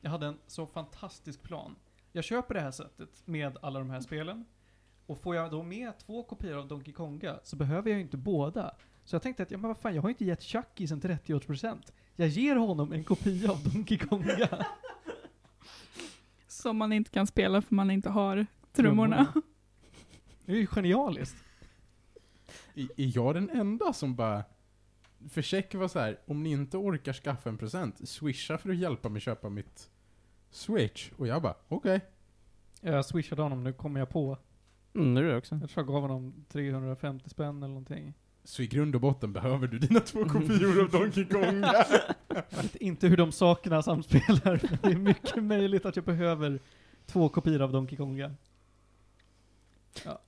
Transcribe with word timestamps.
jag 0.00 0.10
hade 0.10 0.26
en 0.26 0.38
så 0.46 0.66
fantastisk 0.66 1.42
plan. 1.42 1.76
Jag 2.12 2.24
köper 2.24 2.54
det 2.54 2.60
här 2.60 2.70
sättet 2.70 3.22
med 3.24 3.56
alla 3.62 3.78
de 3.78 3.90
här 3.90 4.00
spelen. 4.00 4.44
Och 5.06 5.18
får 5.18 5.36
jag 5.36 5.50
då 5.50 5.62
med 5.62 5.98
två 5.98 6.22
kopior 6.22 6.58
av 6.58 6.68
Donkey 6.68 6.94
Konga 6.94 7.40
så 7.42 7.56
behöver 7.56 7.90
jag 7.90 7.96
ju 7.96 8.02
inte 8.02 8.16
båda. 8.16 8.74
Så 9.04 9.14
jag 9.14 9.22
tänkte 9.22 9.42
att, 9.42 9.50
ja 9.50 9.58
men 9.58 9.68
vad 9.68 9.78
fan, 9.78 9.94
jag 9.94 10.02
har 10.02 10.08
ju 10.08 10.12
inte 10.12 10.24
gett 10.24 10.42
Chucky 10.42 10.86
en 10.90 11.00
30-årspresent. 11.00 11.92
Jag 12.16 12.28
ger 12.28 12.56
honom 12.56 12.92
en 12.92 13.04
kopia 13.04 13.50
av 13.50 13.64
Donkey 13.64 13.98
Konga. 13.98 14.48
Som 16.46 16.76
man 16.76 16.92
inte 16.92 17.10
kan 17.10 17.26
spela 17.26 17.62
för 17.62 17.74
man 17.74 17.90
inte 17.90 18.10
har 18.10 18.46
trummorna. 18.72 19.32
Det 20.44 20.52
är 20.52 20.56
ju 20.56 20.66
genialiskt. 20.66 21.36
Är 22.74 22.88
är 22.96 23.16
jag 23.16 23.34
den 23.34 23.50
enda 23.50 23.92
som 23.92 24.14
bara... 24.14 24.44
För 25.30 25.42
check 25.42 25.74
var 25.74 25.88
så 25.88 25.98
här, 25.98 26.18
om 26.26 26.42
ni 26.42 26.50
inte 26.50 26.76
orkar 26.76 27.12
skaffa 27.12 27.48
en 27.48 27.58
present, 27.58 28.08
swisha 28.08 28.58
för 28.58 28.70
att 28.70 28.76
hjälpa 28.76 29.08
mig 29.08 29.20
köpa 29.20 29.48
mitt 29.48 29.90
Switch. 30.50 31.10
Och 31.16 31.26
jag 31.26 31.42
bara, 31.42 31.54
okej. 31.68 32.00
Jag 32.80 33.04
swishade 33.04 33.42
honom, 33.42 33.64
nu 33.64 33.72
kommer 33.72 34.00
jag 34.00 34.08
på. 34.08 34.38
Mm, 34.94 35.14
nu 35.14 35.26
är 35.28 35.32
det 35.32 35.36
också. 35.36 35.54
Jag 35.54 35.70
tror 35.70 35.84
jag 35.86 35.94
gav 35.94 36.02
honom 36.02 36.44
350 36.48 37.30
spänn 37.30 37.56
eller 37.56 37.68
någonting. 37.68 38.14
Så 38.44 38.62
i 38.62 38.66
grund 38.66 38.94
och 38.94 39.00
botten 39.00 39.32
behöver 39.32 39.66
du 39.66 39.78
dina 39.78 40.00
två 40.00 40.24
kopior 40.24 40.82
av 40.82 40.90
Donkey 40.90 41.24
Konga. 41.24 41.72
Jag 42.28 42.62
vet 42.62 42.76
inte 42.76 43.08
hur 43.08 43.16
de 43.16 43.32
sakerna 43.32 43.82
samspelar, 43.82 44.60
men 44.62 44.78
det 44.82 44.88
är 44.88 45.02
mycket 45.02 45.44
möjligt 45.44 45.86
att 45.86 45.96
jag 45.96 46.04
behöver 46.04 46.60
två 47.06 47.28
kopior 47.28 47.62
av 47.62 47.72
Donkey 47.72 47.96
Konga. 47.96 48.34
Ja. 50.04 50.20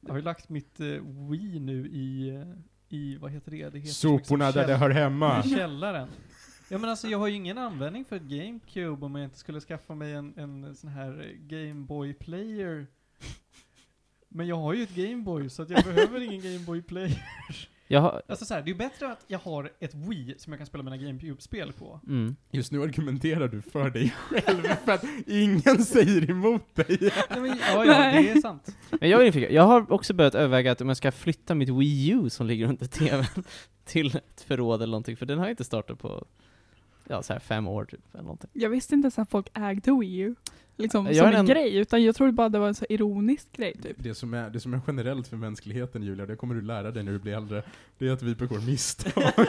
Jag 0.00 0.10
har 0.10 0.16
ju 0.16 0.22
lagt 0.22 0.48
mitt 0.48 0.80
eh, 0.80 0.86
Wii 1.30 1.60
nu 1.60 1.86
i, 1.86 2.28
eh, 2.28 2.46
i, 2.88 3.16
vad 3.16 3.30
heter 3.30 3.50
det? 3.50 3.70
det 3.70 3.78
heter 3.78 3.92
Soporna 3.92 4.52
där 4.52 4.66
det 4.66 4.74
hör 4.76 4.90
hemma. 4.90 5.42
I 5.44 5.48
källaren. 5.48 6.08
Ja 6.68 6.78
men 6.78 6.90
alltså 6.90 7.08
jag 7.08 7.18
har 7.18 7.26
ju 7.26 7.34
ingen 7.34 7.58
användning 7.58 8.04
för 8.04 8.16
ett 8.16 8.22
GameCube 8.22 9.06
om 9.06 9.14
jag 9.14 9.24
inte 9.24 9.38
skulle 9.38 9.60
skaffa 9.60 9.94
mig 9.94 10.12
en, 10.12 10.34
en 10.36 10.74
sån 10.74 10.90
här 10.90 11.20
eh, 11.20 11.46
Game 11.46 11.86
Boy 11.86 12.14
Player. 12.14 12.86
Men 14.28 14.46
jag 14.46 14.56
har 14.56 14.74
ju 14.74 14.82
ett 14.82 14.94
Game 14.94 15.22
Boy 15.22 15.48
så 15.48 15.62
att 15.62 15.70
jag 15.70 15.84
behöver 15.84 16.20
ingen 16.20 16.42
Game 16.42 16.64
Boy 16.64 16.82
Player. 16.82 17.22
Jag 17.88 18.00
har, 18.00 18.22
Alltså 18.28 18.44
så 18.44 18.54
här, 18.54 18.62
det 18.62 18.68
är 18.68 18.72
ju 18.72 18.78
bättre 18.78 19.12
att 19.12 19.24
jag 19.26 19.38
har 19.38 19.70
ett 19.80 19.94
Wii 19.94 20.34
som 20.38 20.52
jag 20.52 20.58
kan 20.60 20.66
spela 20.66 20.82
mina 20.84 20.96
GameCube-spel 20.96 21.72
på. 21.72 22.00
mm. 22.06 22.36
Just 22.50 22.72
nu 22.72 22.82
argumenterar 22.82 23.48
du 23.48 23.62
för 23.62 23.90
dig 23.90 24.10
själv 24.10 24.62
för 24.84 24.92
att 24.92 25.04
ingen 25.26 25.84
säger 25.84 26.30
emot 26.30 26.74
dig. 26.74 26.98
Nej, 27.30 27.40
men, 27.40 27.58
ja, 27.58 27.84
ja, 27.84 27.98
det 28.22 28.30
är 28.30 28.40
sant. 28.40 28.76
Men 29.00 29.10
jag 29.10 29.26
är. 29.26 29.50
Jag 29.50 29.62
har 29.62 29.92
också 29.92 30.14
börjat 30.14 30.34
överväga 30.34 30.72
att 30.72 30.80
om 30.80 30.88
jag 30.88 30.96
ska 30.96 31.12
flytta 31.12 31.54
mitt 31.54 31.68
Wii 31.68 32.10
U 32.10 32.30
som 32.30 32.46
ligger 32.46 32.66
under 32.68 32.86
TVn 32.98 33.44
till 33.84 34.16
ett 34.16 34.40
förråd 34.46 34.82
eller 34.82 34.90
någonting, 34.90 35.16
för 35.16 35.26
den 35.26 35.38
har 35.38 35.44
jag 35.46 35.52
inte 35.52 35.64
startat 35.64 35.98
på, 35.98 36.26
ja 37.08 37.22
så 37.22 37.32
här 37.32 37.40
fem 37.40 37.66
år 37.68 37.84
typ, 37.84 38.00
eller 38.14 38.22
någonting. 38.22 38.50
Jag 38.52 38.70
visste 38.70 38.94
inte 38.94 39.06
ens 39.06 39.18
att 39.18 39.30
folk 39.30 39.48
ägde 39.54 39.92
Wii 40.00 40.18
U. 40.18 40.34
Liksom 40.78 41.06
Jag 41.06 41.16
som 41.16 41.26
en 41.26 41.34
en- 41.34 41.46
grej, 41.46 41.76
utan 41.76 42.04
jag 42.04 42.16
trodde 42.16 42.32
bara 42.32 42.48
det 42.48 42.58
var 42.58 42.68
en 42.68 42.74
så 42.74 42.86
ironisk 42.88 43.52
grej 43.52 43.72
typ. 43.82 43.96
Det 43.98 44.14
som, 44.14 44.34
är, 44.34 44.50
det 44.50 44.60
som 44.60 44.74
är 44.74 44.80
generellt 44.86 45.28
för 45.28 45.36
mänskligheten 45.36 46.02
Julia, 46.02 46.26
det 46.26 46.36
kommer 46.36 46.54
du 46.54 46.60
lära 46.62 46.90
dig 46.90 47.02
när 47.02 47.12
du 47.12 47.18
blir 47.18 47.36
äldre, 47.36 47.62
det 47.98 48.08
är 48.08 48.12
att 48.12 48.22
vi 48.22 48.34
begår 48.34 48.58
misstag. 48.66 49.22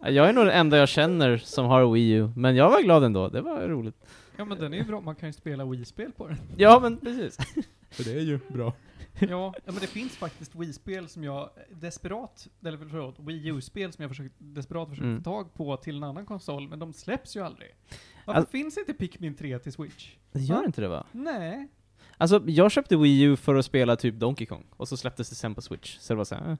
Jag 0.00 0.28
är 0.28 0.32
nog 0.32 0.44
den 0.46 0.54
enda 0.54 0.76
jag 0.76 0.88
känner 0.88 1.36
som 1.38 1.66
har 1.66 1.92
Wii 1.92 2.10
U, 2.10 2.30
men 2.36 2.56
jag 2.56 2.70
var 2.70 2.82
glad 2.82 3.04
ändå, 3.04 3.28
det 3.28 3.40
var 3.40 3.60
roligt. 3.68 3.94
Ja 4.36 4.44
men 4.44 4.58
den 4.58 4.72
är 4.74 4.78
ju 4.78 4.84
bra, 4.84 5.00
man 5.00 5.14
kan 5.14 5.28
ju 5.28 5.32
spela 5.32 5.64
Wii-spel 5.64 6.12
på 6.16 6.26
den. 6.28 6.36
Ja 6.56 6.78
men 6.82 6.96
precis. 6.96 7.36
För 7.90 8.04
det 8.04 8.12
är 8.12 8.20
ju 8.22 8.38
bra. 8.48 8.72
Ja, 9.30 9.54
ja 9.64 9.72
men 9.72 9.80
det 9.80 9.86
finns 9.86 10.16
faktiskt 10.16 10.54
Wii-spel 10.54 11.08
som 11.08 11.24
jag 11.24 11.50
desperat, 11.70 12.48
eller 12.64 12.78
förlåt, 12.78 13.18
Wii 13.18 13.48
U-spel 13.48 13.92
som 13.92 14.02
jag 14.02 14.10
försökt, 14.10 14.34
desperat 14.38 14.88
försökt 14.88 15.04
Mm. 15.04 15.18
få 15.18 15.30
tag 15.30 15.54
på 15.54 15.76
till 15.76 15.96
en 15.96 16.04
annan 16.04 16.26
konsol, 16.26 16.68
men 16.68 16.78
de 16.78 16.92
släpps 16.92 17.36
ju 17.36 17.40
aldrig. 17.44 17.74
Varför 18.24 18.38
Alltså- 18.40 18.50
finns 18.52 18.78
inte 18.78 18.94
Pikmin 18.94 19.34
3 19.34 19.58
till 19.58 19.72
Switch? 19.72 20.14
Det 20.32 20.40
gör 20.40 20.56
Va? 20.56 20.64
inte 20.66 20.80
det 20.80 20.88
va? 20.88 21.06
Nej. 21.12 21.68
Alltså, 22.16 22.42
jag 22.46 22.70
köpte 22.72 22.96
Wii 22.96 23.22
U 23.22 23.36
för 23.36 23.54
att 23.54 23.64
spela 23.64 23.96
typ 23.96 24.14
Donkey 24.14 24.46
Kong, 24.46 24.64
och 24.76 24.88
så 24.88 24.96
släpptes 24.96 25.28
det 25.28 25.34
sen 25.34 25.54
på 25.54 25.62
Switch, 25.62 25.96
så 25.98 26.12
det 26.12 26.16
var 26.16 26.24
så 26.24 26.34
här. 26.34 26.50
eh. 26.50 26.56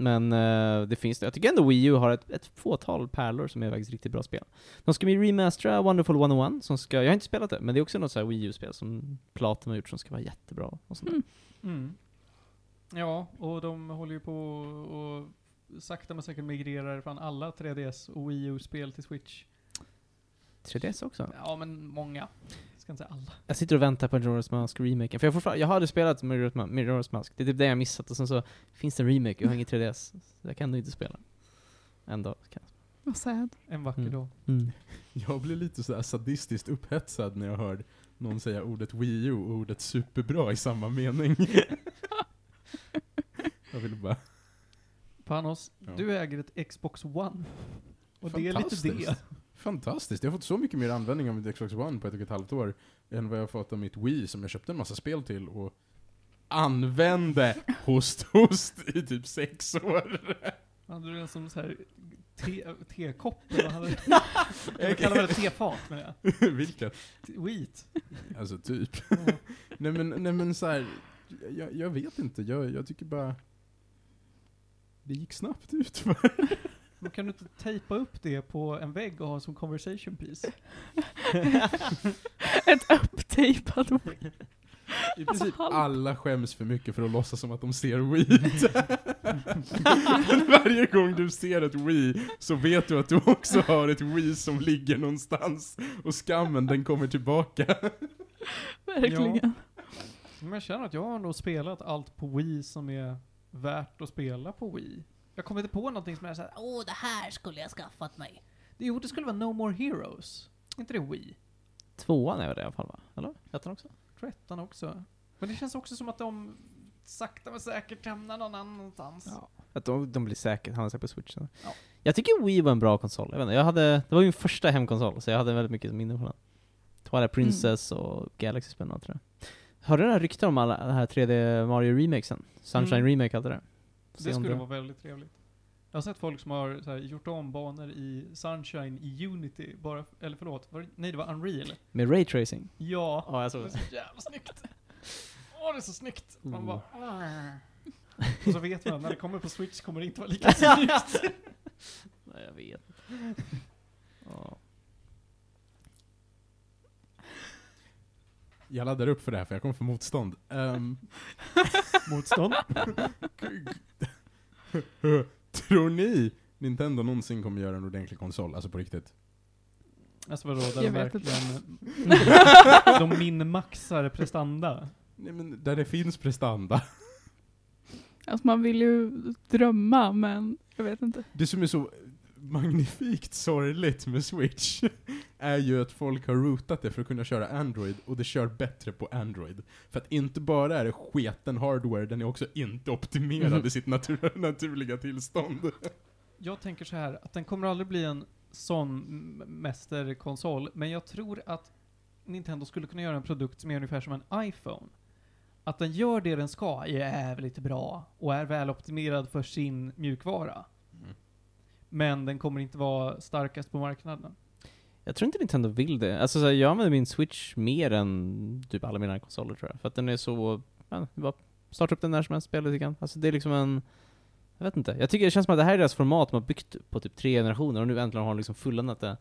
Men 0.00 0.32
eh, 0.32 0.88
det 0.88 0.96
finns 0.96 1.18
det. 1.18 1.26
Jag 1.26 1.34
tycker 1.34 1.48
ändå 1.48 1.68
Wii 1.68 1.84
U 1.84 1.92
har 1.94 2.10
ett, 2.10 2.30
ett 2.30 2.46
fåtal 2.46 3.08
pärlor 3.08 3.48
som 3.48 3.62
är 3.62 3.70
faktiskt 3.70 3.90
riktigt 3.90 4.12
bra 4.12 4.22
spel. 4.22 4.44
De 4.84 4.94
ska 4.94 5.08
ju 5.08 5.22
remastera 5.22 5.82
Wonderful 5.82 6.16
101, 6.16 6.64
som 6.64 6.78
ska, 6.78 7.02
jag 7.02 7.10
har 7.10 7.14
inte 7.14 7.24
spelat 7.24 7.50
det, 7.50 7.60
men 7.60 7.74
det 7.74 7.78
är 7.78 7.82
också 7.82 7.98
något 7.98 8.12
så 8.12 8.18
här 8.18 8.26
Wii 8.26 8.44
U-spel 8.44 8.74
som 8.74 9.18
Platinum 9.32 9.70
har 9.70 9.76
gjort 9.76 9.88
som 9.88 9.98
ska 9.98 10.10
vara 10.10 10.22
jättebra 10.22 10.78
och 10.86 10.96
sånt 10.96 11.10
där. 11.10 11.22
Mm. 11.62 11.74
Mm. 11.76 11.94
Ja, 12.92 13.26
och 13.38 13.60
de 13.60 13.90
håller 13.90 14.12
ju 14.12 14.20
på 14.20 14.34
och 14.34 15.28
sakta 15.82 16.14
men 16.14 16.22
säkert 16.22 16.44
migrerar 16.44 17.00
från 17.00 17.18
alla 17.18 17.50
3DS 17.50 18.10
och 18.10 18.30
Wii 18.30 18.44
U-spel 18.44 18.92
till 18.92 19.02
Switch. 19.02 19.44
3DS 20.62 21.04
också. 21.04 21.32
Ja, 21.44 21.56
men 21.56 21.86
många. 21.86 22.28
Jag 22.90 22.96
ska 22.98 23.04
inte 23.04 23.14
säga 23.18 23.30
alla. 23.32 23.32
Jag 23.46 23.56
sitter 23.56 23.76
och 23.76 23.82
väntar 23.82 24.08
på 24.08 24.18
Majora's 24.18 24.50
Mask-remaken, 24.52 25.20
för 25.20 25.26
jag, 25.26 25.34
fortfarande- 25.34 25.60
jag 25.60 25.66
hade 25.68 25.86
spelat 25.86 26.22
Majora's 26.22 26.52
Ma- 26.52 26.70
Majora's 26.72 27.08
Mask, 27.12 27.32
det 27.36 27.42
är 27.42 27.46
typ 27.46 27.58
det 27.58 27.64
jag 27.64 27.78
missat, 27.78 28.10
och 28.10 28.16
sen 28.16 28.28
så 28.28 28.42
finns 28.72 28.94
det 28.94 29.02
en 29.02 29.06
remake, 29.08 29.36
jag 29.38 29.48
har 29.48 29.54
ingen 29.54 29.66
3DS, 29.70 30.12
så 30.42 30.48
jag 30.48 30.56
kan 30.56 30.74
inte 30.74 30.90
spela. 30.90 31.18
Ändå 32.06 32.34
kan 32.50 32.62
Vad 33.04 33.16
sad. 33.16 33.48
En 33.68 33.84
vacker 33.84 34.00
Mm. 34.00 34.12
dag. 34.12 34.28
jag. 34.44 34.54
Mm. 34.54 34.70
Jag 35.12 35.40
blir 35.40 35.56
lite 35.56 35.82
så 35.82 35.94
här 35.94 36.02
sadistiskt 36.02 36.68
upphetsad 36.68 37.36
när 37.36 37.46
jag 37.46 37.56
hör 37.56 37.84
någon 38.18 38.40
säga 38.40 38.62
ordet 38.62 38.94
Wii 38.94 39.24
U 39.26 39.32
och 39.32 39.50
ordet 39.50 39.80
superbra 39.80 40.52
i 40.52 40.56
samma 40.56 40.88
mening. 40.88 41.36
jag 43.72 43.80
vill 43.80 43.96
bara... 43.96 44.16
Panos, 45.24 45.70
Ja. 45.78 45.92
du 45.96 46.18
äger 46.18 46.38
ett 46.38 46.68
Xbox 46.68 47.04
One. 47.04 47.44
Och 48.20 48.30
det 48.30 48.48
är 48.48 48.52
lite 48.52 48.88
det. 48.88 49.16
Fantastiskt. 49.60 50.24
Jag 50.24 50.30
har 50.30 50.38
fått 50.38 50.44
så 50.44 50.56
mycket 50.56 50.78
mer 50.78 50.88
användning 50.88 51.28
av 51.28 51.34
mitt 51.34 51.54
Xbox 51.54 51.72
One 51.72 52.00
på 52.00 52.08
ett 52.08 52.14
och 52.14 52.20
ett 52.20 52.28
halvt 52.28 52.52
år 52.52 52.74
än 53.10 53.28
vad 53.28 53.38
jag 53.38 53.42
har 53.42 53.48
fått 53.48 53.72
av 53.72 53.78
mitt 53.78 53.96
Wii 53.96 54.26
som 54.26 54.40
jag 54.42 54.50
köpte 54.50 54.72
en 54.72 54.78
massa 54.78 54.94
spel 54.94 55.22
till 55.22 55.48
och 55.48 55.72
använde 56.48 57.56
host 57.84 58.22
host 58.22 58.88
i 58.88 59.02
typ 59.02 59.26
sex 59.26 59.74
år. 59.74 60.20
Hade 60.86 61.08
du 61.12 61.14
den 61.14 61.28
som 61.28 61.50
så 61.50 61.60
här 61.60 61.76
te, 62.36 62.74
tekopp 62.88 63.42
eller 63.48 63.62
vad 63.62 63.72
hade 63.72 63.88
du? 63.88 63.96
Jag 64.78 64.98
kallar 64.98 65.16
det 65.16 65.34
tefat 65.34 65.90
med 65.90 66.14
det. 66.40 66.50
Vilket? 66.50 66.96
Wheat. 67.26 67.86
Alltså 68.38 68.58
typ. 68.58 68.96
Nej 69.78 69.92
men, 69.92 70.08
nej 70.08 70.32
men 70.32 70.54
så 70.54 70.66
här, 70.66 70.86
jag, 71.56 71.74
jag 71.74 71.90
vet 71.90 72.18
inte. 72.18 72.42
Jag, 72.42 72.70
jag 72.70 72.86
tycker 72.86 73.04
bara... 73.04 73.34
Det 75.02 75.14
gick 75.14 75.32
snabbt 75.32 75.74
ut. 75.74 76.04
Men 77.02 77.10
kan 77.10 77.24
du 77.24 77.30
inte 77.30 77.44
tejpa 77.44 77.94
upp 77.94 78.22
det 78.22 78.42
på 78.42 78.78
en 78.78 78.92
vägg 78.92 79.20
och 79.20 79.28
ha 79.28 79.40
som 79.40 79.54
conversation 79.54 80.16
piece? 80.16 80.52
Ett 82.66 82.90
upptejpat 82.90 83.90
Wii. 84.04 84.30
I 85.16 85.24
princip 85.24 85.54
halv. 85.54 85.74
alla 85.74 86.16
skäms 86.16 86.54
för 86.54 86.64
mycket 86.64 86.94
för 86.94 87.02
att 87.02 87.10
låtsas 87.10 87.40
som 87.40 87.50
att 87.50 87.60
de 87.60 87.72
ser 87.72 87.98
weed. 87.98 88.70
Men 89.22 90.46
varje 90.64 90.86
gång 90.86 91.14
du 91.14 91.30
ser 91.30 91.62
ett 91.62 91.74
Wii 91.74 92.14
så 92.38 92.54
vet 92.54 92.88
du 92.88 92.98
att 92.98 93.08
du 93.08 93.16
också 93.26 93.60
har 93.60 93.88
ett 93.88 94.00
Wii 94.00 94.34
som 94.34 94.60
ligger 94.60 94.98
någonstans. 94.98 95.76
Och 96.04 96.14
skammen 96.14 96.66
den 96.66 96.84
kommer 96.84 97.06
tillbaka. 97.06 97.74
Verkligen. 98.86 99.52
Men 100.40 100.52
jag 100.52 100.62
känner 100.62 100.84
att 100.84 100.94
jag 100.94 101.04
har 101.04 101.18
nog 101.18 101.34
spelat 101.34 101.82
allt 101.82 102.16
på 102.16 102.26
Wii 102.26 102.62
som 102.62 102.90
är 102.90 103.16
värt 103.50 104.00
att 104.00 104.08
spela 104.08 104.52
på 104.52 104.70
Wii. 104.70 105.04
Jag 105.34 105.44
kommer 105.44 105.60
inte 105.60 105.72
på 105.72 105.90
någonting 105.90 106.16
som 106.16 106.26
är 106.26 106.34
såhär, 106.34 106.50
åh 106.56 106.84
det 106.86 106.92
här 106.92 107.30
skulle 107.30 107.60
jag 107.60 107.70
skaffat 107.70 108.18
mig. 108.18 108.42
Det, 108.76 108.84
jo, 108.86 108.98
det 108.98 109.08
skulle 109.08 109.26
vara 109.26 109.36
No 109.36 109.52
More 109.52 109.72
Heroes. 109.74 110.48
inte 110.78 110.92
det 110.92 110.98
Wii? 110.98 111.36
Tvåan 111.96 112.40
är 112.40 112.46
väl 112.46 112.54
det 112.56 112.60
i 112.60 112.64
alla 112.64 112.72
fall 112.72 112.86
va? 112.86 113.00
Eller? 113.16 113.34
Ettan 113.52 113.72
också? 113.72 113.88
Jag 114.06 114.20
tror 114.20 114.28
ettan 114.28 114.58
också. 114.58 115.04
Men 115.38 115.48
det 115.48 115.54
känns 115.54 115.74
också 115.74 115.96
som 115.96 116.08
att 116.08 116.18
de 116.18 116.56
sakta 117.04 117.50
men 117.50 117.60
säkert 117.60 118.06
hamnar 118.06 118.38
någon 118.38 118.54
annanstans. 118.54 119.26
Ja. 119.26 119.48
Att 119.72 119.84
de, 119.84 120.12
de 120.12 120.24
blir 120.24 120.36
säkert, 120.36 120.74
hamnar 120.74 120.88
säkert 120.88 121.00
på 121.00 121.08
Switch. 121.08 121.34
sen. 121.34 121.48
Ja. 121.64 121.70
Jag 122.02 122.14
tycker 122.14 122.44
Wii 122.44 122.60
var 122.60 122.72
en 122.72 122.78
bra 122.78 122.98
konsol. 122.98 123.28
Jag, 123.30 123.38
vet 123.38 123.44
inte, 123.44 123.54
jag 123.54 123.64
hade, 123.64 123.90
det 124.08 124.14
var 124.14 124.22
min 124.22 124.32
första 124.32 124.70
hemkonsol, 124.70 125.20
så 125.20 125.30
jag 125.30 125.38
hade 125.38 125.52
väldigt 125.52 125.70
mycket 125.70 125.92
minne 125.94 126.14
från 126.16 126.24
den. 126.24 126.36
Twilight 127.02 127.32
Princess 127.32 127.92
och 127.92 128.28
Galaxy-spel 128.38 128.88
tror 128.88 129.00
jag. 129.06 129.18
Hörde 129.80 130.02
du 130.02 130.06
några 130.06 130.18
rykten 130.18 130.48
om 130.48 130.58
alla 130.58 130.76
den 130.86 130.94
här 130.94 131.06
3D 131.06 131.66
Mario-remakesen? 131.66 132.42
Sunshine 132.60 132.98
Mm. 132.98 133.06
Remake, 133.10 133.36
allt 133.36 133.44
det 133.44 133.50
där? 133.50 133.60
Det 134.12 134.34
skulle 134.34 134.54
vara 134.54 134.66
väldigt 134.68 135.02
trevligt. 135.02 135.32
Jag 135.90 135.96
har 135.96 136.02
sett 136.02 136.16
folk 136.18 136.40
som 136.40 136.50
har 136.50 136.80
här, 136.86 136.96
gjort 136.98 137.26
om 137.26 137.52
banor 137.52 137.90
i 137.90 138.30
Sunshine 138.34 138.98
i 139.02 139.26
Unity, 139.26 139.76
bara, 139.76 140.04
eller 140.20 140.36
förlåt, 140.36 140.72
var 140.72 140.80
det, 140.80 140.86
nej 140.94 141.10
det 141.12 141.18
var 141.18 141.32
Unreal. 141.34 141.72
Med 141.92 142.10
Ray 142.10 142.24
Tracing? 142.24 142.68
Ja. 142.76 143.24
Ja, 143.28 143.42
jag 143.42 143.46
Det 143.46 143.50
såg 143.50 143.60
är 143.60 143.64
det. 143.64 143.70
så 143.70 143.94
jävla 143.94 144.20
snyggt. 144.20 144.62
Åh, 145.60 145.72
det 145.72 145.78
är 145.78 145.80
så 145.80 145.92
snyggt. 145.92 146.38
Man 146.42 146.60
Oh. 146.62 146.66
bara... 146.66 146.80
"Arr." 146.92 147.58
Och 148.46 148.52
så 148.52 148.58
vet 148.58 148.84
man, 148.84 149.02
när 149.02 149.10
det 149.10 149.16
kommer 149.16 149.38
på 149.38 149.48
Switch 149.48 149.80
kommer 149.80 150.00
det 150.00 150.06
inte 150.06 150.20
vara 150.20 150.30
lika 150.30 150.52
snyggt. 150.54 151.22
Nej, 152.24 152.44
jag 152.46 152.52
vet 152.52 152.88
ja. 154.26 154.58
Jag 158.72 158.84
laddar 158.84 159.06
upp 159.06 159.22
för 159.22 159.32
det 159.32 159.38
här 159.38 159.44
för 159.44 159.54
jag 159.54 159.62
kommer 159.62 159.74
få 159.74 159.84
motstånd. 159.84 160.34
Ehm, 160.48 160.96
Motstånd. 162.10 162.54
tror 165.52 165.90
ni 165.90 166.30
Nintendo 166.58 167.02
någonsin 167.02 167.42
kommer 167.42 167.60
göra 167.60 167.76
en 167.76 167.84
ordentlig 167.84 168.18
konsol? 168.18 168.54
Alltså 168.54 168.70
på 168.70 168.78
riktigt? 168.78 169.12
Alltså 170.28 170.48
vadå, 170.48 170.60
där 170.60 170.74
de 170.74 170.84
Jag 170.84 170.92
vet 170.92 171.14
verkligen... 171.14 171.78
de 173.10 173.18
minmaxar 173.18 174.08
prestanda. 174.08 174.88
Nej 175.16 175.32
men 175.32 175.64
där 175.64 175.76
det 175.76 175.84
finns 175.84 176.16
prestanda. 176.16 176.82
Alltså 178.26 178.46
man 178.46 178.62
vill 178.62 178.80
ju 178.80 179.10
drömma, 179.48 180.12
men 180.12 180.58
jag 180.76 180.84
vet 180.84 181.02
inte. 181.02 181.24
Det 181.32 181.46
som 181.46 181.62
är 181.62 181.66
så 181.66 181.90
magnifikt 182.40 183.34
sorgligt 183.34 184.06
med 184.06 184.24
Switch 184.24 184.82
är 185.38 185.58
ju 185.58 185.82
att 185.82 185.92
folk 185.92 186.26
har 186.26 186.34
rootat 186.34 186.82
det 186.82 186.90
för 186.90 187.00
att 187.00 187.08
kunna 187.08 187.24
köra 187.24 187.48
Android 187.48 187.94
och 188.04 188.16
det 188.16 188.24
kör 188.24 188.46
bättre 188.46 188.92
på 188.92 189.08
Android. 189.12 189.62
För 189.90 190.00
att 190.00 190.12
inte 190.12 190.40
bara 190.40 190.78
är 190.78 190.84
det 190.84 190.92
sketen 190.92 191.56
hardware, 191.56 192.06
den 192.06 192.20
är 192.20 192.24
också 192.24 192.46
inte 192.54 192.90
optimerad 192.90 193.66
i 193.66 193.70
sitt 193.70 193.86
natur 193.86 194.32
naturliga 194.38 194.96
tillstånd. 194.96 195.70
Jag 196.38 196.60
tänker 196.60 196.84
så 196.84 196.96
här, 196.96 197.18
att 197.22 197.32
den 197.32 197.44
kommer 197.44 197.66
aldrig 197.66 197.86
bli 197.86 198.04
en 198.04 198.24
sån 198.50 198.98
mästerkonsol, 199.46 200.70
men 200.74 200.90
jag 200.90 201.06
tror 201.06 201.42
att 201.46 201.72
Nintendo 202.24 202.66
skulle 202.66 202.86
kunna 202.86 203.02
göra 203.02 203.16
en 203.16 203.22
produkt 203.22 203.60
som 203.60 203.70
är 203.70 203.76
ungefär 203.76 204.00
som 204.00 204.12
en 204.12 204.44
iPhone. 204.48 204.86
Att 205.64 205.78
den 205.78 205.92
gör 205.92 206.20
det 206.20 206.36
den 206.36 206.48
ska, 206.48 206.82
är 206.84 206.86
jävligt 206.86 207.58
bra 207.58 208.04
och 208.18 208.34
är 208.34 208.44
väl 208.44 208.70
optimerad 208.70 209.28
för 209.28 209.42
sin 209.42 209.92
mjukvara. 209.96 210.64
Men 211.90 212.24
den 212.24 212.38
kommer 212.38 212.60
inte 212.60 212.78
vara 212.78 213.20
starkast 213.20 213.70
på 213.72 213.78
marknaden. 213.78 214.34
Jag 215.04 215.16
tror 215.16 215.26
inte 215.26 215.38
Nintendo 215.38 215.68
vill 215.68 215.98
det. 215.98 216.20
Alltså 216.20 216.40
så 216.40 216.44
här, 216.44 216.52
jag 216.52 216.70
använder 216.70 216.90
min 216.90 217.06
Switch 217.06 217.56
mer 217.56 217.90
än 217.90 218.64
typ 218.68 218.84
alla 218.84 218.98
mina 218.98 219.18
konsoler 219.18 219.54
tror 219.54 219.70
jag. 219.72 219.80
För 219.80 219.88
att 219.88 219.94
den 219.94 220.08
är 220.08 220.16
så, 220.16 220.62
ja, 220.88 220.98
det 220.98 221.06
är 221.14 221.20
bara 221.20 221.32
starta 221.70 221.94
upp 221.94 222.00
den 222.00 222.10
när 222.10 222.22
som 222.22 222.32
helst, 222.32 222.44
spela 222.44 222.68
lite 222.68 222.78
grann. 222.78 222.96
Alltså 222.98 223.18
det 223.18 223.28
är 223.28 223.32
liksom 223.32 223.52
en, 223.52 223.82
jag 224.58 224.64
vet 224.64 224.76
inte. 224.76 224.96
Jag 225.00 225.10
tycker 225.10 225.24
det 225.24 225.30
känns 225.30 225.46
som 225.46 225.52
att 225.52 225.58
det 225.58 225.64
här 225.64 225.74
är 225.74 225.78
deras 225.78 225.94
format 225.94 226.30
de 226.30 226.36
har 226.36 226.46
byggt 226.46 226.76
på 226.90 227.00
typ 227.00 227.16
tre 227.16 227.32
generationer 227.32 227.80
och 227.80 227.86
nu 227.86 228.00
äntligen 228.00 228.24
har 228.24 228.30
de 228.30 228.36
liksom 228.36 228.54
fulländat 228.54 229.00
det. 229.00 229.16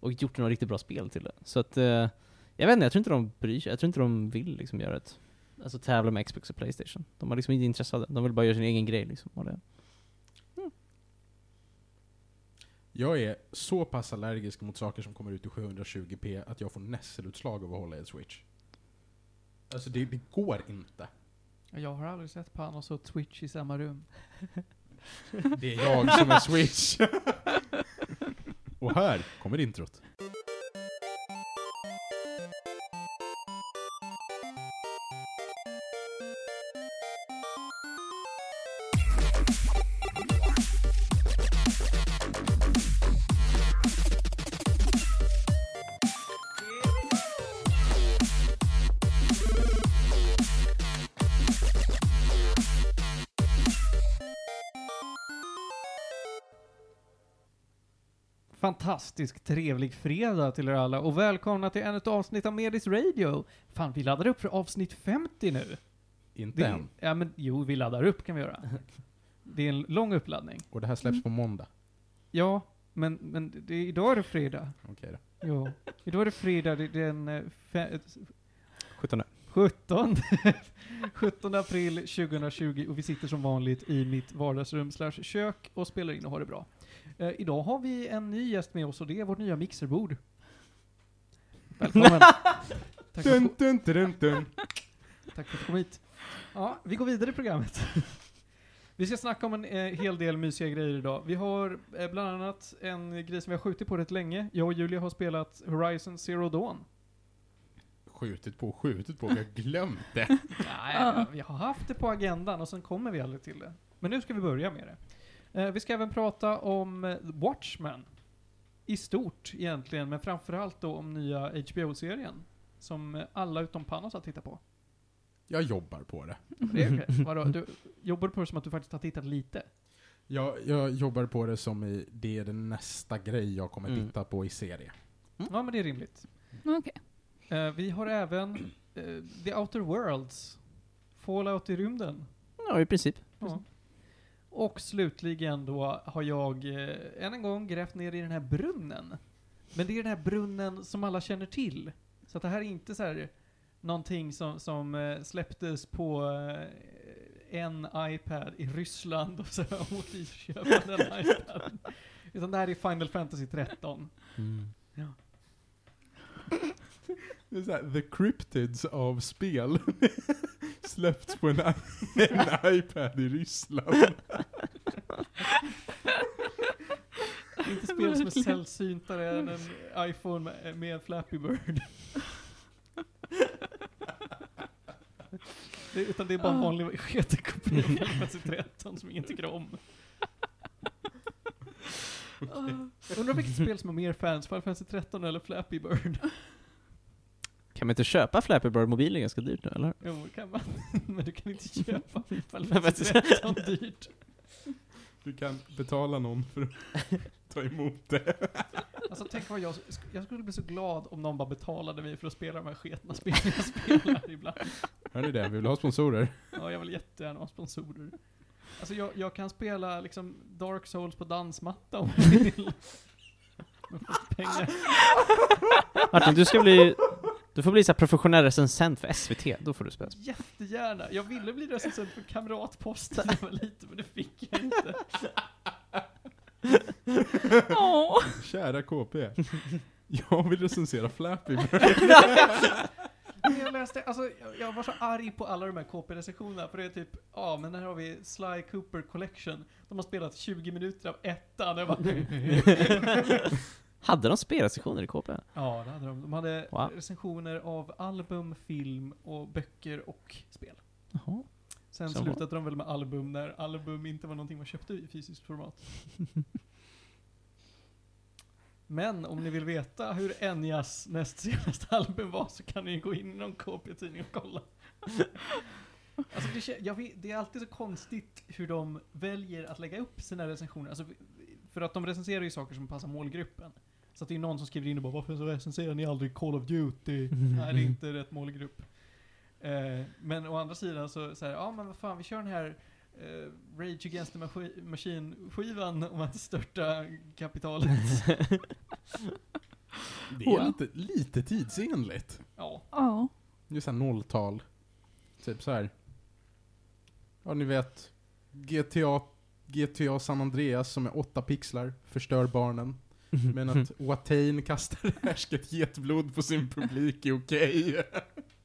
Och 0.00 0.12
gjort 0.12 0.38
några 0.38 0.50
riktigt 0.50 0.68
bra 0.68 0.78
spel 0.78 1.10
till 1.10 1.22
det. 1.22 1.32
Så 1.42 1.60
att, 1.60 1.76
eh, 1.76 2.08
jag 2.56 2.66
vet 2.66 2.72
inte, 2.72 2.84
jag 2.84 2.92
tror 2.92 3.00
inte 3.00 3.10
de 3.10 3.32
bryr 3.38 3.60
sig. 3.60 3.70
Jag 3.70 3.78
tror 3.78 3.86
inte 3.88 4.00
de 4.00 4.30
vill 4.30 4.56
liksom 4.56 4.80
göra 4.80 4.96
ett, 4.96 5.18
alltså 5.62 5.78
tävla 5.78 6.10
med 6.10 6.26
Xbox 6.26 6.50
och 6.50 6.56
Playstation. 6.56 7.04
De 7.18 7.28
har 7.28 7.36
liksom 7.36 7.54
inte 7.54 7.64
intresse 7.64 7.96
av 7.96 8.00
det. 8.02 8.14
De 8.14 8.22
vill 8.22 8.32
bara 8.32 8.46
göra 8.46 8.54
sin 8.54 8.62
egen 8.62 8.86
grej 8.86 9.04
liksom. 9.04 9.30
Och 9.34 9.44
det. 9.44 9.60
Jag 13.00 13.22
är 13.22 13.36
så 13.52 13.84
pass 13.84 14.12
allergisk 14.12 14.60
mot 14.60 14.76
saker 14.76 15.02
som 15.02 15.14
kommer 15.14 15.30
ut 15.30 15.46
i 15.46 15.48
720p 15.48 16.44
att 16.46 16.60
jag 16.60 16.72
får 16.72 16.80
nässelutslag 16.80 17.64
av 17.64 17.74
att 17.74 17.80
hålla 17.80 17.96
i 17.96 18.00
ett 18.00 18.08
Switch. 18.08 18.40
Alltså 19.72 19.90
det, 19.90 20.04
det 20.04 20.20
går 20.32 20.62
inte. 20.68 21.08
Jag 21.70 21.94
har 21.94 22.06
aldrig 22.06 22.30
sett 22.30 22.52
Panos 22.52 22.90
och 22.90 23.02
Twitch 23.02 23.42
i 23.42 23.48
samma 23.48 23.78
rum. 23.78 24.04
Det 25.58 25.74
är 25.74 25.84
jag 25.84 26.18
som 26.18 26.30
är 26.30 26.40
Switch. 26.40 26.98
och 28.78 28.94
här 28.94 29.26
kommer 29.42 29.60
introt. 29.60 30.02
Fantastisk 58.68 59.40
trevlig 59.44 59.94
fredag 59.94 60.50
till 60.50 60.68
er 60.68 60.72
alla 60.72 61.00
och 61.00 61.18
välkomna 61.18 61.70
till 61.70 61.82
ännu 61.82 61.96
ett 61.96 62.06
avsnitt 62.06 62.46
av 62.46 62.52
Medis 62.52 62.86
Radio. 62.86 63.44
Fan, 63.72 63.92
vi 63.92 64.02
laddar 64.02 64.26
upp 64.26 64.40
för 64.40 64.48
avsnitt 64.48 64.92
50 64.92 65.50
nu. 65.50 65.76
Inte 66.34 66.60
Det, 66.60 66.66
än. 66.66 66.88
ja 67.00 67.14
men 67.14 67.32
jo, 67.36 67.64
vi 67.64 67.76
laddar 67.76 68.02
upp 68.04 68.24
kan 68.24 68.36
vi 68.36 68.42
göra. 68.42 68.62
Det 69.42 69.62
är 69.62 69.68
en 69.68 69.84
lång 69.88 70.14
uppladdning. 70.14 70.58
Och 70.70 70.80
det 70.80 70.86
här 70.86 70.94
släpps 70.94 71.22
på 71.22 71.28
måndag. 71.28 71.66
Ja, 72.30 72.60
men, 72.92 73.14
men 73.14 73.52
det, 73.66 73.92
då 73.92 74.10
är 74.10 74.16
det 74.16 74.22
fredag. 74.22 74.68
Okej 74.88 75.10
då. 75.12 75.18
Jo. 75.46 75.68
Idag 76.04 76.20
är 76.20 76.24
det 76.24 76.30
fredag, 76.30 76.76
det 76.76 76.84
är 76.84 76.88
den 76.88 77.28
eh, 77.28 77.42
fe, 77.72 77.98
17 78.98 79.22
17, 79.46 80.16
17 81.14 81.54
april 81.54 81.96
2020 81.96 82.86
och 82.88 82.98
vi 82.98 83.02
sitter 83.02 83.28
som 83.28 83.42
vanligt 83.42 83.90
i 83.90 84.04
mitt 84.04 84.32
vardagsrum 84.32 84.90
slash 84.92 85.12
kök 85.12 85.70
och 85.74 85.86
spelar 85.86 86.12
in 86.14 86.24
och 86.24 86.30
har 86.30 86.40
det 86.40 86.46
bra. 86.46 86.66
Eh, 87.18 87.30
idag 87.38 87.62
har 87.62 87.78
vi 87.78 88.08
en 88.08 88.30
ny 88.30 88.50
gäst 88.50 88.74
med 88.74 88.86
oss 88.86 89.00
och 89.00 89.06
det 89.06 89.20
är 89.20 89.24
vårt 89.24 89.38
nya 89.38 89.56
mixerbord. 89.56 90.16
Välkommen! 91.78 92.20
Tack 92.20 93.24
för, 93.24 93.30
Dun, 93.30 93.44
att, 93.46 93.58
dun, 93.58 93.80
dun, 93.84 94.14
dun. 94.20 94.46
tack 95.34 95.46
för 95.46 95.54
att 95.56 95.60
du 95.60 95.66
kom 95.66 95.76
hit. 95.76 96.00
Ja, 96.54 96.78
vi 96.84 96.96
går 96.96 97.04
vidare 97.06 97.30
i 97.30 97.32
programmet. 97.32 97.80
Vi 98.96 99.06
ska 99.06 99.16
snacka 99.16 99.46
om 99.46 99.54
en 99.54 99.64
eh, 99.64 99.84
hel 100.00 100.18
del 100.18 100.36
mysiga 100.36 100.68
grejer 100.68 100.98
idag. 100.98 101.22
Vi 101.26 101.34
har 101.34 101.78
eh, 101.98 102.10
bland 102.10 102.28
annat 102.28 102.74
en 102.80 103.26
grej 103.26 103.40
som 103.40 103.50
vi 103.50 103.54
har 103.56 103.62
skjutit 103.62 103.88
på 103.88 103.96
rätt 103.96 104.10
länge. 104.10 104.48
Jag 104.52 104.66
och 104.66 104.72
Julia 104.72 105.00
har 105.00 105.10
spelat 105.10 105.62
Horizon 105.66 106.18
Zero 106.18 106.48
Dawn. 106.48 106.84
Skjutit 108.06 108.58
på, 108.58 108.72
skjutit 108.72 109.18
på, 109.18 109.26
vi 109.28 109.34
har 109.36 109.46
glömt 109.54 109.98
det. 110.14 110.26
Nej, 110.58 110.94
Ja. 110.94 111.26
vi 111.32 111.40
har 111.40 111.54
haft 111.54 111.88
det 111.88 111.94
på 111.94 112.08
agendan 112.10 112.60
och 112.60 112.68
sen 112.68 112.82
kommer 112.82 113.10
vi 113.10 113.20
aldrig 113.20 113.42
till 113.42 113.58
det. 113.58 113.72
Men 113.98 114.10
nu 114.10 114.20
ska 114.20 114.34
vi 114.34 114.40
börja 114.40 114.70
med 114.70 114.86
det. 114.86 114.96
Eh, 115.58 115.70
vi 115.72 115.80
ska 115.80 115.92
även 115.92 116.10
prata 116.10 116.58
om 116.58 117.04
eh, 117.04 117.16
Watchmen. 117.22 118.04
I 118.86 118.96
stort 118.96 119.52
egentligen, 119.54 120.08
men 120.08 120.20
framförallt 120.20 120.80
då 120.80 120.94
om 120.96 121.14
nya 121.14 121.48
HBO-serien. 121.70 122.44
Som 122.78 123.14
eh, 123.14 123.24
alla 123.32 123.60
utom 123.60 123.84
Panos 123.84 124.12
har 124.12 124.20
tittat 124.20 124.44
på. 124.44 124.58
Jag 125.46 125.62
jobbar 125.62 126.00
på 126.02 126.24
det. 126.24 126.36
Det 126.48 126.82
är 126.84 126.94
okej. 126.94 127.24
Vadå, 127.24 127.44
du 127.44 127.66
jobbar 128.02 128.28
på 128.28 128.40
det 128.40 128.46
som 128.46 128.58
att 128.58 128.64
du 128.64 128.70
faktiskt 128.70 128.92
har 128.92 128.98
tittat 128.98 129.24
lite? 129.24 129.62
Jag, 130.26 130.56
jag 130.66 130.90
jobbar 130.90 131.26
på 131.26 131.46
det 131.46 131.56
som 131.56 131.84
i, 131.84 132.06
det 132.12 132.38
är 132.38 132.44
den 132.44 132.68
nästa 132.68 133.18
grej 133.18 133.56
jag 133.56 133.70
kommer 133.70 133.88
Mm. 133.88 134.06
titta 134.06 134.24
på 134.24 134.44
i 134.44 134.48
serie. 134.48 134.92
Ja, 135.36 135.62
men 135.62 135.72
det 135.72 135.78
är 135.78 135.82
rimligt. 135.84 136.26
Okej. 136.64 136.92
Eh, 137.48 137.70
vi 137.72 137.90
har 137.90 138.06
även 138.06 138.56
eh, 138.94 139.04
The 139.44 139.54
Outer 139.54 139.80
Worlds. 139.80 140.58
Fallout 141.16 141.70
i 141.70 141.76
rymden. 141.76 142.24
Ja, 142.68 142.80
i 142.80 142.86
princip. 142.86 143.16
Ja. 143.38 143.62
Och 144.50 144.80
slutligen 144.80 145.66
då 145.66 146.02
har 146.04 146.22
jag 146.22 146.64
eh, 146.64 147.24
än 147.24 147.34
en 147.34 147.42
gång 147.42 147.66
grävt 147.66 147.94
ner 147.94 148.14
i 148.14 148.20
den 148.20 148.30
här 148.30 148.40
brunnen. 148.40 149.16
Men 149.74 149.86
det 149.86 149.92
är 149.92 150.02
den 150.02 150.16
här 150.16 150.22
brunnen 150.24 150.84
som 150.84 151.04
alla 151.04 151.20
känner 151.20 151.46
till. 151.46 151.92
Så 152.26 152.38
att 152.38 152.42
det 152.42 152.48
här 152.48 152.58
är 152.58 152.64
inte 152.64 152.94
så 152.94 153.02
här 153.02 153.28
någonting 153.80 154.32
som, 154.32 154.60
som 154.60 154.94
eh, 154.94 155.22
släpptes 155.22 155.86
på 155.86 156.30
eh, 156.30 157.60
en 157.60 157.88
iPad 157.96 158.54
i 158.56 158.66
Ryssland 158.66 159.40
och 159.40 159.46
så 159.46 159.62
har 159.62 159.86
jag 159.90 159.98
och 159.98 160.04
köpt 160.36 160.86
den 160.86 161.00
iPaden. 161.00 161.78
Utan 162.32 162.50
det 162.50 162.58
här 162.58 162.68
är 162.68 162.74
Final 162.74 163.08
Fantasy 163.08 163.46
13. 163.46 164.10
Mm. 164.36 164.68
Det 167.50 167.58
är 167.58 167.62
så 167.62 167.72
här, 167.72 167.90
the 167.92 168.02
cryptids 168.02 168.84
av 168.84 169.20
spel. 169.20 169.78
Släppts 170.82 171.36
på 171.36 171.48
en, 171.48 171.60
en 171.60 172.74
iPad 172.74 173.20
i 173.20 173.28
Ryssland. 173.28 174.14
Inte 177.68 177.86
spel 177.86 178.16
som 178.16 178.26
är 178.26 178.42
sällsyntare 178.42 179.38
än 179.38 179.48
en 179.48 179.60
iPhone 180.10 180.44
med, 180.44 180.78
med 180.78 181.02
Flappy 181.02 181.38
Bird. 181.38 181.80
Det, 185.94 186.00
utan 186.00 186.26
det 186.26 186.34
är 186.34 186.38
bara 186.38 186.52
en 186.52 186.60
vanlig 186.60 187.00
sketig 187.00 187.46
kopia 187.46 187.84
av 187.84 188.06
Fantasy 188.06 188.38
13 188.38 188.98
som 188.98 189.10
ingen 189.10 189.24
tycker 189.24 189.44
om. 189.44 189.78
Undrar 193.18 193.34
vilket 193.34 193.54
spel 193.54 193.78
som 193.78 193.88
har 193.88 193.94
mer 193.94 194.12
fans, 194.12 194.46
Final 194.48 194.62
Fantasy 194.62 194.84
13 194.84 195.24
eller 195.24 195.40
Flappy 195.40 195.78
Bird? 195.78 196.18
Kan 197.78 197.86
man 197.86 197.90
inte 197.90 198.04
köpa 198.04 198.40
Flappy 198.40 198.70
Bird 198.70 198.88
mobilen 198.88 199.20
ganska 199.20 199.40
dyrt 199.40 199.64
nu, 199.64 199.70
eller? 199.74 199.92
Jo, 200.04 200.22
det 200.24 200.30
kan 200.30 200.50
man. 200.50 200.60
Men 201.06 201.24
du 201.24 201.32
kan 201.32 201.52
inte 201.52 201.68
köpa 201.84 202.22
Fantasy 202.50 203.04
13 203.04 203.54
dyrt. 203.54 204.08
Du 205.22 205.32
kan 205.32 205.58
betala 205.76 206.18
någon 206.18 206.44
för 206.54 206.62
att 206.62 206.70
ta 207.54 207.62
emot 207.62 208.08
det. 208.08 208.36
Alltså 209.10 209.26
tänk 209.30 209.50
vad 209.50 209.60
jag, 209.60 209.74
jag 210.12 210.24
skulle 210.24 210.42
bli 210.42 210.52
så 210.52 210.62
glad 210.62 211.06
om 211.10 211.22
någon 211.22 211.36
bara 211.36 211.48
betalade 211.48 212.02
mig 212.02 212.16
för 212.16 212.26
att 212.26 212.32
spela 212.32 212.58
de 212.58 212.66
här 212.66 212.74
sketna 212.74 213.14
spelen 213.14 213.52
jag 213.56 213.64
spelar 213.64 214.30
ibland. 214.30 214.58
Hör 215.12 215.22
ni 215.22 215.32
det? 215.32 215.48
Vi 215.48 215.56
vill 215.56 215.66
ha 215.66 215.76
sponsorer. 215.76 216.28
Ja, 216.50 216.72
jag 216.72 216.78
vill 216.78 216.92
jättegärna 216.92 217.40
ha 217.40 217.46
sponsorer. 217.46 218.10
Alltså 218.80 218.94
jag, 218.94 219.10
jag 219.14 219.34
kan 219.34 219.50
spela 219.50 220.00
liksom 220.00 220.36
Dark 220.56 220.86
Souls 220.86 221.14
på 221.14 221.24
dansmatta 221.24 221.98
om 221.98 222.10
jag 222.16 222.24
vill. 222.28 222.72
Men 223.90 224.00
får 224.00 224.34
pengar. 224.34 224.70
Martin, 226.12 226.34
du 226.34 226.44
ska 226.44 226.60
bli... 226.60 226.94
Du 227.58 227.62
får 227.62 227.72
bli 227.72 227.84
så 227.84 227.92
här 227.92 227.94
professionell 227.94 228.44
recensent 228.44 229.00
för 229.00 229.12
SVT, 229.12 229.58
då 229.60 229.74
får 229.74 229.84
du 229.84 229.90
spela. 229.90 230.10
Jättegärna. 230.16 231.04
Jag 231.10 231.22
ville 231.22 231.52
bli 231.52 231.66
recensent 231.66 232.08
för 232.08 232.22
Kamratposten 232.22 233.24
när 233.26 233.36
jag 233.40 233.48
var 233.48 233.50
liten, 233.50 233.88
men 233.88 233.96
det 233.96 234.04
fick 234.04 234.48
jag 234.50 234.60
inte. 234.60 234.94
Åh. 237.74 238.18
Kära 238.44 238.82
KP. 238.82 239.30
Jag 240.06 240.48
vill 240.48 240.60
recensera 240.60 241.08
Flappy 241.08 241.56
Bird. 241.56 241.68
Jag 243.64 243.72
läste, 243.72 244.02
alltså 244.02 244.30
jag, 244.58 244.72
var 244.72 244.82
så 244.82 244.92
arg 244.98 245.30
på 245.30 245.46
alla 245.46 245.66
de 245.66 245.76
här 245.76 245.84
KP-recensionerna, 245.84 246.68
för 246.68 246.78
det 246.78 246.84
är 246.84 246.88
typ, 246.88 247.16
ja 247.34 247.56
men 247.56 247.74
här 247.74 247.82
har 247.82 247.94
vi 247.94 248.18
Sly 248.22 248.62
Cooper 248.70 249.02
Collection. 249.02 249.64
De 249.88 249.98
har 249.98 250.02
spelat 250.02 250.36
20 250.36 250.72
minuter 250.72 251.08
av 251.08 251.16
ettan. 251.22 251.78
Jag 251.78 251.88
bara, 251.88 251.98
Hade 254.00 254.28
de 254.28 254.36
spelrecensioner 254.36 255.02
i 255.02 255.06
KP? 255.06 255.32
ja, 255.54 255.82
det 255.86 255.90
hade 255.90 256.06
de. 256.06 256.20
De 256.20 256.32
hade 256.32 256.68
Wow. 256.72 256.90
recensioner 256.94 257.56
av 257.56 257.92
album, 257.98 258.54
film 258.54 259.14
och 259.22 259.48
böcker 259.48 260.08
och 260.08 260.36
spel. 260.50 260.76
Jaha. 261.10 261.42
Sen 261.90 262.10
Så 262.10 262.22
slutade 262.22 262.54
de 262.54 262.64
väl 262.64 262.76
med 262.76 262.86
album 262.86 263.32
när 263.32 263.60
album 263.60 264.06
inte 264.06 264.26
var 264.26 264.34
någonting 264.34 264.56
man 264.56 264.66
köpte 264.66 264.94
i 264.94 265.06
fysiskt 265.06 265.46
format. 265.46 265.82
Men 268.86 269.24
om 269.26 269.44
ni 269.44 269.50
vill 269.50 269.64
veta 269.64 270.12
hur 270.12 270.32
Enyas 270.44 271.06
näst 271.08 271.38
senaste 271.38 271.86
album 271.96 272.30
var 272.30 272.48
så 272.48 272.62
kan 272.62 272.84
ni 272.84 273.00
gå 273.00 273.14
in 273.14 273.32
i 273.32 273.34
någon 273.34 273.52
KP-tidning 273.54 274.20
och 274.22 274.42
kolla. 274.42 274.60
Alltså 276.34 276.50
det, 276.54 276.92
vet, 276.92 277.22
det 277.22 277.30
är 277.30 277.36
alltid 277.36 277.62
så 277.62 277.68
konstigt 277.68 278.44
hur 278.46 278.66
de 278.68 279.00
väljer 279.12 279.64
att 279.64 279.78
lägga 279.78 279.98
upp 279.98 280.22
sina 280.22 280.48
recensioner. 280.48 280.88
Alltså, 280.90 281.04
för 281.72 281.80
att 281.80 281.94
de 281.94 282.06
recenserar 282.06 282.44
ju 282.44 282.50
saker 282.50 282.74
som 282.74 282.88
passar 282.88 283.08
målgruppen. 283.08 283.72
Så 284.18 284.24
att 284.24 284.28
det 284.28 284.34
är 284.34 284.38
någon 284.38 284.58
som 284.58 284.66
skriver 284.66 284.90
in 284.90 284.96
och 284.96 285.02
bara 285.02 285.12
Varför 285.12 285.36
så 285.36 285.46
recenserar 285.46 285.94
ni 285.94 286.04
aldrig 286.04 286.34
Call 286.34 286.54
of 286.54 286.64
Duty? 286.66 287.28
Nej, 287.32 287.74
det 287.74 287.80
är 287.80 287.84
inte 287.84 288.12
rätt 288.12 288.30
målgrupp. 288.30 288.82
Eh, 289.60 290.04
men 290.20 290.46
å 290.46 290.56
andra 290.56 290.74
sidan 290.74 291.08
så, 291.08 291.20
här, 291.40 291.50
ja 291.50 291.70
men 291.72 291.86
vad 291.86 291.96
fan, 291.96 292.18
vi 292.18 292.24
kör 292.24 292.36
den 292.36 292.46
här 292.46 292.78
eh, 293.20 293.52
Rage 293.78 294.06
Against 294.06 294.32
the 294.32 294.38
Machi- 294.38 294.82
Machine-skivan 294.82 296.02
om 296.04 296.20
att 296.20 296.36
störta 296.40 297.04
kapitalet. 297.36 297.88
Det 300.38 300.44
är 300.44 300.66
lite, 300.66 300.88
lite 300.92 301.42
tidsenligt. 301.42 302.40
ja. 302.56 302.82
Ja. 302.90 303.28
Det 303.68 303.76
är 303.76 303.80
såhär 303.80 303.98
nolltal. 303.98 304.62
Typ 305.44 305.62
så 305.62 305.70
här. 305.70 305.90
Ja, 307.42 307.54
ni 307.54 307.64
vet. 307.64 308.12
GTA, 308.52 309.20
GTA 309.66 310.18
San 310.18 310.40
Andreas 310.40 310.92
som 310.92 311.06
är 311.06 311.18
åtta 311.18 311.42
pixlar, 311.42 311.92
förstör 312.04 312.46
barnen. 312.46 312.96
Men 313.30 313.68
att 313.68 313.92
Watain 313.96 314.62
kastar 314.62 315.12
härsket 315.22 315.72
getblod 315.72 316.34
på 316.34 316.42
sin 316.42 316.68
publik 316.68 317.26
är 317.26 317.32
okej. 317.32 318.02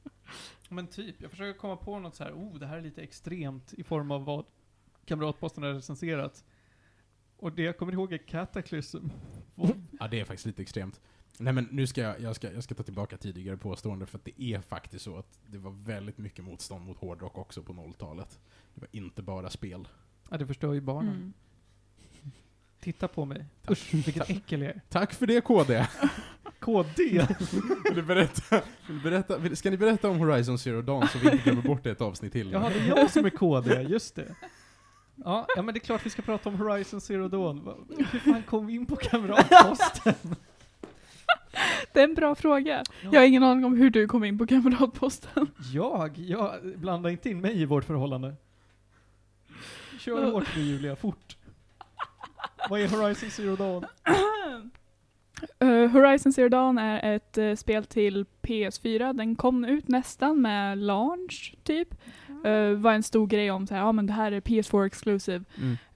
Men 0.68 0.86
typ, 0.86 1.22
jag 1.22 1.30
försöker 1.30 1.58
komma 1.58 1.76
på 1.76 1.98
något 1.98 2.14
så 2.14 2.24
här, 2.24 2.32
oh 2.32 2.58
det 2.58 2.66
här 2.66 2.76
är 2.76 2.82
lite 2.82 3.02
extremt 3.02 3.72
i 3.72 3.84
form 3.84 4.10
av 4.10 4.24
vad 4.24 4.44
Kamratposten 5.04 5.62
har 5.62 5.72
recenserat. 5.72 6.44
Och 7.36 7.52
det 7.52 7.62
jag 7.62 7.78
kommer 7.78 7.92
ihåg 7.92 8.12
är 8.12 8.18
Cataclysm. 8.18 9.08
Ja, 10.00 10.08
det 10.08 10.20
är 10.20 10.24
faktiskt 10.24 10.46
lite 10.46 10.62
extremt. 10.62 11.00
Nej 11.38 11.52
men 11.52 11.68
nu 11.70 11.86
ska 11.86 12.00
jag, 12.00 12.20
jag 12.20 12.36
ska, 12.36 12.52
jag 12.52 12.64
ska 12.64 12.74
ta 12.74 12.82
tillbaka 12.82 13.16
tidigare 13.16 13.56
påstående 13.56 14.06
för 14.06 14.18
att 14.18 14.24
det 14.24 14.42
är 14.42 14.60
faktiskt 14.60 15.04
så 15.04 15.16
att 15.16 15.38
det 15.46 15.58
var 15.58 15.70
väldigt 15.70 16.18
mycket 16.18 16.44
motstånd 16.44 16.86
mot 16.86 16.98
hårdrock 16.98 17.38
också 17.38 17.62
på 17.62 17.72
0-talet. 17.72 18.40
Det 18.74 18.80
var 18.80 18.88
inte 18.92 19.22
bara 19.22 19.50
spel. 19.50 19.88
Ja, 20.30 20.36
det 20.36 20.46
förstör 20.46 20.72
ju 20.72 20.80
barnen. 20.80 21.16
Mm. 21.16 21.32
Titta 22.84 23.08
på 23.08 23.24
mig. 23.24 23.44
Tack. 23.62 23.70
Usch, 23.70 23.94
vilket 23.94 24.30
äckel 24.30 24.60
jag 24.60 24.70
är. 24.70 24.80
Tack 24.88 25.14
för 25.14 25.26
det 25.26 25.40
KD! 25.40 25.86
KD! 26.60 26.92
Vill 27.84 27.94
du 27.94 28.02
berätta, 28.02 28.62
vill 28.86 28.96
du 28.96 29.02
berätta, 29.02 29.38
vill, 29.38 29.56
ska 29.56 29.70
ni 29.70 29.76
berätta 29.76 30.08
om 30.08 30.18
Horizon 30.18 30.58
Zero 30.58 30.82
Dawn 30.82 31.08
så 31.08 31.18
vi 31.18 31.30
inte 31.30 31.44
glömmer 31.44 31.62
bort 31.62 31.84
det 31.84 31.90
ett 31.90 32.00
avsnitt 32.00 32.32
till? 32.32 32.52
Jaha, 32.52 32.70
det 32.70 32.78
är 32.78 32.88
jag 32.88 33.10
som 33.10 33.24
är 33.24 33.30
KD, 33.30 33.82
just 33.82 34.14
det. 34.14 34.34
Ja, 35.14 35.46
ja, 35.56 35.62
men 35.62 35.74
det 35.74 35.78
är 35.78 35.80
klart 35.80 36.06
vi 36.06 36.10
ska 36.10 36.22
prata 36.22 36.48
om 36.48 36.54
Horizon 36.54 37.00
Zero 37.00 37.28
Dawn. 37.28 37.86
Hur 38.10 38.18
fan 38.18 38.42
kom 38.42 38.66
vi 38.66 38.74
in 38.74 38.86
på 38.86 38.96
Kamratposten? 38.96 40.14
Det 41.92 42.00
är 42.00 42.04
en 42.04 42.14
bra 42.14 42.34
fråga. 42.34 42.82
Ja. 43.02 43.08
Jag 43.12 43.20
har 43.20 43.26
ingen 43.26 43.42
aning 43.42 43.64
om 43.64 43.76
hur 43.76 43.90
du 43.90 44.08
kom 44.08 44.24
in 44.24 44.38
på 44.38 44.46
Kamratposten. 44.46 45.46
Jag? 45.72 46.18
Jag 46.18 46.52
blandar 46.76 47.10
inte 47.10 47.30
in 47.30 47.40
mig 47.40 47.60
i 47.60 47.64
vårt 47.64 47.84
förhållande. 47.84 48.34
Kör 49.98 50.30
hårt 50.32 50.56
nu 50.56 50.62
Julia, 50.62 50.96
fort. 50.96 51.36
Vad 52.70 52.80
är 52.80 52.88
Horizon 52.88 53.30
Zero 53.30 53.56
Dawn? 53.56 53.86
Eh, 55.58 55.90
Horizon 55.90 56.32
Zero 56.32 56.48
Dawn 56.48 56.78
är 56.78 57.14
ett 57.14 57.38
eh, 57.38 57.54
spel 57.54 57.84
till 57.84 58.26
PS4. 58.42 59.12
Den 59.12 59.36
kom 59.36 59.64
ut 59.64 59.88
nästan 59.88 60.42
med 60.42 60.78
launch, 60.78 61.54
typ. 61.62 61.94
Uh, 62.46 62.72
var 62.72 62.92
en 62.92 63.02
stor 63.02 63.26
grej 63.26 63.50
om 63.50 63.66
så 63.66 63.74
här, 63.74 63.80
ja 63.80 63.92
men 63.92 64.06
det 64.06 64.12
här 64.12 64.32
är 64.32 64.40
PS4 64.40 64.86
exclusive. 64.86 65.44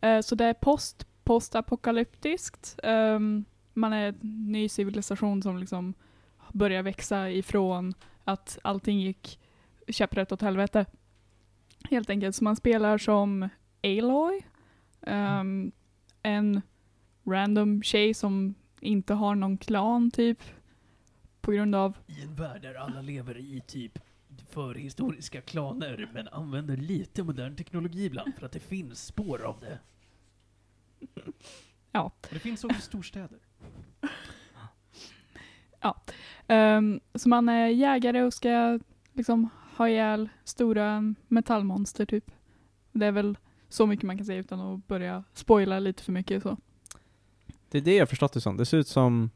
Mm. 0.01 0.23
Så 0.23 0.35
det 0.35 0.45
är 0.45 0.55
post, 0.55 1.07
postapokalyptiskt. 1.25 2.79
Um, 2.83 3.45
man 3.75 3.93
är 3.93 4.09
en 4.09 4.53
ny 4.53 4.69
civilisation 4.69 5.43
som 5.43 5.59
liksom 5.59 5.95
börjar 6.53 6.83
växa 6.83 7.31
ifrån 7.31 7.95
att 8.25 8.59
allting 8.63 9.01
gick 9.01 9.41
käpprätt 9.89 10.33
åt 10.33 10.43
helvete. 10.43 10.87
Helt 11.91 12.11
enkelt. 12.11 12.37
Så 12.37 12.45
man 12.45 12.57
spelar 12.57 12.99
som 12.99 13.49
Aloy. 13.83 14.41
Um, 15.01 15.73
en 16.23 16.63
random 17.25 17.83
tjej 17.83 18.15
som 18.15 18.55
inte 18.81 19.15
har 19.15 19.35
någon 19.35 19.59
klan 19.59 20.11
typ. 20.11 20.43
På 21.41 21.53
grund 21.53 21.75
av 21.75 21.97
I 22.07 22.23
en 22.23 22.35
värld 22.35 22.63
där 22.63 22.75
alla 22.75 23.03
lever 23.03 23.39
i 23.39 23.63
typ 23.67 23.99
förhistoriska 24.51 25.41
klaner 25.41 26.11
men 26.15 26.29
använder 26.29 26.77
lite 26.77 27.23
modern 27.23 27.57
teknologi 27.57 28.05
ibland 28.05 28.35
för 28.35 28.47
att 28.47 28.53
det 28.53 28.61
finns 28.61 29.05
spår 29.07 29.43
av 29.43 29.61
det. 29.61 29.79
Ja. 31.93 32.03
Och 32.03 32.29
det 32.31 32.39
finns 32.39 32.65
också 32.65 32.81
storstäder. 32.81 33.39
Ehm, 36.47 37.01
så 37.15 37.29
man 37.29 37.49
är 37.49 37.67
jägare 37.67 38.23
och 38.23 38.35
ska 38.35 38.79
liksom 39.13 39.49
ha 39.77 39.89
ihjäl 39.89 40.29
stora 40.45 41.15
metallmonster 41.29 42.07
typ. 42.07 42.31
Det 42.93 43.07
är 43.07 43.13
väl 43.13 43.39
så 43.69 43.87
mycket 43.87 44.03
man 44.07 44.17
kan 44.17 44.27
säga 44.27 44.41
utan 44.41 44.61
att 44.61 44.87
börja 44.87 45.25
spoila 45.33 45.79
lite 45.79 46.03
för 46.03 46.13
mycket 46.13 46.43
så. 46.43 46.57
Det 47.71 47.79
är 47.79 47.83
det 47.83 47.95
jag 47.95 48.01
har 48.01 48.07
förstått 48.07 48.33
det 48.33 48.41
som. 48.41 48.57
Det 48.57 48.67
ser 48.67 48.79
ut 48.79 48.89
som, 48.89 49.31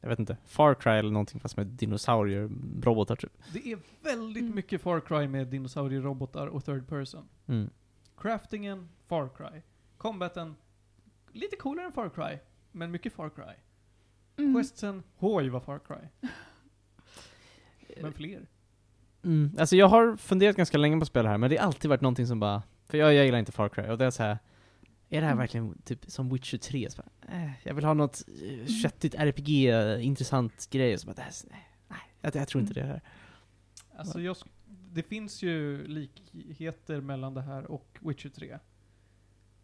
jag 0.00 0.08
vet 0.08 0.18
inte, 0.18 0.36
Far 0.46 0.74
Cry 0.74 0.92
eller 0.92 1.10
någonting 1.10 1.40
fast 1.40 1.56
med 1.56 1.66
dinosaurier, 1.66 2.50
robotar 2.82 3.16
typ. 3.16 3.32
Det 3.52 3.72
är 3.72 3.78
väldigt 4.02 4.42
Mm. 4.42 4.54
mycket 4.54 4.80
Far 4.82 5.00
Cry 5.00 5.28
med 5.28 5.46
dinosaurierobotar 5.48 6.46
och 6.46 6.64
third 6.64 6.88
person. 6.88 7.28
Mm. 7.46 7.70
Craftingen, 8.16 8.88
Far 9.08 9.28
Cry. 9.36 9.62
Combaten, 9.98 10.54
lite 11.32 11.56
coolare 11.56 11.86
än 11.86 11.92
Far 11.92 12.08
Cry, 12.08 12.38
men 12.72 12.90
mycket 12.90 13.12
Far 13.12 13.30
Cry. 13.30 13.54
Mm. 14.36 14.54
Questsen, 14.54 15.02
hoj 15.16 15.48
vad 15.48 15.62
Far 15.62 15.78
Cry. 15.78 16.08
Men 18.02 18.12
fler. 18.12 18.46
Mm. 19.24 19.50
Alltså 19.58 19.76
jag 19.76 19.88
har 19.88 20.16
funderat 20.16 20.56
ganska 20.56 20.78
länge 20.78 20.96
på 20.96 21.02
att 21.02 21.08
spela 21.08 21.28
här, 21.28 21.38
men 21.38 21.50
det 21.50 21.56
har 21.56 21.66
alltid 21.66 21.88
varit 21.88 22.00
någonting 22.00 22.26
som 22.26 22.40
bara, 22.40 22.62
för 22.92 22.98
jag, 22.98 23.14
jag 23.14 23.24
gillar 23.24 23.38
inte 23.38 23.52
Far 23.52 23.68
Cry, 23.68 23.82
och 23.88 23.98
det 23.98 24.04
är 24.04 24.10
så 24.10 24.22
här. 24.22 24.38
Är 25.08 25.20
det 25.20 25.26
här 25.26 25.32
Mm. 25.32 25.38
verkligen 25.38 25.78
typ 25.84 26.04
som 26.10 26.28
Witcher 26.28 26.58
3? 26.58 26.90
Så 26.90 27.02
bara, 27.02 27.36
eh, 27.36 27.50
jag 27.62 27.74
vill 27.74 27.84
ha 27.84 27.94
något 27.94 28.22
eh, 28.42 28.66
köttigt 28.66 29.14
RPG, 29.14 29.68
eh, 29.70 30.06
intressant 30.06 30.70
grej, 30.70 30.94
och 30.94 31.00
så 31.00 31.06
bara, 31.06 31.14
det 31.14 31.22
här, 31.22 31.32
nej, 31.88 31.98
jag, 32.20 32.34
jag 32.36 32.48
tror 32.48 32.60
inte 32.62 32.74
det 32.74 32.82
här. 32.82 33.00
Alltså 33.96 34.20
jag, 34.20 34.36
det 34.92 35.02
finns 35.02 35.42
ju 35.42 35.86
likheter 35.86 37.00
mellan 37.00 37.34
det 37.34 37.42
här 37.42 37.70
och 37.70 37.98
Witcher 38.00 38.28
3. 38.28 38.58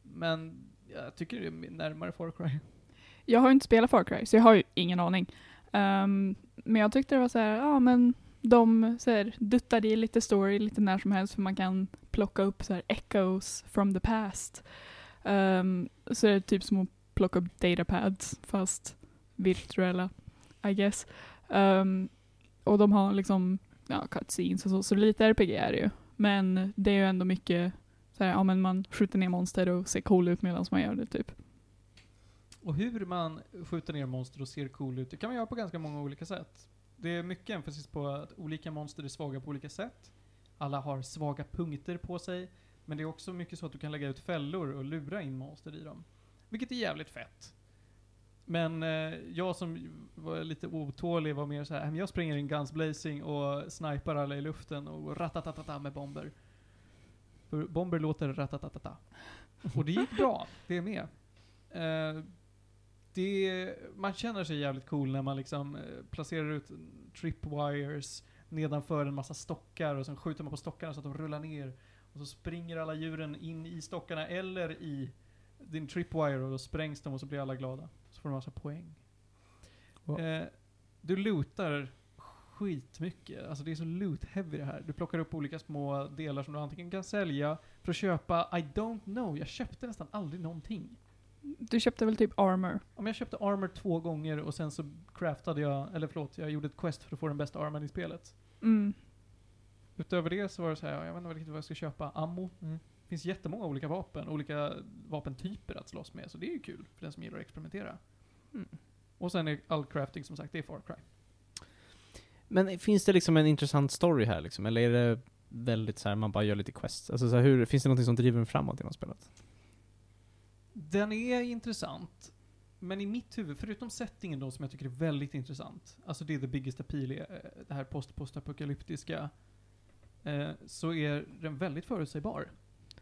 Men 0.03 0.59
jag 0.95 1.17
tycker 1.17 1.41
det 1.41 1.47
är 1.47 1.71
närmare 1.71 2.13
Far 2.13 2.31
Cry. 2.31 2.59
Jag 3.25 3.41
har 3.41 3.49
ju 3.49 3.53
inte 3.53 3.65
spelat 3.65 3.91
Far 3.91 4.05
Cry 4.05 4.27
så 4.27 4.37
jag 4.37 4.43
har 4.43 4.55
ju 4.55 4.63
ingen 4.75 5.01
aning. 5.01 5.27
Ehm, 5.73 6.35
men 6.55 6.83
jag 6.83 6.93
tyckte 6.93 7.15
det 7.15 7.19
var 7.21 7.29
så 7.29 7.39
här, 7.39 7.57
ja 7.57 7.81
men 7.81 8.15
de 8.40 8.97
så 9.00 9.11
här, 9.11 9.35
duttar 9.38 9.87
i 9.87 9.97
lite 9.97 10.21
story 10.21 10.59
lite 10.59 10.80
när 10.80 10.99
som 10.99 11.12
helst 11.12 11.35
för 11.35 11.42
man 11.42 11.57
kan 11.57 11.87
plocka 12.11 12.42
upp 12.42 12.64
så 12.64 12.75
här 12.75 12.83
echoes 12.88 13.64
from 13.68 13.95
the 13.95 14.00
past. 14.00 14.64
Um, 15.25 15.88
så 16.11 16.26
det 16.26 16.33
är 16.33 16.40
typ 16.40 16.64
som 16.64 16.80
att 16.80 16.88
plocka 17.14 17.38
upp 17.38 17.61
datapads 17.61 18.40
fast 18.42 18.97
virtuella, 19.37 20.11
I 20.68 20.75
guess. 20.75 21.07
Um, 21.49 22.09
och 22.64 22.78
de 22.78 22.92
har 22.92 23.12
liksom 23.12 23.59
ja, 23.87 24.07
cutscenes 24.07 24.64
och 24.64 24.71
så, 24.71 24.83
så 24.83 24.95
lite 24.95 25.25
RPG 25.26 25.50
är 25.50 25.73
det 25.73 25.78
ju. 25.78 25.90
Men 26.16 26.73
det 26.76 26.90
är 26.90 26.95
ju 26.95 27.04
ändå 27.04 27.25
mycket 27.25 27.73
så 28.12 28.25
här, 28.25 28.30
ja 28.30 28.42
men 28.42 28.61
man 28.61 28.85
skjuter 28.90 29.18
ner 29.18 29.28
monster 29.28 29.68
och 29.68 29.88
ser 29.88 30.00
cool 30.00 30.28
ut 30.28 30.42
medan 30.42 30.64
man 30.71 30.80
gör 30.80 30.95
det 30.95 31.07
typ. 31.07 31.33
Och 32.62 32.75
hur 32.75 33.04
man 33.07 33.40
skjuter 33.64 33.92
ner 33.92 34.07
monster 34.07 34.40
och 34.40 34.49
ser 34.49 34.68
cool 34.68 34.99
ut, 34.99 35.11
det 35.11 35.16
kan 35.16 35.28
man 35.28 35.35
göra 35.37 35.47
på 35.47 35.54
ganska 35.54 35.78
många 35.78 36.00
olika 36.00 36.26
sätt. 36.26 36.68
Det 37.00 37.09
är 37.09 37.23
mycket 37.23 37.50
emphasis 37.50 37.87
på 37.87 38.09
att 38.09 38.33
olika 38.33 38.71
monster 38.71 39.02
är 39.02 39.09
svaga 39.09 39.40
på 39.40 39.49
olika 39.49 39.69
sätt. 39.69 40.12
Alla 40.59 40.81
har 40.81 41.02
svaga 41.02 41.45
punkter 41.45 41.97
på 41.97 42.19
sig. 42.19 42.50
Men 42.85 42.97
det 42.97 43.02
är 43.02 43.07
också 43.07 43.33
mycket 43.33 43.59
så 43.59 43.67
att 43.67 43.73
du 43.73 43.78
kan 43.78 43.93
lägga 43.93 44.09
ut 44.09 44.19
fällor 44.19 44.73
och 44.73 44.85
lura 44.85 45.23
in 45.23 45.38
monster 45.38 45.75
i 45.75 45.85
dem. 45.85 46.05
Vilket 46.49 46.73
är 46.73 46.76
jävligt 46.76 47.11
fett. 47.11 47.55
Men 48.45 48.83
eh, 48.83 49.14
jag 49.28 49.57
som 49.57 49.88
var 50.14 50.45
lite 50.45 50.67
otålig 50.67 51.35
var 51.35 51.47
mer 51.47 51.64
så 51.64 51.75
här, 51.75 51.87
äh, 51.87 51.99
jag 51.99 52.09
springer 52.09 52.37
in 52.37 52.49
guns 52.49 52.73
blazing 52.73 53.23
och 53.23 53.73
snipar 53.73 54.17
alla 54.17 54.37
i 54.37 54.40
luften 54.40 54.88
och 54.88 55.17
ratatatata 55.17 55.78
med 55.78 55.93
bomber. 55.93 56.33
För 57.49 57.67
bomber 57.67 57.99
låter 57.99 58.33
ratatatata. 58.33 58.97
Och 59.76 59.85
det 59.85 59.93
gick 59.93 60.17
bra, 60.17 60.47
det 60.67 60.76
är 60.76 60.83
med. 60.83 61.09
Eh, 61.71 62.25
det, 63.15 63.75
man 63.97 64.12
känner 64.12 64.45
sig 64.45 64.59
jävligt 64.59 64.87
cool 64.87 65.12
när 65.12 65.23
man 65.23 65.37
liksom 65.37 65.77
eh, 65.77 65.83
placerar 66.11 66.50
ut 66.50 66.71
tripwires 67.21 68.25
nedanför 68.49 69.07
en 69.07 69.15
massa 69.15 69.35
stockar 69.35 69.95
och 69.95 70.07
sen 70.07 70.17
skjuter 70.17 70.45
man 70.45 70.50
på 70.50 70.57
stockarna 70.57 70.95
så 70.95 71.00
att 71.00 71.05
de 71.05 71.15
rullar 71.15 71.41
ner. 71.41 71.73
Och 72.12 72.19
så 72.19 72.27
springer 72.27 72.77
alla 72.77 72.95
djuren 72.95 73.37
in 73.37 73.67
i 73.67 73.83
stockarna 73.83 74.27
eller 74.27 74.83
i 74.83 75.11
din 75.59 75.88
tripwire 75.88 76.38
och 76.38 76.50
då 76.50 76.59
sprängs 76.59 77.00
de 77.00 77.12
och 77.12 77.21
så 77.21 77.27
blir 77.27 77.38
alla 77.38 77.55
glada. 77.55 77.88
Så 78.11 78.21
får 78.21 78.29
du 78.29 78.35
massa 78.35 78.50
poäng. 78.50 78.95
Ja. 80.05 80.21
Eh, 80.21 80.47
du 81.00 81.17
lootar 81.17 81.93
skitmycket. 82.59 83.47
Alltså 83.47 83.65
det 83.65 83.71
är 83.71 83.75
så 83.75 83.85
loot-heavy 83.85 84.59
det 84.59 84.65
här. 84.65 84.83
Du 84.87 84.93
plockar 84.93 85.19
upp 85.19 85.35
olika 85.35 85.59
små 85.59 86.05
delar 86.05 86.43
som 86.43 86.55
du 86.55 86.61
antingen 86.61 86.91
kan 86.91 87.05
sälja 87.05 87.59
för 87.83 87.93
att 87.93 87.97
köpa, 87.97 88.49
I 88.53 88.62
don't 88.75 89.05
know, 89.05 89.38
jag 89.38 89.49
köpte 89.49 89.87
nästan 89.87 90.07
aldrig 90.11 90.41
någonting. 90.41 90.97
Du 91.42 91.80
köpte 91.80 92.04
väl 92.04 92.16
typ 92.16 92.38
armor? 92.38 92.80
Om 92.95 93.07
jag 93.07 93.16
köpte 93.16 93.37
armor 93.37 93.68
två 93.68 94.00
gånger 94.00 94.38
och 94.38 94.54
sen 94.54 94.71
så 94.71 94.90
craftade 95.14 95.61
jag, 95.61 95.95
eller 95.95 96.07
förlåt, 96.07 96.38
jag 96.38 96.50
gjorde 96.50 96.66
ett 96.66 96.76
quest 96.76 97.02
för 97.02 97.16
att 97.16 97.21
få 97.21 97.28
den 97.28 97.37
bästa 97.37 97.59
armorn 97.59 97.83
i 97.83 97.88
spelet. 97.88 98.35
Mm. 98.62 98.95
Utöver 99.97 100.30
det 100.30 100.49
så 100.49 100.62
var 100.62 100.71
det 100.71 100.76
så 100.76 100.87
här, 100.87 101.04
jag 101.04 101.14
vet 101.14 101.23
inte 101.23 101.35
riktigt 101.35 101.49
vad 101.49 101.57
jag 101.57 101.64
ska 101.64 101.75
köpa. 101.75 102.11
Ammo. 102.14 102.50
Mm. 102.61 102.78
Det 103.02 103.09
finns 103.09 103.25
jättemånga 103.25 103.64
olika 103.64 103.88
vapen, 103.88 104.28
olika 104.28 104.73
vapentyper 105.09 105.75
att 105.75 105.88
slåss 105.88 106.14
med, 106.14 106.30
så 106.30 106.38
det 106.38 106.47
är 106.47 106.52
ju 106.52 106.59
kul 106.59 106.87
för 106.95 107.02
den 107.04 107.12
som 107.12 107.23
gillar 107.23 107.37
att 107.37 107.42
experimentera. 107.42 107.99
Mm. 108.54 108.68
Och 109.18 109.33
sen 109.33 109.49
är 109.49 109.61
all 109.66 109.85
crafting 109.85 110.25
som 110.25 110.37
sagt, 110.37 110.52
det 110.52 110.59
är 110.59 110.62
Far 110.62 110.80
Cry. 110.87 110.97
Men 112.49 112.78
finns 112.78 113.04
det 113.04 113.12
liksom 113.12 113.37
en 113.37 113.47
intressant 113.47 113.92
story 113.92 114.25
här 114.25 114.40
liksom? 114.40 114.66
Eller 114.66 114.80
är 114.80 114.90
det 114.90 115.21
väldigt 115.49 115.99
så 115.99 116.09
här, 116.09 116.16
man 116.16 116.33
bara 116.33 116.45
gör 116.45 116.54
lite 116.54 116.73
quests? 116.73 117.11
Alltså 117.11 117.30
så 117.30 117.37
här, 117.37 117.42
hur, 117.42 117.64
finns 117.64 117.83
det 117.83 117.88
något 117.88 118.04
som 118.04 118.16
driver 118.16 118.40
en 118.40 118.47
framåt 118.47 118.80
i 118.80 118.85
något 118.85 118.95
spelet? 118.95 119.30
Den 120.81 121.13
är 121.13 121.41
intressant, 121.41 122.33
men 122.79 123.01
i 123.01 123.07
mitt 123.07 123.39
huvud, 123.39 123.59
förutom 123.59 123.91
settingen 123.91 124.41
då 124.41 124.51
som 124.51 124.63
jag 124.63 124.71
tycker 124.71 124.85
är 124.85 124.91
väldigt 124.91 125.35
intressant, 125.35 125.99
alltså 126.07 126.25
det 126.25 126.35
är 126.35 126.39
the 126.39 126.47
biggest 126.47 126.81
appeal, 126.81 127.11
eh, 127.11 127.19
det 127.69 127.75
här 127.75 127.85
post 127.85 128.17
postapokalyptiska, 128.17 129.31
eh, 130.23 130.49
så 130.67 130.95
är 130.95 131.25
den 131.41 131.57
väldigt 131.59 131.85
förutsägbar. 131.85 132.51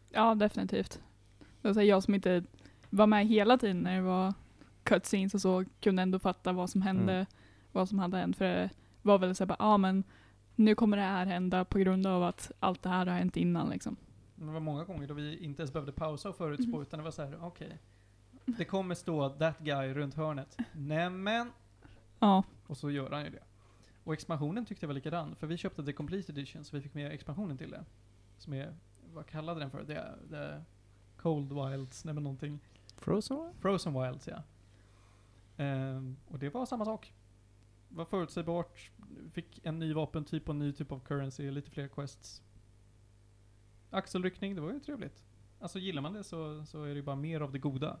Ja, 0.09 0.35
definitivt. 0.35 1.01
Jag 1.61 2.03
som 2.03 2.15
inte 2.15 2.43
var 2.89 3.07
med 3.07 3.27
hela 3.27 3.57
tiden 3.57 3.77
när 3.79 3.95
det 3.95 4.01
var 4.01 4.33
cutscenes 4.83 5.33
och 5.33 5.41
så, 5.41 5.65
kunde 5.81 6.01
ändå 6.01 6.19
fatta 6.19 6.51
vad 6.51 6.69
som 6.69 6.81
hände, 6.81 7.13
Mm. 7.13 7.25
vad 7.71 7.89
som 7.89 7.99
hade 7.99 8.17
hänt. 8.17 8.37
För 8.37 8.45
det 8.45 8.69
var 9.01 9.17
väl 9.17 9.35
såhär, 9.35 9.55
ja 9.59 9.65
ah, 9.65 9.77
men 9.77 10.03
nu 10.55 10.75
kommer 10.75 10.97
det 10.97 11.03
här 11.03 11.25
hända 11.25 11.65
på 11.65 11.79
grund 11.79 12.07
av 12.07 12.23
att 12.23 12.51
allt 12.59 12.83
det 12.83 12.89
här 12.89 13.05
har 13.05 13.17
hänt 13.17 13.37
innan 13.37 13.69
liksom. 13.69 13.95
Det 14.39 14.45
var 14.45 14.59
många 14.59 14.83
gånger 14.83 15.07
då 15.07 15.13
vi 15.13 15.37
inte 15.37 15.61
ens 15.61 15.73
behövde 15.73 15.91
pausa 15.91 16.29
och 16.29 16.35
förutspå, 16.35 16.71
Mhm. 16.71 16.81
utan 16.81 16.97
det 16.99 17.03
var 17.03 17.11
så 17.11 17.23
här: 17.23 17.37
okej. 17.45 17.79
Det 18.45 18.65
kommer 18.65 18.95
stå 18.95 19.29
'that 19.29 19.57
guy' 19.59 19.93
runt 19.93 20.13
hörnet. 20.15 20.57
Nämen! 20.73 21.51
Ja, 22.19 22.43
Och 22.67 22.77
så 22.77 22.91
gör 22.91 23.11
han 23.11 23.23
ju 23.23 23.29
det. 23.29 23.43
Och 24.03 24.13
expansionen 24.13 24.65
tyckte 24.65 24.83
jag 24.83 24.87
var 24.87 24.93
likadan, 24.93 25.35
för 25.35 25.47
vi 25.47 25.57
köpte 25.57 25.83
the 25.85 25.93
complete 25.93 26.31
edition, 26.31 26.63
så 26.65 26.75
vi 26.75 26.81
fick 26.81 26.93
med 26.93 27.11
expansionen 27.11 27.57
till 27.57 27.69
det. 27.71 27.85
Som 28.37 28.53
är, 28.53 28.75
vad 29.13 29.25
kallade 29.25 29.59
den 29.59 29.71
för? 29.71 29.83
The, 29.85 30.01
the 30.29 30.63
Cold 31.17 31.53
Wilds, 31.53 32.05
nej 32.05 32.13
men 32.13 32.23
någonting. 32.23 32.59
Frozen 32.97 33.37
Wild? 33.43 33.55
Frozen 33.61 33.93
Wilds, 34.01 34.27
ja. 34.27 34.43
Ehm, 35.57 36.17
och 36.27 36.39
det 36.39 36.49
var 36.49 36.65
samma 36.65 36.85
sak. 36.85 37.13
Var 37.89 38.05
förutsägbart, 38.05 38.91
fick 39.31 39.59
en 39.65 39.79
ny 39.79 39.93
vapentyp 39.93 40.49
och 40.49 40.55
en 40.55 40.59
ny 40.59 40.73
typ 40.73 40.91
av 40.91 40.99
currency, 40.99 41.51
lite 41.51 41.71
fler 41.71 41.87
quests. 41.87 42.41
Axelryckning, 43.89 44.55
det 44.55 44.61
var 44.61 44.73
ju 44.73 44.79
trevligt. 44.79 45.23
Alltså 45.59 45.79
gillar 45.79 46.01
man 46.01 46.13
det 46.13 46.23
så, 46.23 46.65
så 46.65 46.83
är 46.83 46.89
det 46.89 46.95
ju 46.95 47.01
bara 47.01 47.15
mer 47.15 47.41
av 47.41 47.51
det 47.51 47.59
goda. 47.59 47.99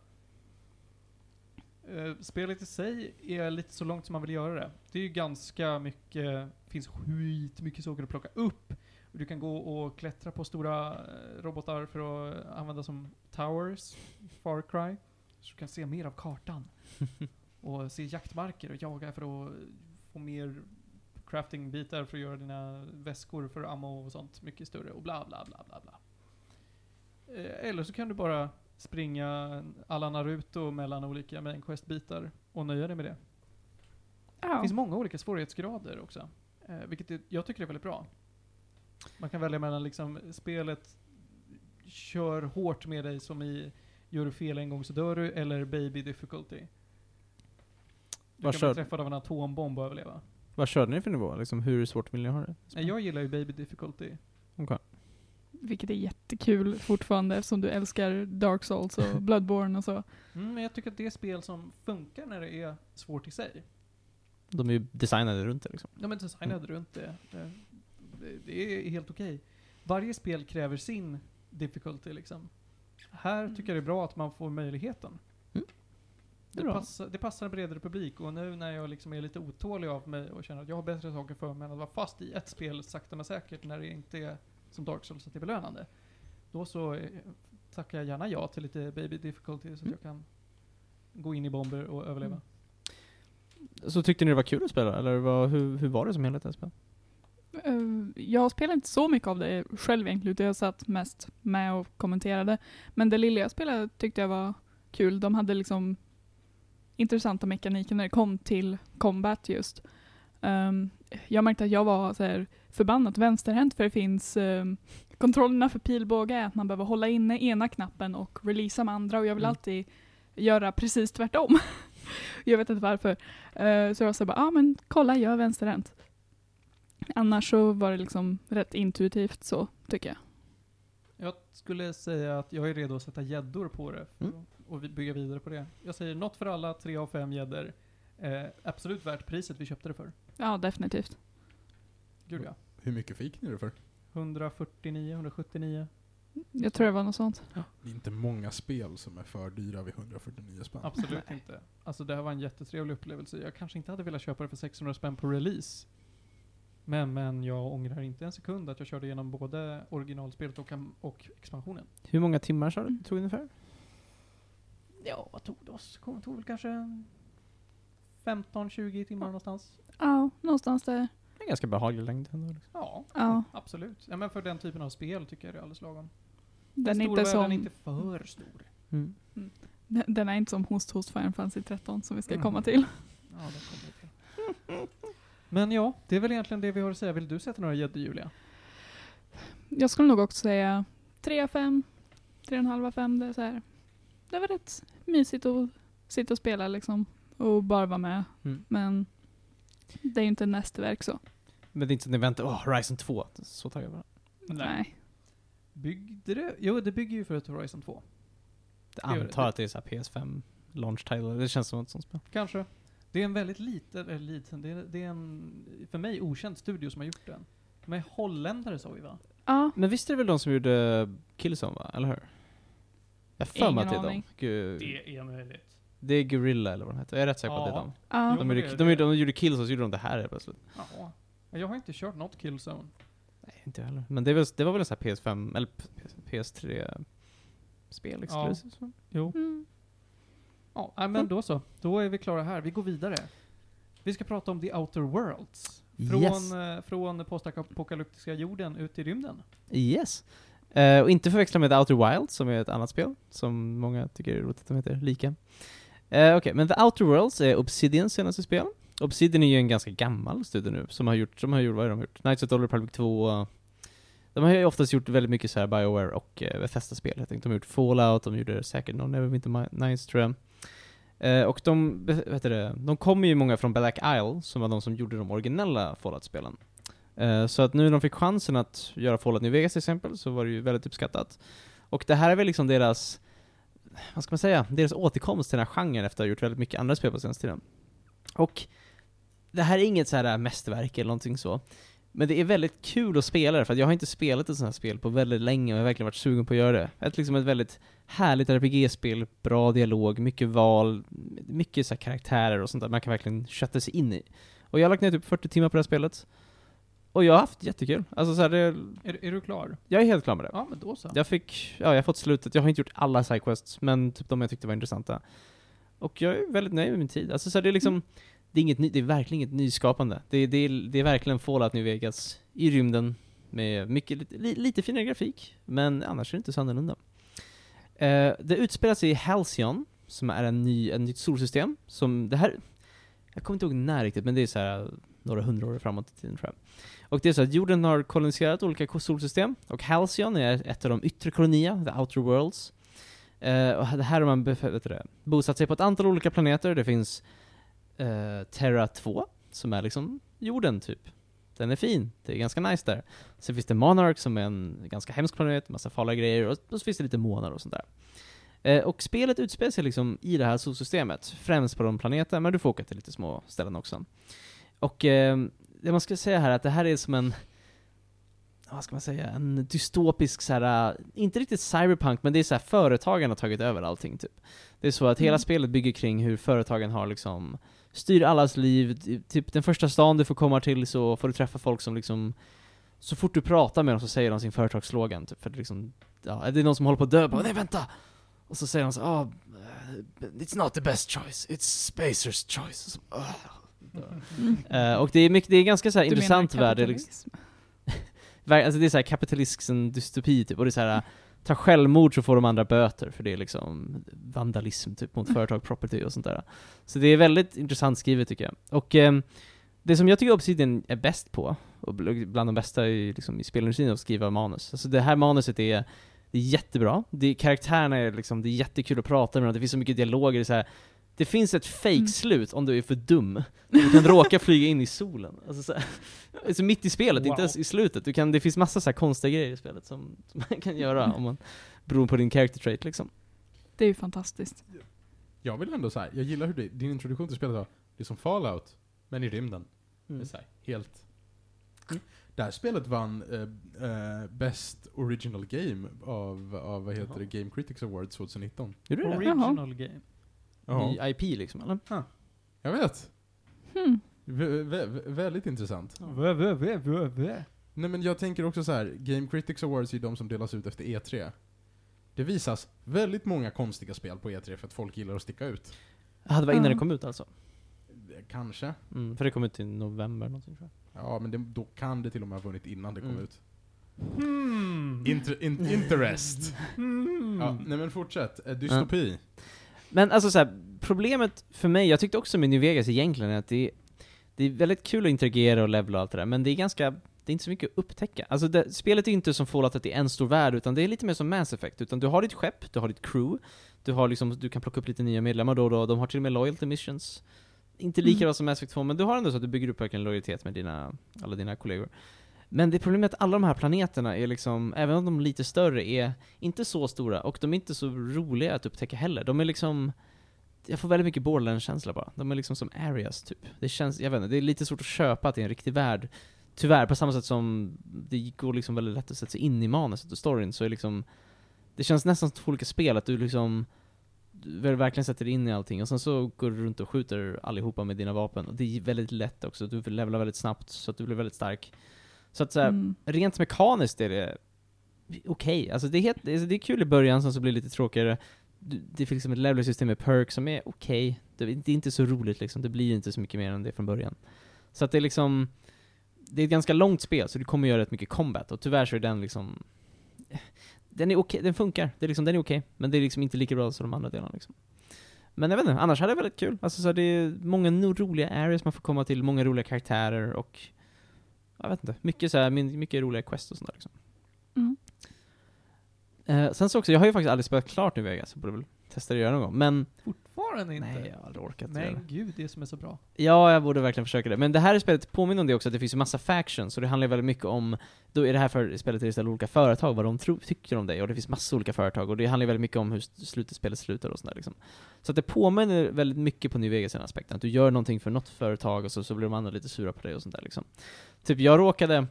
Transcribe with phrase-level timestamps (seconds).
[1.87, 4.71] Eh, spelet i sig är lite så långt som man vill göra det.
[4.91, 8.73] Det är ju ganska mycket, finns skitmycket saker att plocka upp.
[9.11, 13.95] Du kan gå och klättra på stora eh, robotar för att använda som towers,
[14.41, 14.95] Far Cry.
[15.39, 16.69] Så du kan se mer av kartan.
[17.61, 19.53] och se jaktmarker och jaga för att
[20.11, 20.61] få mer
[21.27, 25.45] crafting-bitar för att göra dina väskor för ammo och sånt mycket större och bla bla
[25.45, 25.99] bla bla bla.
[27.35, 32.87] Eh, Eller så kan du bara springa alla Naruto mellan olika main quest-bitar och nöja
[32.87, 33.15] dig med det.
[34.39, 34.61] Det ja.
[34.61, 36.29] finns många olika svårighetsgrader också.
[36.67, 38.05] Eh, vilket är, jag tycker är väldigt bra.
[39.17, 40.97] Man kan välja mellan liksom spelet
[41.85, 43.71] kör hårt med dig som i
[44.09, 46.59] gör du fel en gång så dör du, eller baby difficulty.
[48.37, 50.21] Du Vad kan bli träffad av en atombomb och överleva.
[50.57, 51.35] Vad körde ni för nivå?
[51.35, 52.55] Liksom, hur svårt vill ni ha det?
[52.75, 54.11] Nej, jag gillar ju baby difficulty.
[54.55, 54.77] Okej.
[55.51, 60.03] Vilket är jättekul fortfarande eftersom du älskar Dark Souls och Bloodborne och så.
[60.33, 63.31] Mm, men jag tycker att det är spel som funkar när det är svårt i
[63.31, 63.63] sig.
[64.49, 65.89] De är ju designade runt det liksom.
[65.95, 67.15] De är designade runt det.
[68.45, 69.41] Det, är helt okej.
[69.83, 72.49] Varje spel kräver sin difficulty liksom.
[73.11, 75.19] Här tycker jag det är bra att man får möjligheten.
[76.61, 76.67] Mm.
[76.67, 79.39] Det Det, passar, det passar en bredare publik och nu när jag liksom är lite
[79.39, 81.89] otålig av mig och känner att jag har bättre saker för mig än att vara
[81.89, 84.37] fast i ett spel sakta men säkert när det inte är
[84.69, 85.85] som Dark Souls att det är belönande.
[86.51, 87.09] Då så eh,
[87.75, 90.25] tackar jag gärna ja till lite baby difficulty så att jag kan
[91.13, 92.35] gå in i bomber och överleva.
[92.35, 93.89] Mm.
[93.91, 94.97] Så tyckte ni det var kul att spela?
[94.97, 96.73] Eller vad, hur, hur var det som helhet det spelet?
[97.63, 97.73] Eh,
[98.15, 101.87] Jag spelar inte så mycket av det själv egentligen, utan jag satt mest med och
[101.97, 102.57] kommenterade.
[102.95, 104.53] Men det lilla jag spelade tyckte jag var
[104.91, 105.19] kul.
[105.19, 105.95] De hade liksom
[106.97, 109.81] intressanta mekaniker när det kom till combat just.
[110.41, 110.89] Ehm,
[111.27, 114.77] jag märkte att jag var så här förbannat vänsterhänt för det finns um,
[115.17, 119.19] kontrollerna för pilbåge är att man behöver hålla inne ena knappen och releasa med andra
[119.19, 119.49] och jag vill Mm.
[119.49, 119.85] alltid
[120.35, 121.59] göra precis tvärtom.
[122.43, 123.09] jag vet inte varför.
[123.53, 125.93] Eh, så jag här bara, ja ah, men kolla jag är vänsterhänt.
[127.15, 130.17] Annars så var det liksom rätt intuitivt så, tycker jag.
[131.27, 134.45] Jag skulle säga att jag är redo att sätta gäddor på det för Mm.
[134.69, 135.65] Och vi bygga vidare på det.
[135.83, 137.73] Jag säger något för alla, tre av fem gäddor.
[138.17, 140.11] Eh, absolut värt priset vi köpte det för.
[140.37, 141.17] Ja, definitivt.
[142.27, 142.55] Gud ja.
[142.81, 143.71] Hur mycket fick ni det för?
[144.13, 145.87] 149, 179.
[146.51, 147.43] Jag tror det var något sånt.
[147.53, 150.81] Det är inte många spel som är för dyra vid 149 spänn.
[150.83, 151.59] Absolut inte.
[151.83, 153.37] Alltså det här var en jättetrevlig upplevelse.
[153.37, 155.87] Jag kanske inte hade velat köpa det för 600 spänn på release.
[156.85, 161.29] Men, men jag ångrar inte en sekund att jag körde igenom både originalspelet och, och
[161.37, 161.85] expansionen.
[162.03, 162.97] Hur många timmar sa du?
[163.03, 163.49] Tog ungefär?
[165.09, 165.97] Ja, vad tog det oss?
[165.97, 166.67] Kom, tog väl kanske
[168.23, 169.71] 15-20 timmar någonstans.
[169.99, 171.07] Ja, någonstans där.
[171.37, 172.47] Det är ganska behaglig längd ändå.
[172.47, 172.69] Liksom.
[172.73, 173.43] Ja, Ja.
[173.51, 174.07] absolut.
[174.09, 176.09] Ja, men för den typen av spel tycker jag det är alldeles lagom.
[176.73, 177.51] Den är stor inte som...
[177.51, 178.45] inte för stor.
[178.91, 179.15] Mm.
[179.87, 182.43] Den- Den är inte som Host Host Final Fantasy 13 som vi ska Mm.
[182.43, 182.85] komma till.
[183.31, 184.87] Ja, det kommer till.
[185.49, 187.13] Men ja, det är väl egentligen det vi har att säga.
[187.13, 188.31] Vill du sätta några gäddor Julia?
[189.69, 190.85] Jag skulle nog också säga
[191.21, 191.83] 3 5,
[192.47, 193.19] 3,5 5.
[193.19, 193.61] Det är så här.
[194.29, 195.69] Det var rätt mysigt att
[196.07, 197.05] sitta och spela liksom.
[197.37, 198.23] Och bara vara med.
[198.43, 198.65] Mm.
[198.67, 199.05] Men
[200.01, 201.19] det är ju inte ett mästerverk så.
[201.71, 203.27] Men det är inte så att ni väntar, åh, Horizon 2.
[203.43, 204.03] Så taggad var
[204.47, 204.57] jag.
[204.57, 204.95] Nej.
[205.73, 206.55] Byggde det?
[206.59, 208.03] Jo, det bygger ju för ett Horizon 2.
[208.95, 209.23] Jag gör det.
[209.23, 212.19] antar att det är så här PS5 launch title, det känns som ett sånt spel.
[212.31, 212.65] Kanske.
[213.11, 215.53] Det är en väldigt liten, eller liten, det är, det är en
[215.91, 217.45] för mig okänd studio som har gjort den.
[217.85, 219.17] De är holländare sa vi va?
[219.45, 221.91] Ja, Men visst är det väl de som gjorde Killzone va?
[221.93, 222.19] Eller hur?
[223.37, 224.07] Jag har för mig att det är Ingen de.
[224.09, 224.23] aning.
[224.37, 225.61] Gu- Det är möjligt.
[225.99, 227.17] Det är Gorilla eller vad de heter.
[227.17, 227.81] Jag är rätt säker på att det är Ja.
[227.81, 227.93] de.
[228.17, 228.31] ja.
[228.31, 230.57] Jo, De gjorde, de, gjorde, de gjorde Killzone, så gjorde de det här helt plötsligt.
[230.97, 231.11] Ja.
[231.49, 232.87] Jag har inte kört något Killzone.
[233.41, 234.03] Nej, inte jag heller.
[234.09, 235.67] Men det, är väl, det var väl en sån här PS5, eller
[236.29, 238.49] PS3-spel Ja.
[238.51, 238.91] exclusive?
[239.09, 239.31] Jo.
[239.35, 239.65] Mm.
[240.73, 241.61] Ja, nej, men då så.
[241.81, 242.61] Då är vi klara här.
[242.61, 243.15] Vi går vidare.
[244.03, 245.83] Vi ska prata om The Outer Worlds.
[246.09, 246.51] Från, Yes.
[246.53, 249.43] eh, från postapokalyptiska jorden ut i rymden.
[249.71, 250.23] Yes.
[250.77, 254.07] Uh, och inte förväxla med The Outer Wilds, som är ett annat spel, som många
[254.07, 255.27] tycker är roligt att de heter lika.
[256.15, 258.65] Uh, Okej, men The Outer Worlds är Obsidians senaste spel.
[259.01, 261.85] Obsidian är ju en ganska gammal studio nu, som har gjort, som har gjort, vad
[261.85, 262.17] har de gjort?
[262.21, 263.47] Knights of the Old Republic 2,
[264.33, 267.13] de har ju oftast gjort väldigt mycket så här Bioware och uh, Bethesda-spel.
[267.17, 270.33] Jag tänkte de har gjort Fallout, de gjorde säkert någon Neverwinter Mi- Nights tror jag.
[271.19, 274.67] Eh, och de, vad heter det, de kommer ju många från Black Isle, som var
[274.67, 276.57] de som gjorde de originella Fallout-spelen.
[277.17, 280.17] Eh, så att nu när de fick chansen att göra Fallout New Vegas till exempel,
[280.17, 281.39] så var det ju väldigt uppskattat.
[281.89, 283.19] Och det här är väl liksom deras,
[284.15, 286.59] vad ska man säga, deras återkomst till den här genren efter att ha gjort väldigt
[286.59, 287.61] mycket andra spel på senaste tiden.
[288.35, 288.67] Och
[289.51, 291.61] det här är inget så här äh, mästerverk eller någonting så.
[292.11, 294.57] Men det är väldigt kul att spela det, för att jag har inte spelat ett
[294.57, 296.71] sånt här spel på väldigt länge och jag har verkligen varit sugen på att göra
[296.71, 296.89] det.
[296.99, 301.03] Ett, liksom ett väldigt härligt RPG-spel, bra dialog, mycket val,
[301.47, 304.23] mycket så här karaktärer och sånt där man kan verkligen kötta sig in i.
[304.61, 306.27] Och jag har lagt ner typ 40 timmar på det här spelet.
[307.17, 308.03] Och jag har haft jättekul.
[308.09, 308.57] Alltså så här, det,
[309.03, 309.77] Är, är du klar?
[309.87, 310.49] jag är helt klar med det.
[310.53, 311.11] Ja, men då så.
[311.15, 314.29] Jag fick, ja jag har fått slutet, jag har inte gjort alla sidequests, men typ
[314.29, 315.21] de jag tyckte var intressanta.
[315.99, 317.31] Och jag är väldigt nöjd med min tid.
[317.31, 318.01] Alltså så här, det är liksom,
[318.51, 320.21] det är inget ny, det är verkligen inget nyskapande.
[320.29, 323.15] Det, är- det, är, det är verkligen Fallout New Vegas i rymden
[323.49, 326.95] med mycket, lite, li, lite finare grafik, men annars är det inte så annorlunda.
[327.95, 332.37] Eh, det utspelar sig i Halcyon, som är en ny, ett nytt solsystem, som det
[332.37, 332.59] här,
[333.33, 334.91] jag kommer inte ihåg när riktigt, men det är så här
[335.23, 336.55] några hundra år framåt i tiden tror jag.
[337.09, 340.89] Och det är så att jorden har koloniserat olika solsystem, och Halcyon är ett av
[340.89, 342.73] de yttre kolonierna, the outer worlds.
[343.41, 347.23] Uh, och här har man det, bosatt sig på ett antal olika planeter, det finns
[347.99, 351.09] uh, Terra 2, som är liksom jorden typ.
[351.57, 353.03] Den är fin, det är ganska nice där.
[353.39, 356.79] Sen finns det Monarch som är en ganska hemsk planet, massa farliga grejer, och så
[356.79, 357.85] finns det lite månar och sånt där.
[358.63, 362.53] Eh, och spelet utspelar sig liksom i det här solsystemet, främst på de planeterna, men
[362.53, 364.05] du får åka till lite små ställen också.
[364.79, 365.37] Och eh,
[365.81, 367.33] det man ska säga här är att det här är som en,
[368.69, 372.43] vad ska man säga, en dystopisk så här, äh, inte riktigt cyberpunk, men det är
[372.43, 374.41] så här företagen har tagit över allting typ.
[374.81, 375.39] Det är så att hela Mm.
[375.39, 377.57] spelet bygger kring hur företagen har liksom
[377.91, 381.59] styr allas liv, typ den första stan du får komma till så får du träffa
[381.59, 382.33] folk som liksom
[382.99, 385.93] så fort du pratar med dem så säger de sin företagsslogan typ, för det liksom,
[386.23, 387.85] ja, det är någon som håller på att dö, bara, nej vänta!
[388.47, 389.27] Och så säger de så ah, oh,
[390.19, 392.77] it's not the best choice, it's Spacers choice.
[392.91, 393.23] Så, "Ah."
[394.37, 394.57] Mm.
[394.69, 397.29] Eh, och det är, mycket, det är ganska så intressant värld, liksom, kapitalism?
[398.49, 401.03] Alltså det är såhär kapitalistisk en dystopi typ, och det är såhär
[401.47, 405.63] Ta självmord så får de andra böter för det är liksom vandalism typ mot företag,
[405.63, 406.43] property och sånt där.
[406.85, 408.55] Så det är väldigt intressant skrivet tycker jag.
[408.69, 409.23] Och ehm,
[409.83, 413.39] det som jag tycker Obsidian är bäst på, och bl- bland de bästa i, liksom,
[413.39, 414.73] i spelindustrin, är att skriva manus.
[414.73, 415.83] Alltså det här manuset är,
[416.31, 419.59] det är jättebra, det, karaktärerna är liksom, det är jättekul att prata med dem, det
[419.59, 420.67] finns så mycket dialoger, det, är så här,
[421.17, 423.43] det finns ett fake-slut om du är för dum.
[423.69, 425.35] Du kan råka flyga in i solen.
[425.47, 425.85] Alltså, så här,
[426.47, 427.39] alltså mitt i spelet, inte Wow.
[427.39, 428.05] ens i slutet.
[428.05, 430.77] Du kan, det finns massa så här konstiga grejer i spelet som, som man kan
[430.77, 431.37] göra om man,
[431.85, 433.09] beroende på din character trait liksom.
[433.75, 434.63] Det är ju fantastiskt.
[435.41, 437.65] Jag vill ändå säga, jag gillar hur det, din introduktion till spelet var,
[437.97, 438.75] det är som Fallout,
[439.09, 439.65] men i rymden.
[440.09, 440.19] Mm.
[440.19, 441.03] Det är så här, helt...
[442.35, 443.41] Det här spelet vann eh,
[443.89, 447.19] eh, Best Original Game av, av vad heter Jaha.
[447.31, 448.73] det, Game Critics Awards 2019.
[448.87, 449.17] Gjorde det?
[449.17, 449.99] Original game.
[450.67, 451.79] Ja, Ny IP liksom, eller?
[452.61, 453.11] jag vet.
[453.73, 453.99] Hmm.
[454.25, 455.99] Vä- vä- vä- väldigt intressant.
[456.01, 457.45] Vä, vä, vä, vä, vä.
[457.73, 460.53] Nej men jag tänker också så här, Game Critics Awards är ju de som delas
[460.53, 461.31] ut efter E3.
[462.15, 465.73] Det visas väldigt många konstiga spel på E3 för att folk gillar att sticka ut.
[466.23, 466.69] Ja, det var innan Ja.
[466.69, 467.25] det kom ut alltså?
[468.09, 468.73] Eh, Kanske.
[468.95, 471.03] Mm, för det kom ut i november någonting tror jag.
[471.03, 473.23] Ja, men det, då kan det till och med ha vunnit innan det kom Mm.
[473.23, 473.39] ut.
[474.15, 475.03] Hmm.
[475.05, 476.55] Inter, in, interest.
[476.75, 477.37] Hmm.
[477.41, 478.47] Ja, nej men fortsätt.
[478.47, 479.17] Eh, dystopi.
[479.89, 483.37] Men alltså så här, problemet för mig, jag tyckte också med New Vegas egentligen är
[483.37, 483.71] att det,
[484.35, 486.55] det är väldigt kul att interagera och levla och allt det där, men det är
[486.55, 488.25] ganska, det är inte så mycket att upptäcka.
[488.29, 490.81] Alltså det, spelet är inte som Fallout att det är en stor värld, utan det
[490.81, 493.43] är lite mer som Mass Effect, utan du har ditt skepp, du har ditt crew,
[493.83, 496.07] du har liksom, du kan plocka upp lite nya medlemmar då och då, de har
[496.07, 497.23] till och med loyalty missions.
[497.77, 498.27] Inte lika Mm.
[498.27, 500.03] bra som Mass Effect 2, men du har ändå så att du bygger upp verkligen
[500.03, 501.89] lojalitet med dina, alla dina kollegor.
[502.49, 505.21] Men det problemet är att alla de här planeterna är liksom, även om de är
[505.21, 509.23] lite större, är inte så stora, och de är inte så roliga att upptäcka heller.
[509.23, 509.91] De är liksom,
[510.65, 512.11] jag får väldigt mycket Borderlands-känsla bara.
[512.15, 513.45] De är liksom som areas, typ.
[513.59, 515.49] Det känns, jag vet inte, det är lite svårt att köpa att det är en
[515.49, 516.09] riktig värld.
[516.55, 519.67] Tyvärr, på samma sätt som det går liksom väldigt lätt att sätta sig in i
[519.67, 521.03] manuset och storyn, så är liksom,
[521.75, 523.65] det känns nästan som två olika spel, att du liksom
[524.31, 527.39] du verkligen sätter dig in i allting, och sen så går du runt och skjuter
[527.43, 530.91] allihopa med dina vapen, och det är väldigt lätt också, du levlar väldigt snabbt, så
[530.91, 531.73] att du blir väldigt stark.
[532.37, 532.95] Så att så här, Mm.
[533.05, 534.37] rent mekaniskt är det
[535.25, 535.71] okej.
[535.71, 538.17] Alltså det är, helt, det är kul i början, sen så blir det lite tråkigare.
[538.59, 541.19] Det finns liksom ett level-system med perks som är okej.
[541.37, 543.71] Det, det är inte så roligt liksom, det blir inte så mycket mer än det
[543.71, 544.15] från början.
[544.71, 545.47] Så att det är liksom,
[546.19, 548.85] det är ett ganska långt spel, så du kommer göra rätt mycket combat, och tyvärr
[548.85, 549.63] så är den liksom
[550.89, 553.23] den är okej, den funkar, det är liksom, den är okej, men det är liksom
[553.23, 554.55] inte lika bra som de andra delarna liksom.
[555.35, 556.57] Men jag vet inte, annars hade det väldigt kul.
[556.61, 560.33] Alltså så här, det är många roliga areas man får komma till, många roliga karaktärer
[560.33, 560.59] och
[561.57, 563.91] jag vet inte, mycket så här, mycket roliga quest och sånt där liksom.
[564.55, 564.77] Mm.
[566.25, 568.53] Eh, sen så också, jag har ju faktiskt aldrig spelat klart nu Vegas, jag borde
[568.53, 568.65] väl
[568.97, 570.87] testa det göra någon gång, men Fortfarande inte?
[570.87, 571.91] nej, jag har aldrig orkat göra.
[571.91, 572.97] Men gud, det som är så bra.
[573.15, 574.37] Ja, jag borde verkligen försöka det.
[574.37, 576.81] Men det här spelet påminner om det också, att det finns ju massa factions, och
[576.81, 577.77] det handlar väldigt mycket om,
[578.11, 580.87] då är det här för spelet till istället olika företag, vad de tror, tycker om
[580.87, 583.55] dig, och det finns massa olika företag, och det handlar väldigt mycket om hur slutet
[583.55, 584.53] spelet slutar och sådär liksom.
[585.01, 587.71] Så att det påminner väldigt mycket på New Vegas i den aspekten, att du gör
[587.71, 590.21] någonting för något företag, och så, så blir de andra lite sura på dig och
[590.21, 590.63] sånt där liksom.
[591.23, 592.07] Typ, jag råkade,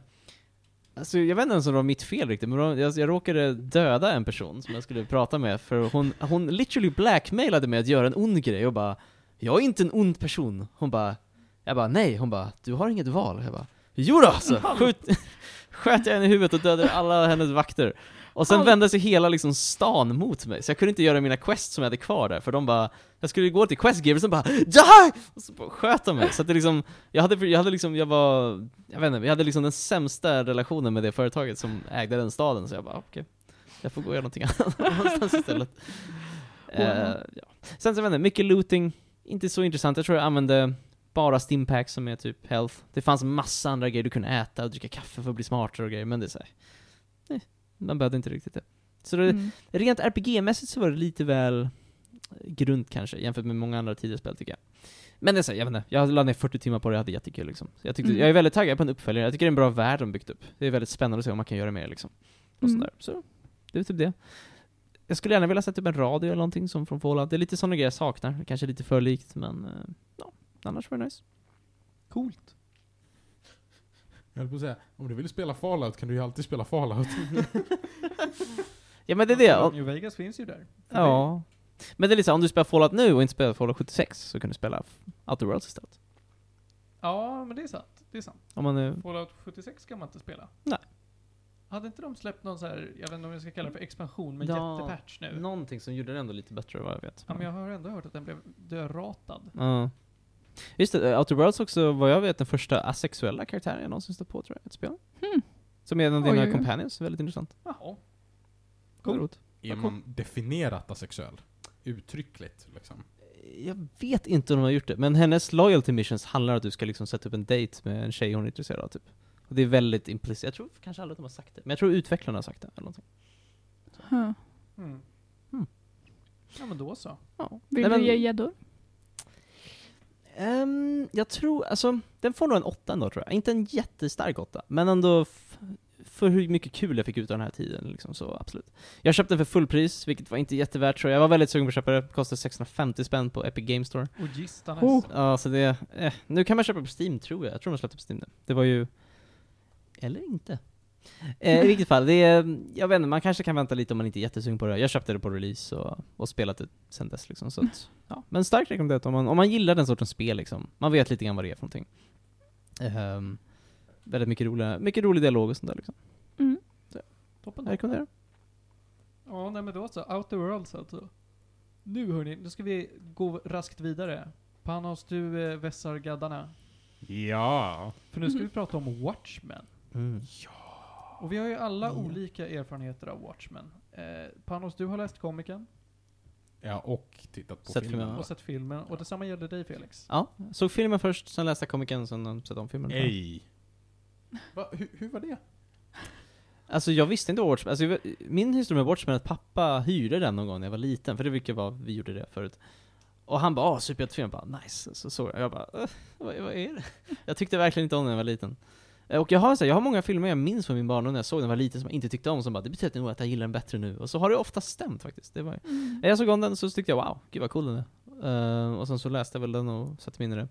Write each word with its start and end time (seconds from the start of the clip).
Alltså 0.97 1.19
jag 1.19 1.35
vet 1.35 1.43
inte 1.43 1.53
ens 1.53 1.67
om 1.67 1.73
det 1.73 1.77
var 1.77 1.83
mitt 1.83 2.01
fel 2.01 2.27
riktigt, 2.27 2.49
men 2.49 2.79
jag, 2.79 2.97
jag 2.97 3.09
råkade 3.09 3.53
döda 3.53 4.11
en 4.11 4.25
person 4.25 4.63
som 4.63 4.73
jag 4.73 4.83
skulle 4.83 5.05
prata 5.05 5.37
med, 5.37 5.61
för 5.61 5.89
hon, 5.89 6.13
hon 6.19 6.47
literally 6.47 6.89
blackmailade 6.89 7.67
mig 7.67 7.79
att 7.79 7.87
göra 7.87 8.07
en 8.07 8.15
ond 8.15 8.43
grej 8.43 8.67
och 8.67 8.73
bara 8.73 8.95
Jag 9.39 9.55
är 9.61 9.65
inte 9.65 9.83
en 9.83 9.91
ond 9.93 10.19
person. 10.19 10.67
Hon 10.73 10.89
bara 10.89 11.15
Jag 11.63 11.75
bara 11.75 11.87
nej, 11.87 12.17
hon 12.17 12.29
bara 12.29 12.51
du 12.63 12.73
har 12.73 12.89
inget 12.89 13.07
val. 13.07 13.41
Jag 13.43 13.53
bara 13.53 13.67
Jo 13.95 14.21
då, 14.21 14.31
så 14.41 14.55
skjut, 14.79 14.97
sköt 15.71 16.05
jag 16.05 16.13
henne 16.13 16.25
i 16.25 16.29
huvudet 16.29 16.53
och 16.53 16.59
dödade 16.59 16.91
alla 16.91 17.27
hennes 17.27 17.49
vakter. 17.49 17.93
Och 18.37 18.47
sen 18.47 18.59
Au. 18.59 18.65
vände 18.65 18.89
sig 18.89 18.99
hela 18.99 19.29
liksom 19.29 19.53
stan 19.53 20.15
mot 20.15 20.45
mig, 20.45 20.63
så 20.63 20.71
jag 20.71 20.77
kunde 20.77 20.89
inte 20.89 21.03
göra 21.03 21.21
mina 21.21 21.37
quests 21.37 21.73
som 21.73 21.81
jag 21.81 21.85
hade 21.85 21.97
kvar 21.97 22.29
där, 22.29 22.39
för 22.39 22.51
de 22.51 22.65
bara 22.65 22.89
Jag 23.19 23.29
skulle 23.29 23.49
gå 23.49 23.67
till 23.67 23.77
questgiver 23.77 24.23
och 24.23 24.29
bara 24.29 24.41
DIE! 24.41 25.11
Och 25.33 25.41
så 25.41 25.53
bara 25.53 25.69
sköt 25.69 26.05
de 26.05 26.15
mig, 26.15 26.33
så 26.33 26.41
att 26.41 26.47
det 26.47 26.53
liksom 26.53 26.83
Jag 27.11 27.21
hade, 27.21 27.47
jag 27.47 27.57
hade 27.57 27.71
liksom, 27.71 27.95
jag 27.95 28.05
var 28.05 28.67
Jag 28.87 28.99
vet 28.99 29.07
inte, 29.07 29.19
vi 29.19 29.29
hade 29.29 29.43
liksom 29.43 29.63
den 29.63 29.71
sämsta 29.71 30.43
relationen 30.43 30.93
med 30.93 31.03
det 31.03 31.11
företaget 31.11 31.59
som 31.59 31.81
ägde 31.91 32.17
den 32.17 32.31
staden, 32.31 32.67
så 32.67 32.75
jag 32.75 32.83
bara 32.83 32.97
okej 32.97 33.25
Jag 33.81 33.91
får 33.91 34.01
gå 34.01 34.09
och 34.09 34.15
göra 34.15 34.21
någonting 34.21 34.43
annat 34.59 34.79
någonstans 34.79 35.33
istället 35.33 35.69
Eh, 36.67 37.15
ja. 37.35 37.43
Sen 37.61 37.77
så 37.79 37.89
vet 37.89 37.97
jag 37.97 38.05
inte, 38.05 38.17
mycket 38.19 38.45
looting, 38.45 38.91
inte 39.23 39.49
så 39.49 39.63
intressant. 39.63 39.97
Jag 39.97 40.05
tror 40.05 40.17
jag 40.17 40.25
använde 40.25 40.73
bara 41.13 41.39
stimpacks 41.39 41.93
som 41.93 42.07
är 42.07 42.15
typ 42.15 42.47
health. 42.47 42.75
Det 42.93 43.01
fanns 43.01 43.23
massa 43.23 43.69
andra 43.69 43.89
grejer 43.89 44.03
du 44.03 44.09
kunde 44.09 44.27
äta 44.27 44.63
och 44.63 44.69
dricka 44.69 44.87
kaffe 44.87 45.23
för 45.23 45.29
att 45.29 45.35
bli 45.35 45.43
smartare 45.43 45.85
och 45.85 45.91
grejer, 45.91 46.05
men 46.05 46.19
det 46.19 46.25
är 46.25 46.29
såhär, 46.29 46.49
nej, 47.29 47.41
man 47.77 47.97
behövde 47.97 48.17
inte 48.17 48.29
riktigt 48.29 48.53
det. 48.53 48.61
Så 49.03 49.15
det, 49.17 49.29
Mm. 49.29 49.49
rent 49.71 49.99
RPG-mässigt 49.99 50.67
så 50.71 50.79
var 50.79 50.91
det 50.91 50.97
lite 50.97 51.23
väl 51.23 51.69
grunt 52.43 52.89
kanske, 52.89 53.17
jämfört 53.17 53.45
med 53.45 53.55
många 53.55 53.79
andra 53.79 53.95
tidigare 53.95 54.17
spel 54.17 54.35
tycker 54.35 54.51
jag. 54.51 54.59
Men 55.19 55.33
det 55.35 55.39
är 55.41 55.43
så, 55.43 55.51
jag 55.53 55.65
vet 55.65 55.67
inte, 55.67 55.83
jag 55.89 56.11
lade 56.11 56.25
ner 56.25 56.33
40 56.33 56.59
timmar 56.59 56.79
på 56.79 56.89
det, 56.89 56.93
jag 56.93 56.99
hade 56.99 57.11
jättekul 57.11 57.47
liksom. 57.47 57.67
Så 57.81 57.87
jag, 57.87 57.95
tyckte, 57.95 58.11
Mm. 58.11 58.19
jag 58.21 58.29
är 58.29 58.33
väldigt 58.33 58.53
taggad 58.53 58.77
på 58.77 58.83
en 58.83 58.89
uppföljare, 58.89 59.25
jag 59.25 59.33
tycker 59.33 59.45
det 59.45 59.47
är 59.47 59.51
en 59.51 59.55
bra 59.55 59.69
värld 59.69 59.99
de 59.99 60.11
byggt 60.11 60.29
upp. 60.29 60.43
Det 60.57 60.65
är 60.67 60.71
väldigt 60.71 60.89
spännande 60.89 61.17
att 61.19 61.25
se 61.25 61.31
om 61.31 61.37
man 61.37 61.45
kan 61.45 61.57
göra 61.57 61.71
mer 61.71 61.87
liksom. 61.87 62.09
Och 62.59 62.63
Mm. 62.63 62.75
sådär. 62.79 62.93
Så, 62.99 63.23
det 63.71 63.79
är 63.79 63.83
typ 63.83 63.97
det. 63.97 64.13
Jag 65.07 65.17
skulle 65.17 65.33
gärna 65.35 65.47
vilja 65.47 65.61
sätta 65.61 65.81
upp 65.81 65.87
en 65.87 65.93
radio 65.93 66.27
eller 66.27 66.35
någonting 66.35 66.69
som 66.69 66.85
från 66.85 66.99
Fallout. 66.99 67.29
Det 67.29 67.35
är 67.35 67.37
lite 67.37 67.57
sådana 67.57 67.75
grejer 67.75 67.85
jag 67.85 67.93
saknar. 67.93 68.43
Kanske 68.47 68.67
lite 68.67 68.83
för 68.83 69.01
likt, 69.01 69.35
men 69.35 69.65
eh, 69.65 69.71
ja, 70.17 70.31
annars 70.63 70.91
var 70.91 70.97
det 70.97 71.03
nice. 71.03 71.23
Coolt. 72.09 72.55
Jag 74.37 74.43
höll 74.43 74.49
på 74.49 74.55
att 74.55 74.61
säga, 74.61 74.75
om 74.97 75.07
du 75.07 75.13
vill 75.15 75.29
spela 75.29 75.53
Fallout 75.53 75.97
kan 75.97 76.07
du 76.07 76.13
ju 76.15 76.23
alltid 76.23 76.45
spela 76.45 76.65
Fallout. 76.65 77.07
Ja 79.09 79.15
men 79.15 79.27
det 79.27 79.33
är 79.33 79.37
det. 79.37 79.55
Och, 79.57 79.73
New 79.73 79.85
Vegas 79.85 80.15
finns 80.15 80.39
ju 80.39 80.45
där. 80.45 80.67
ja. 80.89 81.41
Men 81.97 82.09
det 82.09 82.19
är 82.19 82.23
så, 82.23 82.33
om 82.33 82.41
du 82.41 82.47
spelar 82.47 82.63
Fallout 82.65 82.91
nu 82.91 83.13
och 83.13 83.21
inte 83.21 83.31
spelar 83.31 83.53
Fallout 83.53 83.77
76 83.77 84.21
så 84.21 84.39
kan 84.39 84.49
du 84.49 84.53
spela 84.53 84.83
Outer 85.25 85.45
Worlds 85.45 85.67
istället. 85.67 85.99
Ja, 87.01 87.45
men 87.45 87.55
det 87.55 87.61
är 87.63 87.67
sant. 87.67 88.03
Det 88.11 88.17
är 88.17 88.21
sant. 88.21 88.41
Om 88.53 88.63
man 88.63 88.77
är... 88.77 89.01
Fallout 89.01 89.33
76 89.43 89.85
kan 89.85 89.99
man 89.99 90.07
inte 90.07 90.19
spela. 90.19 90.47
Nej. 90.63 90.79
Hade 91.69 91.87
inte 91.87 92.01
de 92.01 92.15
släppt 92.15 92.43
någon 92.43 92.59
så 92.59 92.65
här, 92.65 92.91
jag 92.95 93.07
vet 93.07 93.11
inte 93.11 93.27
om 93.27 93.33
jag 93.33 93.41
ska 93.41 93.51
kalla 93.51 93.69
det 93.69 93.73
för 93.73 93.83
expansion, 93.83 94.37
men 94.37 94.47
Ja, 94.47 94.79
jättepatch 94.81 95.19
nu? 95.21 95.39
Någonting 95.39 95.79
som 95.81 95.95
gjorde 95.95 96.13
det 96.13 96.19
ändå 96.19 96.33
lite 96.33 96.53
bättre 96.53 96.79
vad 96.79 96.93
jag 96.93 97.01
vet. 97.01 97.25
Ja, 97.27 97.33
men 97.33 97.43
jag 97.45 97.51
har 97.51 97.69
ändå 97.69 97.89
hört 97.89 98.05
att 98.05 98.13
den 98.13 98.23
blev 98.23 98.37
döratad. 98.55 99.41
Ja. 99.53 99.89
Just 100.77 100.91
det, 100.93 101.11
eh, 101.11 101.19
Outer 101.19 101.35
Worlds 101.35 101.59
också, 101.59 101.91
vad 101.91 102.11
jag 102.11 102.21
vet, 102.21 102.37
den 102.37 102.47
första 102.47 102.79
asexuella 102.81 103.45
karaktären 103.45 103.81
jag 103.81 103.89
någonsin 103.89 104.15
stött 104.15 104.29
på 104.29 104.41
tror 104.41 104.57
jag, 104.57 104.65
ett 104.67 104.73
spel. 104.73 104.91
Hmm. 105.21 105.41
Som 105.83 105.99
är 106.01 106.07
en 106.07 106.13
av 106.13 106.23
dina 106.23 106.41
oj, 106.43 106.51
companions, 106.51 107.01
väldigt 107.01 107.19
intressant. 107.19 107.55
Jaha. 107.63 107.95
Coolt. 109.01 109.39
Är 109.61 109.75
man 109.75 110.03
definierat 110.05 110.91
asexuell? 110.91 111.41
Uttryckligt 111.83 112.67
liksom. 112.73 113.03
Jag 113.57 113.87
vet 113.99 114.27
inte 114.27 114.53
om 114.53 114.59
de 114.59 114.63
har 114.63 114.69
gjort 114.71 114.87
det, 114.87 114.97
men 114.97 115.15
hennes 115.15 115.53
loyalty 115.53 115.91
missions 115.91 116.25
handlar 116.25 116.53
om 116.53 116.57
att 116.57 116.63
du 116.63 116.71
ska 116.71 116.85
liksom 116.85 117.07
sätta 117.07 117.29
upp 117.29 117.33
en 117.33 117.45
date 117.45 117.77
med 117.83 118.03
en 118.05 118.11
tjej 118.11 118.33
hon 118.33 118.43
är 118.43 118.47
intresserad 118.47 118.79
av 118.79 118.87
typ. 118.87 119.09
Och 119.47 119.55
det 119.55 119.61
är 119.61 119.65
väldigt 119.65 120.07
implicit, 120.07 120.43
jag 120.43 120.53
tror 120.53 120.69
kanske 120.81 121.01
aldrig 121.01 121.13
att 121.13 121.17
de 121.17 121.23
har 121.23 121.29
sagt 121.29 121.55
det, 121.55 121.61
men 121.65 121.69
jag 121.69 121.79
tror 121.79 121.91
utvecklarna 121.91 122.37
har 122.37 122.43
sagt 122.43 122.61
det 122.61 122.67
eller 122.75 122.81
någonting. 122.81 123.05
Huh. 124.09 124.31
Mm. 124.77 125.01
Mm. 125.53 125.65
Ja, 126.59 126.65
men 126.65 126.77
då 126.77 126.95
så. 126.95 127.17
Ja. 127.37 127.49
Vill 127.69 127.81
Nej, 127.81 127.83
du 127.83 127.89
men- 127.89 128.05
ge 128.05 128.15
gäddor? 128.15 128.53
Ehm, 130.37 131.09
jag 131.11 131.27
tror, 131.27 131.65
alltså, 131.65 131.99
den 132.19 132.33
får 132.33 132.47
nog 132.47 132.57
en 132.57 132.63
åtta 132.63 132.93
ändå 132.93 133.09
tror 133.09 133.23
jag. 133.25 133.33
Inte 133.33 133.51
en 133.51 133.63
jättestark 133.63 134.39
åtta, 134.39 134.61
men 134.67 134.87
ändå 134.87 135.25
för 136.03 136.29
hur 136.29 136.47
mycket 136.47 136.71
kul 136.71 136.97
jag 136.97 137.05
fick 137.05 137.17
ut 137.17 137.31
av 137.31 137.37
den 137.37 137.45
här 137.45 137.51
tiden 137.51 137.83
liksom, 137.87 138.13
så 138.13 138.37
absolut. 138.39 138.69
Jag 139.01 139.15
köpte 139.15 139.33
den 139.35 139.45
för 139.45 139.51
fullpris, 139.51 140.07
vilket 140.07 140.31
var 140.31 140.37
inte 140.37 140.55
jättevärt 140.55 141.01
tror 141.01 141.11
jag. 141.11 141.15
Jag 141.15 141.21
var 141.21 141.27
väldigt 141.27 141.49
sugen 141.49 141.65
på 141.65 141.69
att 141.69 141.73
köpa 141.73 141.91
det, 141.91 142.07
kostade 142.13 142.37
650 142.37 143.03
spänn 143.03 143.29
på 143.29 143.45
Epic 143.45 143.65
Game 143.65 143.85
Store. 143.85 144.07
Och 144.19 144.27
gistarna. 144.35 144.81
Oh. 144.81 145.05
Ja, 145.13 145.37
så 145.37 145.49
det, 145.49 145.75
eh, 145.95 146.13
nu 146.27 146.43
kan 146.43 146.57
man 146.57 146.63
köpa 146.63 146.79
på 146.81 146.87
Steam 146.99 147.19
tror 147.19 147.45
jag. 147.45 147.53
Jag 147.53 147.61
tror 147.61 147.73
de 147.73 147.77
släppte 147.77 147.97
på 147.97 148.03
Steam 148.09 148.19
nu. 148.19 148.25
Det 148.45 148.53
var 148.53 148.63
ju, 148.63 148.87
eller 149.99 150.25
inte. 150.25 150.59
Eh, 151.39 151.63
I 151.63 151.67
vilket 151.67 151.87
fall, 151.87 152.05
det 152.05 152.13
är, 152.13 152.57
jag 152.75 152.87
vet 152.87 152.95
inte, 152.95 153.07
man 153.07 153.21
kanske 153.21 153.43
kan 153.43 153.55
vänta 153.55 153.75
lite 153.75 153.93
om 153.93 153.97
man 153.97 154.05
inte 154.05 154.19
är 154.19 154.21
jättesugen 154.21 154.57
på 154.57 154.65
det. 154.65 154.77
Jag 154.77 154.89
köpte 154.89 155.13
det 155.13 155.19
på 155.19 155.29
release 155.29 155.75
och, 155.75 155.97
och 156.17 156.29
spelat 156.29 156.57
det 156.57 156.67
sen 156.89 157.09
dess 157.09 157.29
liksom, 157.29 157.51
så 157.51 157.61
att, 157.61 157.89
ja. 158.07 158.23
Men 158.29 158.43
starkt 158.43 158.71
rekommenderat 158.71 159.05
om 159.05 159.13
man, 159.13 159.27
om 159.27 159.37
man 159.37 159.49
gillar 159.49 159.75
den 159.75 159.87
sortens 159.87 160.09
spel 160.09 160.37
liksom. 160.37 160.69
Man 160.77 160.91
vet 160.91 161.09
lite 161.09 161.25
grann 161.25 161.35
vad 161.35 161.45
det 161.45 161.51
är 161.51 161.55
för 161.55 161.61
någonting. 161.61 161.85
Ehm, 162.81 163.37
väldigt 164.03 164.29
mycket 164.29 164.47
roliga, 164.47 164.79
mycket 164.79 165.03
rolig 165.03 165.23
dialog 165.23 165.49
och 165.49 165.57
sånt 165.57 165.67
där 165.67 165.75
liksom. 165.75 165.95
Mm. 166.37 166.57
Toppen. 167.43 167.65
Jag 167.65 167.71
rekommenderar. 167.73 168.07
Ja, 169.25 169.49
nej 169.49 169.61
men 169.61 169.73
då 169.73 169.87
så. 169.87 170.03
Outer 170.03 170.37
Worlds 170.37 170.75
alltså. 170.75 171.09
Nu 171.83 172.11
hörni, 172.11 172.35
nu 172.35 172.49
ska 172.49 172.63
vi 172.63 172.89
gå 172.99 173.41
raskt 173.45 173.81
vidare. 173.81 174.31
Panos, 174.63 175.03
du 175.03 175.51
eh, 175.51 175.57
vässar 175.57 175.97
gaddarna. 175.97 176.49
Ja. 177.07 177.93
För 178.11 178.19
nu 178.19 178.29
ska 178.29 178.39
vi 178.39 178.49
prata 178.49 178.77
om 178.77 179.01
Watchmen. 179.01 179.65
Mm. 179.93 180.21
Och 181.19 181.31
vi 181.31 181.37
har 181.37 181.47
ju 181.47 181.55
alla 181.55 181.87
Ja. 181.87 181.93
olika 181.93 182.47
erfarenheter 182.47 183.07
av 183.07 183.21
Watchmen. 183.21 183.71
Eh, 183.91 184.03
Panos, 184.45 184.75
du 184.75 184.85
har 184.85 184.97
läst 184.97 185.19
komikern. 185.19 185.65
Ja, 186.61 186.79
och 186.79 187.27
tittat 187.31 187.63
på 187.63 187.71
Sett 187.71 187.83
filmen. 187.83 187.99
filmen, 187.99 188.17
Och 188.19 188.25
sett 188.25 188.41
filmen. 188.41 188.79
Och 188.79 188.97
detsamma 188.97 189.25
gäller 189.25 189.47
dig 189.47 189.63
Felix. 189.63 190.05
Ja, 190.09 190.27
såg 190.51 190.71
filmen 190.71 190.99
först, 190.99 191.27
sen 191.27 191.45
läste 191.45 191.63
jag 191.63 191.69
komikern, 191.69 192.07
sen 192.07 192.41
sett 192.45 192.57
om 192.57 192.69
filmen. 192.69 192.91
Ej. 192.91 193.43
Va, 194.53 194.69
hur, 194.71 194.87
hur 194.93 195.09
var 195.09 195.19
det? 195.19 195.37
Alltså 196.69 196.91
jag 196.91 197.05
visste 197.05 197.31
inte 197.31 197.41
Watchmen, 197.41 197.69
alltså 197.71 197.85
jag- 197.85 197.99
min 198.19 198.53
historia 198.53 198.75
med 198.83 198.85
Watchmen 198.85 199.13
är 199.13 199.17
att 199.17 199.23
pappa 199.23 199.79
hyrde 199.79 200.19
den 200.19 200.35
någon 200.35 200.47
gång 200.47 200.59
när 200.59 200.67
jag 200.67 200.71
var 200.71 200.77
liten, 200.77 201.17
för 201.17 201.23
det 201.23 201.29
vilket 201.29 201.55
var, 201.55 201.71
vi 201.71 201.93
gjorde 201.93 202.13
det 202.13 202.25
förut. 202.31 202.59
Och 203.25 203.39
han 203.39 203.55
bara 203.55 203.69
'Åh, 203.71 203.77
superhjältefilm' 203.79 204.29
bara 204.29 204.45
'Nice' 204.45 204.93
så 204.93 205.09
såg 205.09 205.29
jag, 205.29 205.39
jag 205.39 205.51
bara 205.51 205.65
"Äh, 205.73 205.89
vad, 206.17 206.35
vad 206.35 206.53
är 206.53 206.73
det?' 206.73 206.83
Jag 207.25 207.37
tyckte 207.37 207.57
verkligen 207.57 207.83
inte 207.83 207.95
om 207.95 207.99
den 207.99 208.05
när 208.05 208.11
jag 208.11 208.17
var 208.17 208.23
liten. 208.23 208.55
Eh, 209.07 209.21
Och 209.21 209.31
jag 209.31 209.39
har, 209.39 209.55
så 209.55 209.63
här, 209.63 209.67
jag 209.69 209.75
har 209.75 209.81
många 209.81 210.01
filmer 210.01 210.27
jag 210.27 210.37
minns 210.37 210.65
från 210.65 210.75
min 210.75 210.87
barndom 210.87 211.13
när 211.13 211.17
jag 211.17 211.25
såg 211.25 211.41
den 211.41 211.49
var 211.49 211.55
liten 211.55 211.81
som 211.81 211.87
jag 211.89 211.93
inte 211.95 212.09
tyckte 212.09 212.29
om, 212.29 212.43
som 212.43 212.53
bara 212.53 212.61
'Det 212.63 212.69
betyder 212.69 212.99
nog 212.99 213.09
att 213.09 213.19
jag 213.19 213.27
gillar 213.29 213.43
den 213.43 213.51
bättre 213.51 213.77
nu' 213.77 213.97
Och 213.97 214.09
så 214.09 214.19
har 214.19 214.29
det 214.29 214.35
ofta 214.35 214.61
stämt 214.61 215.03
faktiskt. 215.03 215.33
Det 215.33 215.41
var, 215.41 215.59
Mm. 215.63 215.99
jag 216.03 216.17
såg 216.17 216.29
om 216.29 216.41
den 216.41 216.55
så 216.55 216.69
tyckte 216.69 216.91
jag 216.91 217.05
'Wow, 217.05 217.19
gud 217.31 217.41
vad 217.41 217.49
cool 217.51 217.65
den 217.65 217.75
är' 217.75 217.85
Eh, 218.23 218.73
Och 218.79 218.87
sen 218.87 218.99
så 218.99 219.09
läste 219.09 219.35
jag 219.37 219.41
väl 219.41 219.51
den 219.51 219.69
och 219.69 220.01
satte 220.01 220.21
mig 220.21 220.25
in 220.25 220.33
i 220.33 220.35
det. 220.35 220.47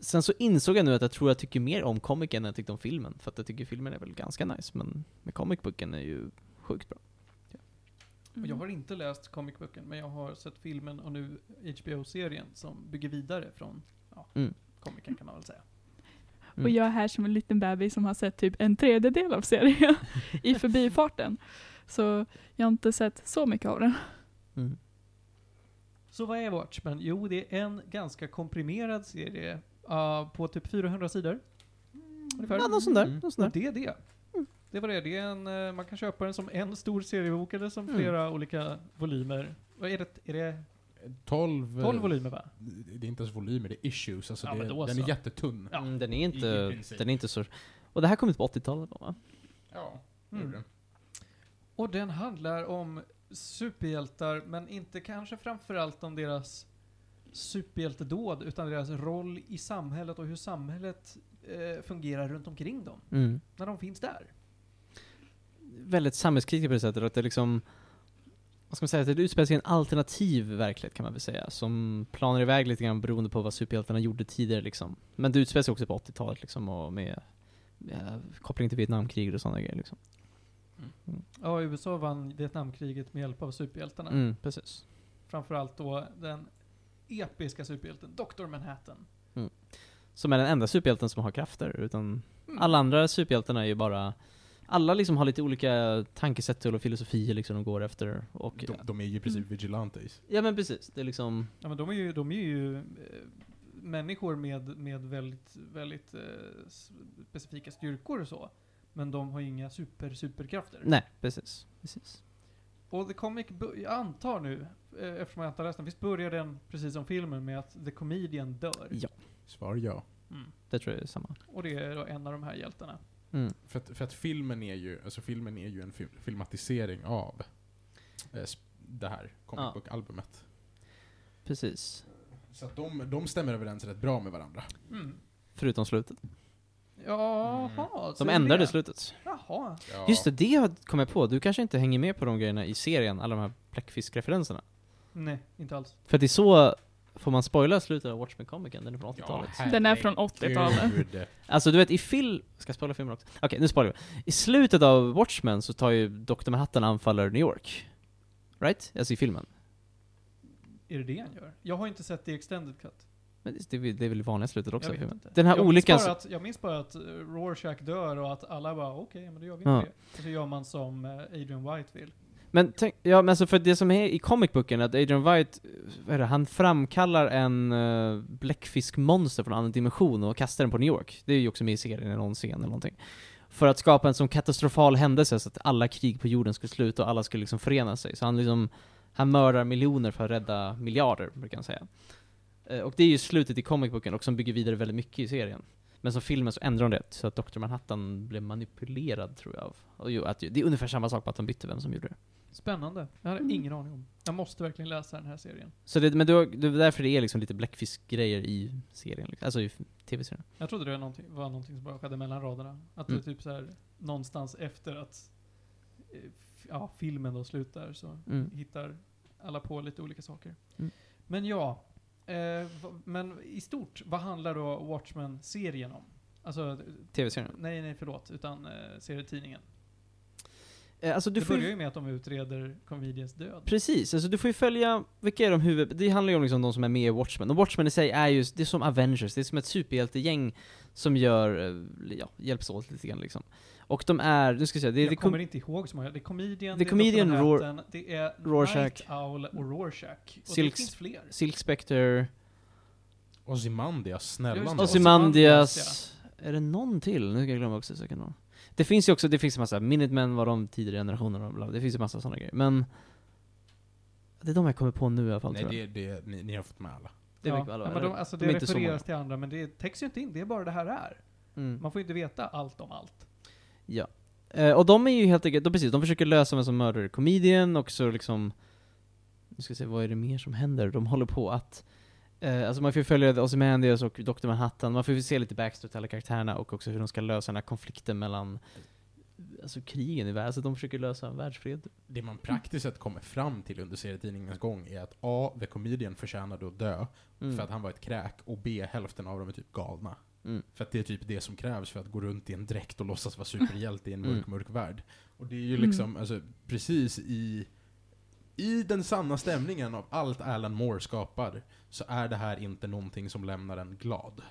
Sen 0.00 0.22
så 0.22 0.32
insåg 0.38 0.76
jag 0.76 0.84
nu 0.84 0.94
att 0.94 1.02
jag 1.02 1.10
tror 1.12 1.30
jag 1.30 1.38
tycker 1.38 1.60
mer 1.60 1.84
om 1.84 2.00
komikern 2.00 2.44
än 2.44 2.46
jag 2.46 2.54
tyckte 2.56 2.72
om 2.72 2.78
filmen, 2.78 3.14
för 3.20 3.30
att 3.30 3.38
jag 3.38 3.46
tycker 3.46 3.64
filmen 3.64 3.92
är 3.92 3.98
väl 3.98 4.12
ganska 4.14 4.44
nice, 4.44 4.70
men 4.78 5.04
med 5.22 5.34
comicbooken 5.34 5.94
är 5.94 6.00
ju 6.00 6.30
sjukt 6.60 6.88
bra. 6.88 6.98
Och 8.42 8.46
jag 8.46 8.56
har 8.56 8.66
inte 8.66 8.96
läst 8.96 9.28
comicboken, 9.28 9.84
men 9.84 9.98
jag 9.98 10.08
har 10.08 10.34
sett 10.34 10.58
filmen 10.58 11.00
och 11.00 11.12
nu 11.12 11.38
HBO-serien 11.82 12.46
som 12.54 12.76
bygger 12.90 13.08
vidare 13.08 13.50
från 13.56 13.82
ja, 14.14 14.26
Mm. 14.34 14.54
komikern 14.80 15.14
kan 15.14 15.26
man 15.26 15.34
väl 15.34 15.44
säga. 15.44 15.60
Och 16.62 16.70
jag 16.70 16.86
är 16.86 16.90
här 16.90 17.08
som 17.08 17.24
en 17.24 17.32
liten 17.32 17.60
bebis 17.60 17.94
som 17.94 18.04
har 18.04 18.14
sett 18.14 18.36
typ 18.36 18.54
en 18.58 18.76
tredjedel 18.76 19.32
av 19.32 19.40
serien 19.40 19.94
i 20.42 20.54
förbifarten. 20.54 21.36
Så 21.86 22.26
jag 22.56 22.66
har 22.66 22.70
inte 22.72 22.92
sett 22.92 23.22
så 23.28 23.46
mycket 23.46 23.70
av 23.70 23.80
den. 23.80 23.94
Mm. 24.56 24.78
Så 26.10 26.26
vad 26.26 26.38
är 26.38 26.50
Watchmen? 26.50 26.98
Jo, 27.00 27.28
det 27.28 27.56
är 27.56 27.62
en 27.62 27.82
ganska 27.90 28.28
komprimerad 28.28 29.06
serie 29.06 29.58
uh, 29.90 30.28
på 30.28 30.48
typ 30.48 30.68
400 30.68 31.08
sidor. 31.08 31.40
Ungefär. 32.36 32.58
Ja, 32.58 32.68
någon 32.68 32.80
sån 32.80 32.94
där. 32.94 33.04
Mm. 33.04 33.20
Och 33.24 33.50
det 33.52 33.66
är 33.66 33.72
det. 33.72 33.94
Det 34.70 34.80
var 34.80 34.88
det. 34.88 35.00
det 35.00 35.16
är 35.16 35.22
en, 35.22 35.46
eh, 35.46 35.72
man 35.72 35.84
kan 35.84 35.98
köpa 35.98 36.24
den 36.24 36.34
som 36.34 36.50
en 36.52 36.76
stor 36.76 37.00
seriebok 37.00 37.54
eller 37.54 37.68
som 37.68 37.84
Mm. 37.88 37.96
flera 38.00 38.30
olika 38.30 38.78
volymer. 38.96 39.54
Vad 39.78 39.90
är 39.90 39.98
det? 39.98 40.18
Är 40.24 40.32
det 40.32 40.62
12... 41.24 41.82
12 41.82 42.00
volymer 42.02 42.30
va? 42.30 42.48
Det 42.58 43.06
är 43.06 43.08
inte 43.08 43.22
ens 43.22 43.36
volymer, 43.36 43.68
det 43.68 43.74
är 43.74 43.86
issues. 43.86 44.30
Alltså 44.30 44.46
Ja, 44.46 44.54
det, 44.54 44.64
den 44.86 44.96
så. 44.96 45.02
är 45.02 45.08
jättetunn. 45.08 45.68
Ja. 45.72 45.78
Mm, 45.78 45.98
den 45.98 46.12
är 46.12 46.24
inte, 46.24 46.68
den 46.98 47.08
är 47.08 47.12
inte 47.12 47.28
så... 47.28 47.44
Och 47.92 48.02
det 48.02 48.08
här 48.08 48.16
kom 48.16 48.28
ut 48.28 48.36
på 48.36 48.46
80-talet 48.48 48.90
då, 48.90 48.96
va? 49.00 49.14
Ja, 49.72 50.00
Mm. 50.32 50.46
mm. 50.46 50.62
Och 51.76 51.90
den 51.90 52.10
handlar 52.10 52.64
om 52.64 53.00
superhjältar, 53.30 54.42
men 54.46 54.68
inte 54.68 55.00
kanske 55.00 55.36
framförallt 55.36 56.02
om 56.02 56.14
deras 56.14 56.66
superhjältedåd, 57.32 58.42
utan 58.42 58.70
deras 58.70 58.90
roll 58.90 59.40
i 59.48 59.58
samhället 59.58 60.18
och 60.18 60.26
hur 60.26 60.36
samhället 60.36 61.16
eh, 61.42 61.82
fungerar 61.82 62.28
runt 62.28 62.46
omkring 62.48 62.84
dem, 62.84 63.00
Mm. 63.10 63.40
när 63.56 63.66
de 63.66 63.78
finns 63.78 64.00
där. 64.00 64.32
Väldigt 65.78 66.14
samhällskritiskt 66.14 66.68
på 66.68 66.72
det 66.72 66.80
sättet 66.80 67.02
att 67.02 67.14
det 67.14 67.22
liksom... 67.22 67.60
Vad 68.74 68.76
ska 68.76 68.96
man 68.98 69.04
säga? 69.04 69.14
Det 69.14 69.22
utspelar 69.22 69.46
sig 69.46 69.54
i 69.54 69.60
en 69.64 69.64
alternativ 69.64 70.44
verklighet 70.44 70.94
kan 70.94 71.04
man 71.04 71.12
väl 71.12 71.20
säga. 71.20 71.50
Som 71.50 72.06
planar 72.12 72.40
iväg 72.40 72.66
lite 72.66 72.84
grann 72.84 73.00
beroende 73.00 73.30
på 73.30 73.42
vad 73.42 73.54
superhjältarna 73.54 73.98
gjorde 73.98 74.24
tidigare 74.24 74.62
liksom. 74.62 74.96
Men 75.16 75.32
det 75.32 75.38
utspelar 75.38 75.62
sig 75.62 75.72
också 75.72 75.86
på 75.86 75.98
80-talet 75.98 76.40
liksom 76.40 76.68
och 76.68 76.92
med, 76.92 77.20
med 77.78 78.22
koppling 78.40 78.68
till 78.68 78.78
Vietnamkriget 78.78 79.34
och 79.34 79.40
sådana 79.40 79.60
grejer 79.60 79.76
liksom. 79.76 79.98
Ja, 81.42 81.62
USA 81.62 81.96
vann 81.96 82.36
Vietnamkriget 82.36 83.14
med 83.14 83.20
hjälp 83.20 83.42
av 83.42 83.50
superhjältarna. 83.50 84.10
Mm, 84.10 84.36
precis. 84.42 84.84
Framförallt 85.26 85.76
då 85.76 86.08
den 86.20 86.46
episka 87.08 87.64
superhjälten, 87.64 88.10
Dr. 88.16 88.46
Manhattan. 88.46 89.06
Som 90.14 90.32
är 90.32 90.38
den 90.38 90.46
enda 90.46 90.66
superhjälten 90.66 91.08
som 91.08 91.22
har 91.22 91.30
krafter, 91.30 91.80
utan 91.80 92.22
Mm. 92.48 92.62
alla 92.62 92.78
andra 92.78 93.08
superhjältarna 93.08 93.62
är 93.62 93.66
ju 93.66 93.74
bara 93.74 94.14
alla 94.66 94.94
liksom 94.94 95.16
har 95.16 95.24
lite 95.24 95.42
olika 95.42 96.04
tankesätt 96.14 96.64
och 96.64 96.82
filosofier 96.82 97.34
liksom 97.34 97.56
de 97.56 97.64
går 97.64 97.82
efter 97.82 98.24
och... 98.32 98.64
De, 98.66 98.76
de 98.84 99.00
är 99.00 99.04
ju 99.04 99.16
i 99.16 99.20
princip 99.20 99.46
vigilantes. 99.50 100.22
Ja 100.28 100.42
men 100.42 100.56
precis, 100.56 100.90
det 100.94 101.00
är 101.00 101.04
liksom... 101.04 101.46
Ja, 101.60 101.68
men 101.68 101.78
de 101.78 101.88
är 101.88 101.92
ju, 101.92 102.12
de 102.12 102.32
är 102.32 102.42
ju 102.42 102.76
eh, 102.76 102.82
människor 103.72 104.36
med, 104.36 104.76
med 104.76 105.00
väldigt, 105.00 105.56
väldigt 105.72 106.14
eh, 106.14 106.20
specifika 107.30 107.70
styrkor 107.70 108.20
och 108.20 108.28
så. 108.28 108.50
Men 108.92 109.10
de 109.10 109.30
har 109.30 109.40
inga 109.40 109.70
super, 109.70 110.14
superkrafter. 110.14 110.80
Nej, 110.84 111.02
precis. 111.20 111.66
precis. 111.80 112.22
Och 112.88 113.08
The 113.08 113.14
Comic, 113.14 113.46
jag 113.76 113.92
antar 113.92 114.40
nu, 114.40 114.66
eh, 115.00 115.14
eftersom 115.14 115.42
jag 115.42 115.50
inte 115.50 115.62
har 115.62 115.68
läst 115.68 115.76
den, 115.76 115.84
visst 115.84 116.00
börjar 116.00 116.30
den 116.30 116.58
precis 116.68 116.92
som 116.92 117.06
filmen 117.06 117.44
med 117.44 117.58
att 117.58 117.84
The 117.84 117.90
Comedian 117.90 118.52
dör? 118.52 118.88
Ja. 118.90 119.08
Svar 119.46 119.76
ja. 119.76 120.02
Mm. 120.30 120.52
Det 120.70 120.78
tror 120.78 120.94
jag 120.94 121.02
är 121.02 121.06
samma. 121.06 121.34
Och 121.46 121.62
det 121.62 121.74
är 121.74 121.96
då 121.96 122.04
en 122.04 122.26
av 122.26 122.32
de 122.32 122.42
här 122.42 122.54
hjältarna. 122.54 122.98
Mm. 123.34 123.54
För 123.66 123.78
att, 123.78 123.88
för 123.96 124.04
att 124.04 124.12
filmen 124.12 124.62
är 124.62 124.74
ju, 124.74 125.00
alltså 125.04 125.20
filmen 125.20 125.58
är 125.58 125.68
ju 125.68 125.82
en 125.82 125.92
film, 125.92 126.10
filmatisering 126.20 127.04
av 127.04 127.42
eh, 128.32 128.40
det 128.88 129.08
här 129.08 129.32
comic 129.46 129.64
Ja. 129.64 129.72
book-albumet. 129.74 130.44
Precis. 131.44 132.04
Så 132.52 132.64
att 132.66 132.76
de, 132.76 133.10
de 133.10 133.26
stämmer 133.26 133.54
överens 133.54 133.84
rätt 133.84 133.96
bra 133.98 134.20
med 134.20 134.32
varandra. 134.32 134.62
Mm. 134.90 135.14
Förutom 135.54 135.86
slutet. 135.86 136.16
Jaha, 137.06 137.70
De 137.76 138.16
säger 138.16 138.30
ändrade 138.32 138.62
det? 138.62 138.66
slutet. 138.66 139.14
Jaha. 139.24 139.78
Ja. 139.92 140.06
Just 140.08 140.24
det, 140.24 140.30
det 140.30 140.84
kom 140.86 140.98
jag 140.98 141.08
på. 141.08 141.26
Du 141.26 141.40
kanske 141.40 141.62
inte 141.62 141.78
hänger 141.78 141.98
med 141.98 142.16
på 142.16 142.24
de 142.24 142.38
grejerna 142.38 142.64
i 142.66 142.74
serien, 142.74 143.20
alla 143.20 143.34
de 143.36 143.40
här 143.42 143.52
bläckfiskreferenserna. 143.70 144.62
Nej, 145.12 145.38
inte 145.56 145.76
alls. 145.76 145.94
För 146.06 146.16
att 146.16 146.20
det 146.20 146.26
är 146.26 146.28
så, 146.28 146.74
får 147.16 147.30
man 147.30 147.42
spoila 147.42 147.80
slutet 147.80 148.10
av 148.10 148.18
Watchmen 148.18 148.46
Comicen? 148.46 148.84
Den 148.84 148.94
är 148.94 148.98
från 148.98 149.14
80-talet. 149.14 149.50
Den 149.70 149.86
är 149.86 149.96
från 149.96 150.14
80-talet. 150.16 150.78
herregud. 150.78 151.26
Alltså 151.46 151.70
du 151.70 151.78
vet 151.78 151.90
i 151.90 151.98
film... 151.98 152.42
Ska 152.58 152.68
jag 152.70 152.74
spoila 152.76 152.94
filmen 152.94 153.12
också? 153.14 153.26
Okej, 153.42 153.60
nu 153.60 153.68
spoilar 153.68 153.92
vi. 153.92 154.22
I 154.26 154.32
slutet 154.32 154.82
av 154.82 155.12
Watchmen 155.12 155.62
så 155.62 155.72
tar 155.72 155.90
ju 155.90 156.08
Dr. 156.08 156.50
Manhattan 156.50 156.84
anfaller 156.84 157.30
New 157.30 157.40
York. 157.40 157.88
Right? 158.58 158.92
Alltså 158.98 159.12
i 159.12 159.16
filmen. 159.16 159.46
Är 160.88 160.98
det 160.98 161.04
det 161.04 161.18
han 161.18 161.32
gör? 161.34 161.52
Jag 161.62 161.76
har 161.76 161.86
inte 161.86 162.02
sett 162.02 162.24
The 162.24 162.34
Extended 162.34 162.78
Cut. 162.80 163.06
Men 163.42 163.58
det, 163.70 163.76
är 163.76 163.80
väl- 163.80 163.96
det 163.96 164.04
är 164.04 164.08
väl 164.08 164.18
det 164.18 164.24
vanliga 164.24 164.48
slutet 164.48 164.74
också 164.74 164.94
jag 164.94 165.00
vet 165.00 165.12
inte. 165.12 165.30
Den 165.34 165.46
här 165.46 165.56
jag 165.56 165.66
olyckan... 165.66 165.94
Minns 165.96 166.08
att, 166.08 166.26
jag 166.30 166.42
minns 166.42 166.60
bara 166.60 166.78
att 166.78 166.94
eh, 166.94 167.00
Rorschach 167.00 167.78
dör 167.80 168.16
och 168.18 168.32
att 168.32 168.44
alla 168.44 168.74
bara 168.74 168.92
okej, 168.94 169.24
men 169.30 169.40
då 169.40 169.46
gör 169.46 169.56
vi 169.56 169.64
Ja. 169.64 169.76
inte 169.78 169.90
det. 169.90 170.18
Och 170.18 170.22
så 170.22 170.28
gör 170.28 170.46
man 170.46 170.64
som 170.64 171.04
eh, 171.04 171.10
Adrian 171.12 171.74
White 171.76 171.88
vill. 171.98 172.12
Men 172.54 172.72
tänk, 172.76 172.94
ja 173.02 173.22
men 173.22 173.28
alltså 173.28 173.46
för 173.46 173.58
det 173.58 173.76
som 173.76 173.90
är 173.90 174.06
i 174.06 174.18
Comic 174.18 174.52
Booken, 174.52 174.80
att 174.80 174.94
Adrian 174.94 175.24
White, 175.24 175.58
vad 176.06 176.14
är 176.14 176.18
det, 176.18 176.24
han 176.24 176.46
framkallar 176.46 177.26
en 177.26 177.72
uh, 177.72 178.22
bläckfiskmonster 178.22 179.42
från 179.42 179.52
en 179.52 179.58
annan 179.58 179.72
dimension 179.72 180.24
och 180.24 180.36
kastar 180.36 180.64
den 180.64 180.70
på 180.70 180.78
New 180.78 180.86
York. 180.86 181.22
Det 181.24 181.34
är 181.34 181.38
ju 181.38 181.48
också 181.48 181.64
med 181.64 181.74
i 181.74 181.76
serien 181.76 182.12
i 182.12 182.16
någon 182.16 182.34
scen 182.34 182.54
eller 182.54 182.66
någonting. 182.66 182.96
För 183.48 183.66
att 183.66 183.78
skapa 183.78 184.08
en 184.08 184.14
sån 184.14 184.28
katastrofal 184.28 184.96
händelse 184.96 185.40
så 185.40 185.48
att 185.48 185.58
alla 185.64 185.88
krig 185.88 186.20
på 186.20 186.28
jorden 186.28 186.54
skulle 186.54 186.68
sluta 186.68 187.02
och 187.02 187.08
alla 187.08 187.22
skulle 187.22 187.40
liksom 187.40 187.58
förena 187.58 187.96
sig. 187.96 188.16
Så 188.16 188.24
han 188.24 188.36
liksom, 188.36 188.68
han 189.12 189.30
mördar 189.30 189.64
miljoner 189.64 190.10
för 190.10 190.24
att 190.24 190.30
rädda 190.30 190.72
miljarder, 190.72 191.30
brukar 191.34 191.56
han 191.56 191.64
säga. 191.64 191.86
Uh, 192.72 192.80
och 192.80 192.94
det 192.96 193.04
är 193.04 193.08
ju 193.08 193.18
slutet 193.18 193.58
i 193.58 193.62
Comic 193.62 193.92
Booken 193.92 194.14
och 194.14 194.24
som 194.24 194.36
bygger 194.36 194.52
vidare 194.52 194.76
väldigt 194.76 194.96
mycket 194.96 195.18
i 195.18 195.28
serien. 195.28 195.62
Men 196.00 196.12
som 196.12 196.22
filmen 196.22 196.52
så 196.52 196.60
ändrar 196.62 196.88
de 196.88 196.96
det, 196.96 197.02
så 197.10 197.26
att 197.26 197.36
Dr. 197.36 197.58
Manhattan 197.58 198.28
blev 198.28 198.42
manipulerad 198.42 199.36
tror 199.36 199.54
jag. 199.56 199.74
Och 199.96 200.10
ju, 200.10 200.26
att, 200.26 200.40
det 200.40 200.60
är 200.60 200.64
ungefär 200.64 200.86
samma 200.86 201.08
sak, 201.08 201.24
bara 201.24 201.30
att 201.30 201.36
de 201.36 201.46
bytte 201.46 201.66
vem 201.66 201.80
som 201.80 201.92
gjorde 201.92 202.08
det. 202.08 202.14
Spännande. 202.54 203.06
Jag 203.22 203.30
hade 203.30 203.40
Mm. 203.40 203.50
ingen 203.50 203.72
aning 203.72 203.92
om. 203.92 204.06
Jag 204.24 204.34
måste 204.34 204.62
verkligen 204.62 204.88
läsa 204.88 205.16
den 205.16 205.26
här 205.26 205.36
serien. 205.36 205.72
Så 205.84 206.00
det, 206.00 206.14
men 206.14 206.26
då, 206.26 206.44
det 206.44 206.66
är 206.66 206.72
därför 206.72 207.02
det 207.02 207.08
är 207.08 207.20
liksom 207.20 207.40
lite 207.40 207.54
bläckfiskgrejer 207.54 208.40
i 208.40 208.80
serien, 208.92 209.28
liksom. 209.30 209.46
alltså 209.46 209.60
i 209.60 209.70
tv-serien. 210.04 210.44
Jag 210.58 210.68
trodde 210.68 210.84
det 210.84 210.90
var 210.90 210.98
någonting, 210.98 211.34
var 211.34 211.44
någonting 211.48 211.74
som 211.76 211.84
bara 211.84 211.98
skedde 211.98 212.16
mellan 212.16 212.42
raderna. 212.42 212.80
Att 212.94 213.08
Mm. 213.08 213.20
det 213.20 213.24
typ 213.24 213.42
så 213.42 213.50
här 213.50 213.70
någonstans 213.98 214.54
efter 214.54 214.96
att 214.96 215.30
eh, 216.12 216.18
ja, 216.68 216.90
filmen 216.98 217.34
då 217.34 217.44
slutar 217.44 217.92
så 217.92 218.18
Mm. 218.26 218.50
hittar 218.54 218.96
alla 219.42 219.60
på 219.60 219.80
lite 219.80 220.02
olika 220.02 220.22
saker. 220.22 220.54
Mm. 220.78 220.90
Men 221.26 221.44
ja, 221.44 221.84
eh, 222.26 222.34
va- 222.82 223.00
men 223.04 223.42
i 223.44 223.60
stort, 223.60 224.02
vad 224.06 224.20
handlar 224.20 224.54
då 224.54 224.76
Watchmen-serien 224.84 225.92
om? 225.92 226.04
Alltså, 226.42 226.78
Tv-serien. 227.12 227.56
nej, 227.58 227.82
nej, 227.82 227.94
förlåt, 227.94 228.30
utan 228.30 228.66
eh, 228.66 228.72
serietidningen. 228.98 229.60
Eh, 231.04 231.14
Alltså 231.14 231.30
du 231.30 231.40
det 231.40 231.46
börjar 231.48 231.62
ju, 231.62 231.68
ju 231.68 231.76
med 231.76 231.88
att 231.88 231.94
de 231.94 232.06
utreder 232.06 232.76
Comedians 232.88 233.34
död. 233.34 233.62
precis, 233.64 234.14
alltså 234.14 234.28
du 234.28 234.38
får 234.38 234.48
ju 234.48 234.52
följa, 234.52 235.04
vilka 235.20 235.46
är 235.46 235.50
de 235.50 235.60
huvud... 235.60 235.96
Det 235.96 236.08
handlar 236.08 236.30
ju 236.30 236.36
om 236.36 236.42
liksom 236.42 236.62
de 236.62 236.72
som 236.72 236.84
är 236.84 236.88
med 236.88 237.06
i 237.06 237.10
Watchmen, 237.10 237.50
och 237.50 237.56
Watchmen 237.56 237.86
i 237.86 237.90
sig 237.90 238.10
är 238.10 238.28
ju, 238.28 238.42
det 238.54 238.62
är 238.62 238.64
som 238.66 238.82
Avengers, 238.82 239.34
det 239.34 239.40
är 239.40 239.42
som 239.42 239.58
ett 239.58 239.66
superhjältegäng 239.66 240.54
som 240.94 241.16
gör, 241.16 241.58
eh, 241.68 242.16
ja, 242.18 242.28
hjälps 242.36 242.70
åt 242.70 242.90
lite 242.90 243.06
grann 243.08 243.20
liksom. 243.20 243.42
Och 243.86 244.04
de 244.06 244.20
är, 244.20 244.52
nu 244.54 244.66
ska 244.66 244.76
jag 244.76 244.80
säga, 244.80 244.90
det 244.92 245.00
är... 245.00 245.02
jag 245.02 245.12
det 245.12 245.16
kom- 245.16 245.22
kommer 245.30 245.38
inte 245.38 245.58
ihåg 245.58 245.88
så 245.88 245.96
många. 245.96 246.10
Det 246.10 246.18
är 246.18 246.20
Comedian, 246.20 246.78
The 246.78 246.84
det 246.84 246.88
är 246.88 246.90
Comedian, 246.90 247.28
Dr. 247.28 247.34
Ror- 247.34 247.60
Manhattan, 247.60 247.84
det 247.92 248.14
är 248.14 248.32
Rorschach. 248.44 248.76
Night 248.76 249.10
Owl 249.10 249.46
och 249.46 249.70
Rorschach. 249.70 250.08
Och 250.38 250.56
Silks- 250.56 250.64
det 250.70 250.76
finns 250.76 250.94
fler. 250.94 251.20
Silk 251.30 251.56
Spectre, 251.56 252.26
Ozymandias, 253.44 254.32
snälla 254.34 254.54
det. 254.54 254.64
nån. 254.64 254.80
Ozymandias, 254.80 256.12
är 256.38 256.52
det 256.52 256.60
någon 256.60 257.00
till? 257.00 257.32
Nu 257.32 257.42
ska 257.42 257.50
jag 257.50 257.58
glömma 257.58 257.76
också 257.76 257.96
säkert 257.96 258.18
någon. 258.18 258.34
Det 258.74 258.84
finns 258.84 259.08
ju 259.08 259.12
också, 259.12 259.28
det 259.28 259.38
finns 259.38 259.56
en 259.56 259.60
massa, 259.60 259.80
Minutemen 259.80 260.34
var 260.34 260.46
de 260.46 260.68
tidigare 260.68 261.00
generationer 261.00 261.42
och 261.42 261.54
bla, 261.54 261.66
det 261.66 261.80
finns 261.80 261.94
ju 261.94 261.98
massa 261.98 262.20
sådana 262.20 262.36
grejer. 262.36 262.52
Men 262.52 262.84
Det 264.40 264.50
är 264.50 264.54
de 264.54 264.66
jag 264.66 264.76
kommer 264.76 264.92
på 264.92 265.08
nu 265.08 265.28
i 265.28 265.30
alla 265.30 265.40
fall 265.40 265.52
Nej, 265.52 265.62
tror 265.62 265.74
jag. 265.74 265.88
det, 265.90 266.14
det, 266.14 266.26
ni, 266.26 266.42
ni 266.42 266.56
har 266.56 266.62
fått 266.62 266.80
med 266.80 266.92
alla. 266.94 267.10
Det 267.42 267.48
är 267.48 267.54
ja, 267.54 267.72
alla, 267.72 267.84
ja, 267.84 267.90
men 267.94 268.02
de, 268.02 268.12
alltså 268.12 268.36
De 268.36 268.46
det 268.46 268.52
refereras 268.52 269.02
till 269.02 269.14
andra, 269.14 269.36
men 269.36 269.50
det 269.50 269.78
täcks 269.78 270.02
ju 270.02 270.06
inte 270.06 270.20
in. 270.20 270.32
Det 270.32 270.40
är 270.40 270.44
bara 270.44 270.64
det 270.64 270.70
här 270.70 270.86
är. 270.86 271.20
Mm. 271.56 271.78
Man 271.82 271.92
får 271.92 271.98
ju 271.98 272.02
inte 272.02 272.14
veta 272.14 272.46
allt 272.46 272.80
om 272.80 272.92
allt. 272.92 273.26
Ja. 273.86 274.06
Eh, 274.50 274.72
och 274.72 274.86
de 274.86 275.06
är 275.06 275.10
ju 275.10 275.26
helt 275.26 275.46
enkelt, 275.46 275.64
de, 275.64 275.72
precis, 275.72 275.92
de 275.92 276.00
försöker 276.00 276.26
lösa 276.26 276.56
vem 276.56 276.64
som 276.64 276.76
mördade 276.76 277.08
comedian 277.08 277.76
och 277.76 277.90
så 277.90 278.10
liksom 278.10 278.52
Nu 279.48 279.62
ska 279.62 279.72
vi 279.72 279.76
se, 279.76 279.86
vad 279.86 280.04
är 280.04 280.08
det 280.08 280.14
mer 280.14 280.38
som 280.38 280.54
händer? 280.54 280.90
De 280.90 281.06
håller 281.06 281.26
på 281.26 281.50
att 281.50 281.84
eh, 282.44 282.68
Alltså 282.68 282.82
man 282.82 282.92
får 282.92 283.00
ju 283.00 283.04
följa 283.04 283.42
Ozymandias 283.42 284.02
och 284.02 284.20
Dr. 284.24 284.46
Manhattan, 284.46 284.92
man 284.92 285.04
får 285.04 285.14
ju 285.14 285.22
se 285.22 285.38
lite 285.38 285.54
backstory 285.54 285.90
till 285.90 285.98
alla 285.98 286.08
karaktärerna 286.08 286.56
och 286.56 286.72
också 286.72 286.90
hur 286.90 286.98
de 286.98 287.08
ska 287.08 287.20
lösa 287.20 287.52
den 287.52 287.56
här 287.56 287.62
konflikten 287.62 288.18
mellan 288.18 288.58
Alltså 289.62 289.80
krigen 289.80 290.26
i 290.28 290.32
världen, 290.32 290.46
alltså 290.46 290.60
de 290.60 290.74
försöker 290.74 290.98
lösa 290.98 291.26
en 291.28 291.36
världsfred. 291.36 291.86
Det 292.06 292.22
man 292.22 292.38
praktiskt 292.38 292.82
sett 292.82 292.98
kommer 292.98 293.20
fram 293.20 293.62
till 293.62 293.80
under 293.80 293.96
serietidningens 293.96 294.58
gång 294.58 294.86
är 294.88 295.00
att 295.02 295.14
A. 295.20 295.52
The 295.60 295.66
Comedian 295.66 296.14
förtjänade 296.14 296.66
att 296.66 296.78
dö 296.78 297.06
Mm. 297.40 297.56
för 297.56 297.62
att 297.64 297.70
han 297.70 297.82
var 297.82 297.90
ett 297.90 298.00
kräk, 298.00 298.34
och 298.44 298.58
B. 298.58 298.86
Hälften 298.90 299.26
av 299.26 299.38
dem 299.38 299.48
är 299.48 299.52
typ 299.52 299.72
galna. 299.72 300.16
Mm. 300.44 300.62
För 300.74 300.84
att 300.84 300.90
det 300.90 300.98
är 300.98 301.02
typ 301.02 301.28
det 301.28 301.40
som 301.40 301.56
krävs 301.56 301.90
för 301.90 302.00
att 302.00 302.10
gå 302.10 302.20
runt 302.20 302.50
i 302.50 302.54
en 302.54 302.66
dräkt 302.66 303.00
och 303.00 303.06
låtsas 303.06 303.38
vara 303.38 303.44
superhjälte 303.44 304.10
i 304.10 304.12
en 304.12 304.24
Mm. 304.24 304.36
mörk, 304.36 304.46
mörk 304.46 304.70
värld. 304.70 305.02
Och 305.36 305.46
det 305.46 305.56
är 305.56 305.60
ju 305.60 305.76
liksom, 305.76 306.16
alltså, 306.16 306.40
precis 306.66 307.18
i, 307.18 307.66
i 308.56 308.82
den 308.82 309.04
sanna 309.04 309.36
stämningen 309.36 309.94
av 309.94 310.04
allt 310.10 310.40
Alan 310.40 310.74
Moore 310.74 311.00
skapar, 311.00 311.62
så 311.90 312.04
är 312.08 312.28
det 312.28 312.36
här 312.36 312.56
inte 312.60 312.86
någonting 312.86 313.30
som 313.30 313.44
lämnar 313.44 313.76
en 313.76 313.96
glad. 313.96 314.42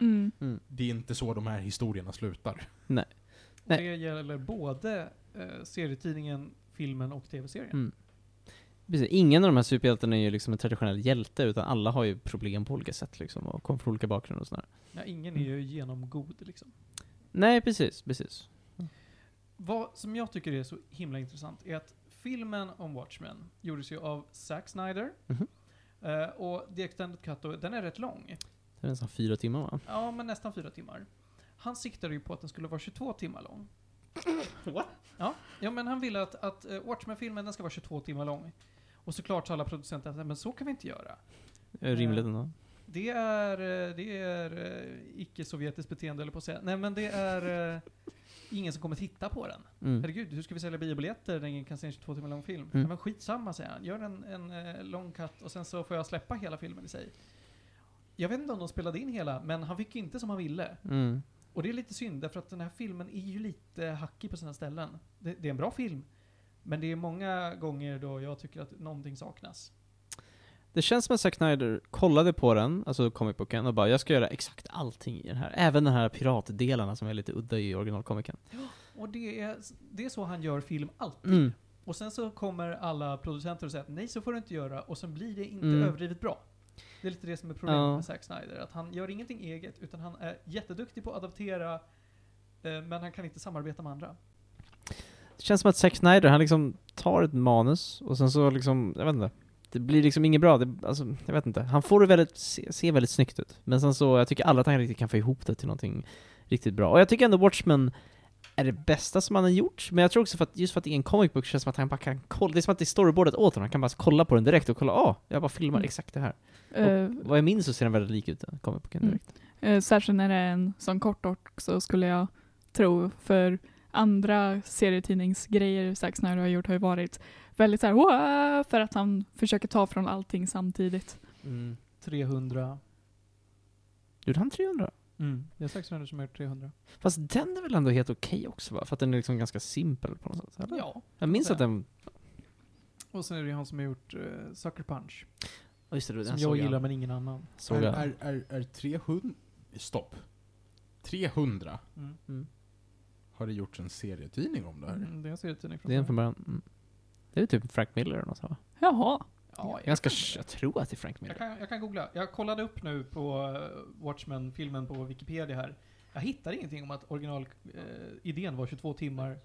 Mm. 0.00 0.32
Mm. 0.40 0.60
Det 0.68 0.84
är 0.84 0.90
inte 0.90 1.14
så 1.14 1.34
de 1.34 1.46
här 1.46 1.58
historierna 1.58 2.12
slutar. 2.12 2.68
Nej. 2.86 3.04
Det 3.64 3.96
gäller 3.96 4.38
både 4.38 5.12
eh, 5.34 5.62
serietidningen, 5.64 6.50
filmen 6.72 7.12
och 7.12 7.30
tv-serien. 7.30 7.72
Mm. 7.72 7.92
Precis, 8.86 9.08
ingen 9.10 9.44
av 9.44 9.48
de 9.48 9.56
här 9.56 9.62
superhjältarna 9.62 10.16
är 10.16 10.20
ju 10.20 10.30
liksom 10.30 10.52
en 10.52 10.58
traditionell 10.58 11.06
hjälte, 11.06 11.42
utan 11.42 11.64
alla 11.64 11.90
har 11.90 12.04
ju 12.04 12.18
problem 12.18 12.64
på 12.64 12.74
olika 12.74 12.92
sätt 12.92 13.20
liksom, 13.20 13.46
och 13.46 13.62
kommer 13.62 13.78
från 13.78 13.92
olika 13.92 14.06
bakgrunder 14.06 14.40
och 14.40 14.48
sådär. 14.48 14.64
Ja, 14.92 15.04
ingen 15.04 15.36
är 15.36 15.40
ju 15.40 15.62
genomgod 15.62 16.34
liksom. 16.38 16.72
Nej, 17.32 17.60
precis, 17.60 18.02
precis. 18.02 18.48
Vad 19.56 19.90
som 19.94 20.16
jag 20.16 20.32
tycker 20.32 20.52
är 20.52 20.62
så 20.62 20.78
himla 20.90 21.18
intressant 21.18 21.66
är 21.66 21.76
att 21.76 21.94
filmen 22.20 22.70
om 22.76 22.94
Watchmen 22.94 23.50
gjordes 23.60 23.92
ju 23.92 23.98
av 23.98 24.26
Zack 24.32 24.68
Snyder. 24.68 25.12
Mhm. 25.26 25.46
Eh, 26.00 26.28
och 26.28 26.76
The 26.76 26.82
Extended 26.82 27.20
Cut, 27.22 27.42
då, 27.42 27.56
den 27.56 27.74
är 27.74 27.82
rätt 27.82 27.98
lång. 27.98 28.36
Det 28.80 28.86
är 28.86 28.90
nästan 28.90 29.08
fyra 29.08 29.36
timmar 29.36 29.60
va? 29.60 29.80
Ja, 29.86 30.10
men 30.10 30.26
nästan 30.26 30.52
fyra 30.52 30.70
timmar. 30.70 31.06
Han 31.56 31.76
siktade 31.76 32.14
ju 32.14 32.20
på 32.20 32.34
att 32.34 32.40
den 32.40 32.48
skulle 32.48 32.68
vara 32.68 32.78
22 32.78 33.12
timmar 33.12 33.42
lång. 33.42 33.68
What? 34.74 34.86
Ja, 35.18 35.34
ja 35.60 35.70
men 35.70 35.86
han 35.86 36.00
ville 36.00 36.22
att, 36.22 36.34
att 36.34 36.66
uh, 36.70 36.80
Watchmen-filmen 36.80 37.44
den 37.44 37.54
ska 37.54 37.62
vara 37.62 37.70
22 37.70 38.00
timmar 38.00 38.24
lång. 38.24 38.52
Och 38.94 39.14
såklart 39.14 39.46
sa 39.46 39.54
alla 39.54 39.64
producenter 39.64 40.10
att 40.10 40.16
"Nej, 40.16 40.24
men 40.24 40.36
så 40.36 40.52
kan 40.52 40.64
vi 40.66 40.70
inte 40.70 40.88
göra. 40.88 41.16
Är 41.80 41.96
Rimligt 41.96 42.24
ändå. 42.24 42.50
Det 42.86 43.08
är, 43.10 43.52
eh, 43.52 43.94
det 43.96 44.18
är 44.18 44.52
eh, 44.82 45.20
icke-sovjetiskt 45.20 45.88
beteende, 45.88 46.22
eller 46.22 46.32
på 46.32 46.38
att 46.38 46.44
säga. 46.44 46.60
Nej 46.62 46.76
men 46.76 46.94
det 46.94 47.06
är 47.06 47.74
eh, 47.74 47.80
ingen 48.50 48.72
som 48.72 48.82
kommer 48.82 48.96
titta 48.96 49.28
på 49.28 49.46
den. 49.46 49.60
Mm. 49.80 50.00
Herregud, 50.00 50.32
hur 50.32 50.42
ska 50.42 50.54
vi 50.54 50.60
sälja 50.60 50.78
biobiljetter 50.78 51.40
när 51.40 51.48
ingen 51.48 51.64
kan 51.64 51.78
se 51.78 51.86
en 51.86 51.92
22 51.92 52.14
timmar 52.14 52.28
lång 52.28 52.42
film? 52.42 52.70
Mm. 52.74 52.88
Men 52.88 52.96
skitsamma, 52.96 53.52
säger 53.52 53.70
han. 53.70 53.84
Gör 53.84 53.98
en, 53.98 54.24
en 54.24 54.50
eh, 54.50 54.84
lång 54.84 55.12
cut 55.12 55.42
och 55.42 55.52
sen 55.52 55.64
så 55.64 55.84
får 55.84 55.96
jag 55.96 56.06
släppa 56.06 56.34
hela 56.34 56.56
filmen 56.56 56.84
i 56.84 56.88
sig. 56.88 57.12
Jag 58.16 58.28
vet 58.28 58.40
inte 58.40 58.52
om 58.52 58.58
de 58.58 58.68
spelade 58.68 58.98
in 58.98 59.08
hela, 59.08 59.40
men 59.40 59.62
han 59.62 59.76
fick 59.76 59.96
inte 59.96 60.20
som 60.20 60.28
han 60.28 60.38
ville. 60.38 60.76
Mm. 60.84 61.22
Och 61.52 61.62
det 61.62 61.68
är 61.68 61.72
lite 61.72 61.94
synd, 61.94 62.22
därför 62.22 62.38
att 62.38 62.50
den 62.50 62.60
här 62.60 62.70
filmen 62.76 63.10
är 63.10 63.20
ju 63.20 63.38
lite 63.38 63.86
hackig 63.86 64.30
på 64.30 64.36
sina 64.36 64.54
ställen. 64.54 64.98
Det, 65.18 65.34
det 65.34 65.48
är 65.48 65.50
en 65.50 65.56
bra 65.56 65.70
film, 65.70 66.04
men 66.62 66.80
det 66.80 66.92
är 66.92 66.96
många 66.96 67.54
gånger 67.54 67.98
då 67.98 68.20
jag 68.20 68.38
tycker 68.38 68.60
att 68.60 68.78
någonting 68.78 69.16
saknas. 69.16 69.72
Det 70.72 70.82
känns 70.82 71.04
som 71.04 71.14
att 71.14 71.20
Zack 71.20 71.34
Snyder 71.34 71.80
kollade 71.90 72.32
på 72.32 72.54
den, 72.54 72.84
alltså 72.86 73.10
comicboken, 73.10 73.66
och 73.66 73.74
bara 73.74 73.88
jag 73.88 74.00
ska 74.00 74.12
göra 74.12 74.26
exakt 74.26 74.66
allting 74.70 75.16
i 75.20 75.28
den 75.28 75.36
här. 75.36 75.52
Även 75.56 75.84
den 75.84 75.92
här 75.92 76.08
piratdelarna 76.08 76.96
som 76.96 77.08
är 77.08 77.14
lite 77.14 77.32
udda 77.32 77.58
i 77.58 77.74
originalkomikern. 77.74 78.36
Och 78.96 79.08
det 79.08 79.40
är, 79.40 79.56
det 79.92 80.04
är 80.04 80.08
så 80.08 80.24
han 80.24 80.42
gör 80.42 80.60
film 80.60 80.90
alltid. 80.98 81.32
Mm. 81.32 81.52
Och 81.84 81.96
sen 81.96 82.10
så 82.10 82.30
kommer 82.30 82.70
alla 82.70 83.16
producenter 83.16 83.66
och 83.66 83.72
säger 83.72 83.82
att 83.84 83.88
nej, 83.90 84.08
så 84.08 84.20
får 84.20 84.32
du 84.32 84.38
inte 84.38 84.54
göra, 84.54 84.80
och 84.82 84.98
sen 84.98 85.14
blir 85.14 85.36
det 85.36 85.44
inte 85.44 85.66
Mm. 85.66 85.82
överdrivet 85.82 86.20
bra. 86.20 86.38
Det 87.02 87.08
är 87.08 87.10
lite 87.10 87.26
det 87.26 87.36
som 87.36 87.50
är 87.50 87.54
problemet 87.54 87.78
Ja. 87.80 87.94
med 87.94 88.04
Zack 88.04 88.24
Snyder, 88.24 88.60
att 88.62 88.72
han 88.72 88.92
gör 88.92 89.10
ingenting 89.10 89.44
eget, 89.44 89.74
utan 89.80 90.00
han 90.00 90.16
är 90.20 90.38
jätteduktig 90.44 91.04
på 91.04 91.10
att 91.10 91.16
adaptera, 91.16 91.74
eh, 91.74 91.80
men 92.62 92.92
han 92.92 93.12
kan 93.12 93.24
inte 93.24 93.38
samarbeta 93.40 93.82
med 93.82 93.92
andra. 93.92 94.16
Det 95.36 95.42
känns 95.42 95.60
som 95.60 95.68
att 95.68 95.76
Zack 95.76 95.96
Snyder, 95.96 96.28
han 96.28 96.40
liksom 96.40 96.76
tar 96.94 97.22
ett 97.22 97.32
manus 97.32 98.00
och 98.00 98.18
sen 98.18 98.30
så 98.30 98.50
liksom, 98.50 98.94
jag 98.96 99.04
vet 99.04 99.14
inte. 99.14 99.30
Det 99.72 99.78
blir 99.78 100.02
liksom 100.02 100.24
inget 100.24 100.40
bra, 100.40 100.58
det, 100.58 100.86
alltså, 100.86 101.06
jag 101.26 101.34
vet 101.34 101.46
inte. 101.46 101.62
Han 101.62 101.82
får 101.82 102.00
det 102.00 102.06
väldigt, 102.06 102.36
se, 102.38 102.72
se 102.72 102.90
väldigt 102.92 103.10
snyggt 103.10 103.38
ut. 103.40 103.58
Men 103.64 103.80
sen 103.80 103.94
så, 103.94 104.18
jag 104.18 104.28
tycker 104.28 104.44
alla 104.44 104.60
att 104.60 104.66
han 104.66 104.78
riktigt 104.78 104.98
kan 104.98 105.08
få 105.08 105.16
ihop 105.16 105.46
det 105.46 105.54
till 105.54 105.66
någonting 105.66 106.06
riktigt 106.46 106.74
bra. 106.74 106.90
Och 106.90 107.00
jag 107.00 107.08
tycker 107.08 107.24
ändå 107.24 107.36
Watchmen 107.36 107.90
är 108.56 108.64
det 108.64 108.72
bästa 108.72 109.20
som 109.20 109.36
han 109.36 109.44
har 109.44 109.50
gjort, 109.50 109.88
men 109.92 110.02
jag 110.02 110.10
tror 110.10 110.20
också 110.22 110.36
för 110.36 110.42
att, 110.44 110.56
just 110.58 110.72
för 110.72 110.80
att 110.80 110.84
det 110.84 110.90
är 110.90 110.94
en 110.94 111.02
comic 111.02 111.32
book, 111.32 111.44
känns 111.44 111.62
som 111.62 111.70
att 111.70 111.76
han 111.76 111.88
bara 111.88 111.96
kan 111.96 112.20
kolla, 112.28 112.52
det 112.52 112.58
är 112.58 112.62
som 112.62 112.72
att 112.72 112.78
det 112.78 112.82
är 112.82 112.86
storyboardet 112.86 113.34
åt 113.34 113.54
honom, 113.54 113.62
han 113.64 113.70
kan 113.70 113.80
bara 113.80 113.90
kolla 113.96 114.24
på 114.24 114.34
den 114.34 114.44
direkt 114.44 114.68
och 114.68 114.76
kolla, 114.76 114.92
ah, 114.92 115.16
jag 115.28 115.42
bara 115.42 115.48
filmar 115.48 115.78
Mm. 115.78 115.84
exakt 115.84 116.14
det 116.14 116.20
här. 116.20 116.34
Eh, 116.74 117.04
Och 117.04 117.10
vad 117.28 117.38
jag 117.38 117.44
minns 117.44 117.66
så 117.66 117.72
ser 117.72 117.84
den 117.84 117.92
väldigt 117.92 118.10
lik 118.10 118.28
ut, 118.28 118.40
den 118.40 118.58
comic 118.62 118.82
booken 118.82 119.02
Mm. 119.02 119.10
direkt. 119.10 119.32
eh, 119.60 119.80
särskilt 119.80 120.16
när 120.16 120.28
det 120.28 120.34
är 120.34 120.52
en 120.52 120.72
sån 120.78 121.00
kort 121.00 121.26
också 121.26 121.80
skulle 121.80 122.06
jag 122.06 122.26
tro. 122.72 123.10
För 123.22 123.58
andra 123.90 124.60
serietidningsgrejer 124.64 125.94
Zack 125.94 126.16
Snyder 126.16 126.36
har 126.36 126.46
gjort 126.46 126.66
har 126.66 126.74
ju 126.74 126.78
varit 126.78 127.20
väldigt 127.58 127.80
såhär 127.80 127.94
"Wah!" 127.94 128.64
för 128.64 128.80
att 128.80 128.94
han 128.94 129.24
försöker 129.34 129.68
ta 129.68 129.86
från 129.86 130.08
allting 130.08 130.46
samtidigt. 130.46 131.18
Mm. 131.44 131.76
300. 132.00 132.78
Gjorde 134.24 134.38
han 134.38 134.50
300? 134.50 134.90
Mm. 135.18 135.46
Det 135.56 135.64
är 135.64 135.68
Zack 135.68 135.84
Snyder 135.84 136.06
som 136.06 136.18
har 136.18 136.26
gjort 136.26 136.36
300. 136.36 136.70
Fast 136.98 137.18
den 137.20 137.56
är 137.56 137.62
väl 137.62 137.74
ändå 137.74 137.90
helt 137.90 138.10
okej 138.10 138.48
också 138.48 138.74
va? 138.74 138.84
För 138.84 138.96
att 138.96 139.00
den 139.00 139.14
är 139.14 139.18
liksom 139.18 139.38
ganska 139.38 139.60
simpel 139.60 140.18
på 140.18 140.28
något 140.28 140.52
sätt, 140.52 140.64
eller? 140.64 140.76
Ja. 140.76 141.02
Jag 141.18 141.28
minns 141.28 141.50
att 141.50 141.58
den... 141.58 141.84
Och 143.10 143.24
sen 143.24 143.36
är 143.36 143.42
det 143.42 143.48
ju 143.48 143.54
han 143.54 143.66
som 143.66 143.78
har 143.78 143.84
gjort 143.86 144.14
uh, 144.14 144.20
Sucker 144.52 144.82
Punch. 144.82 145.26
Oh, 145.90 145.96
just 145.96 146.08
det, 146.08 146.14
den 146.14 146.24
Som 146.24 146.38
såg 146.38 146.56
jag 146.56 146.64
gillar 146.64 146.80
men 146.80 146.90
ingen 146.90 147.10
annan. 147.10 147.46
Såg 147.56 147.76
är, 147.76 147.82
jag. 147.82 147.94
är, 147.94 148.14
är, 148.20 148.44
är 148.48 148.62
300... 148.62 149.34
Stopp. 149.72 150.16
300 151.02 151.78
Mm. 151.96 152.16
Mm. 152.28 152.46
har 153.32 153.46
det 153.46 153.52
gjorts 153.52 153.80
en 153.80 153.90
serietidning 153.90 154.66
om 154.66 154.80
det 154.80 154.86
här. 154.86 154.96
Mm, 154.96 155.22
det 155.22 155.28
är 155.28 155.30
en 155.30 155.36
serietidning 155.36 155.78
från 155.78 155.88
Det 155.88 155.94
är 155.94 155.98
en 155.98 156.06
från 156.06 156.16
början. 156.16 156.62
Mm. 157.34 157.46
Det 157.46 157.54
är 157.54 157.60
typ 157.60 157.72
Frank 157.72 157.96
Miller 157.96 158.14
eller 158.16 158.26
något 158.26 158.38
så, 158.38 158.46
va? 158.48 158.56
Jaha. 158.80 159.24
Ja, 159.56 159.80
Ganska, 159.84 160.10
jag 160.36 160.46
tror 160.46 160.80
att 160.82 160.90
det 160.90 160.94
är 160.94 160.96
Frank 160.98 161.16
Jag 161.16 161.22
Miller. 161.22 161.34
kan, 161.34 161.58
jag 161.58 161.68
kan 161.68 161.80
googla. 161.80 162.08
Jag 162.12 162.32
kollade 162.32 162.62
upp 162.62 162.82
nu 162.82 163.04
på 163.04 163.46
uh, 163.48 164.04
Watchmen-filmen 164.04 164.86
på 164.86 165.04
Wikipedia 165.04 165.56
här. 165.56 165.76
Jag 166.12 166.20
hittar 166.20 166.52
ingenting 166.52 166.82
om 166.82 166.90
att 166.90 167.04
originalidén 167.10 168.56
var 168.56 168.66
22 168.66 168.94
timmar. 168.94 169.38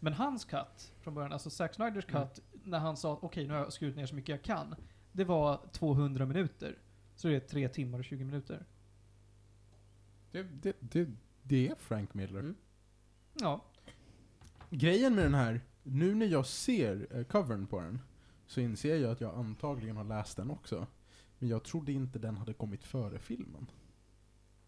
Men 0.00 0.12
hans 0.12 0.44
cut 0.44 0.92
från 1.00 1.14
början, 1.14 1.32
alltså 1.32 1.50
Zack 1.50 1.74
Snyders 1.74 2.04
cut, 2.04 2.14
Mm. 2.14 2.30
när 2.70 2.78
han 2.78 2.96
sa 2.96 3.12
att 3.12 3.18
okej, 3.22 3.46
nu 3.46 3.52
har 3.54 3.60
jag 3.60 3.72
skurit 3.72 3.96
ner 3.96 4.06
så 4.06 4.14
mycket 4.14 4.28
jag 4.28 4.42
kan. 4.42 4.74
Det 5.12 5.24
var 5.24 5.60
200 5.72 6.26
minuter. 6.26 6.78
Så 7.16 7.28
det 7.28 7.34
är 7.36 7.40
3 7.40 7.68
timmar 7.68 7.98
och 7.98 8.04
20 8.04 8.24
minuter. 8.24 8.64
Det, 10.30 10.42
det, 10.42 10.76
det, 10.80 11.08
det 11.42 11.68
är 11.68 11.74
Frank 11.74 12.14
Miller. 12.14 12.40
Mm. 12.40 12.54
Ja. 13.34 13.60
Grejen 14.70 15.14
med 15.14 15.24
den 15.24 15.34
här, 15.34 15.60
nu 15.86 16.14
när 16.14 16.26
jag 16.26 16.46
ser 16.46 17.06
eh, 17.10 17.24
covern 17.24 17.66
på 17.66 17.80
den, 17.80 17.98
så 18.46 18.60
inser 18.60 18.96
jag 18.96 19.10
att 19.12 19.20
jag 19.20 19.34
antagligen 19.34 19.96
har 19.96 20.04
läst 20.04 20.36
den 20.36 20.50
också. 20.50 20.86
Men 21.38 21.48
jag 21.48 21.64
trodde 21.64 21.92
inte 21.92 22.18
den 22.18 22.36
hade 22.36 22.52
kommit 22.52 22.84
före 22.84 23.18
filmen. 23.18 23.70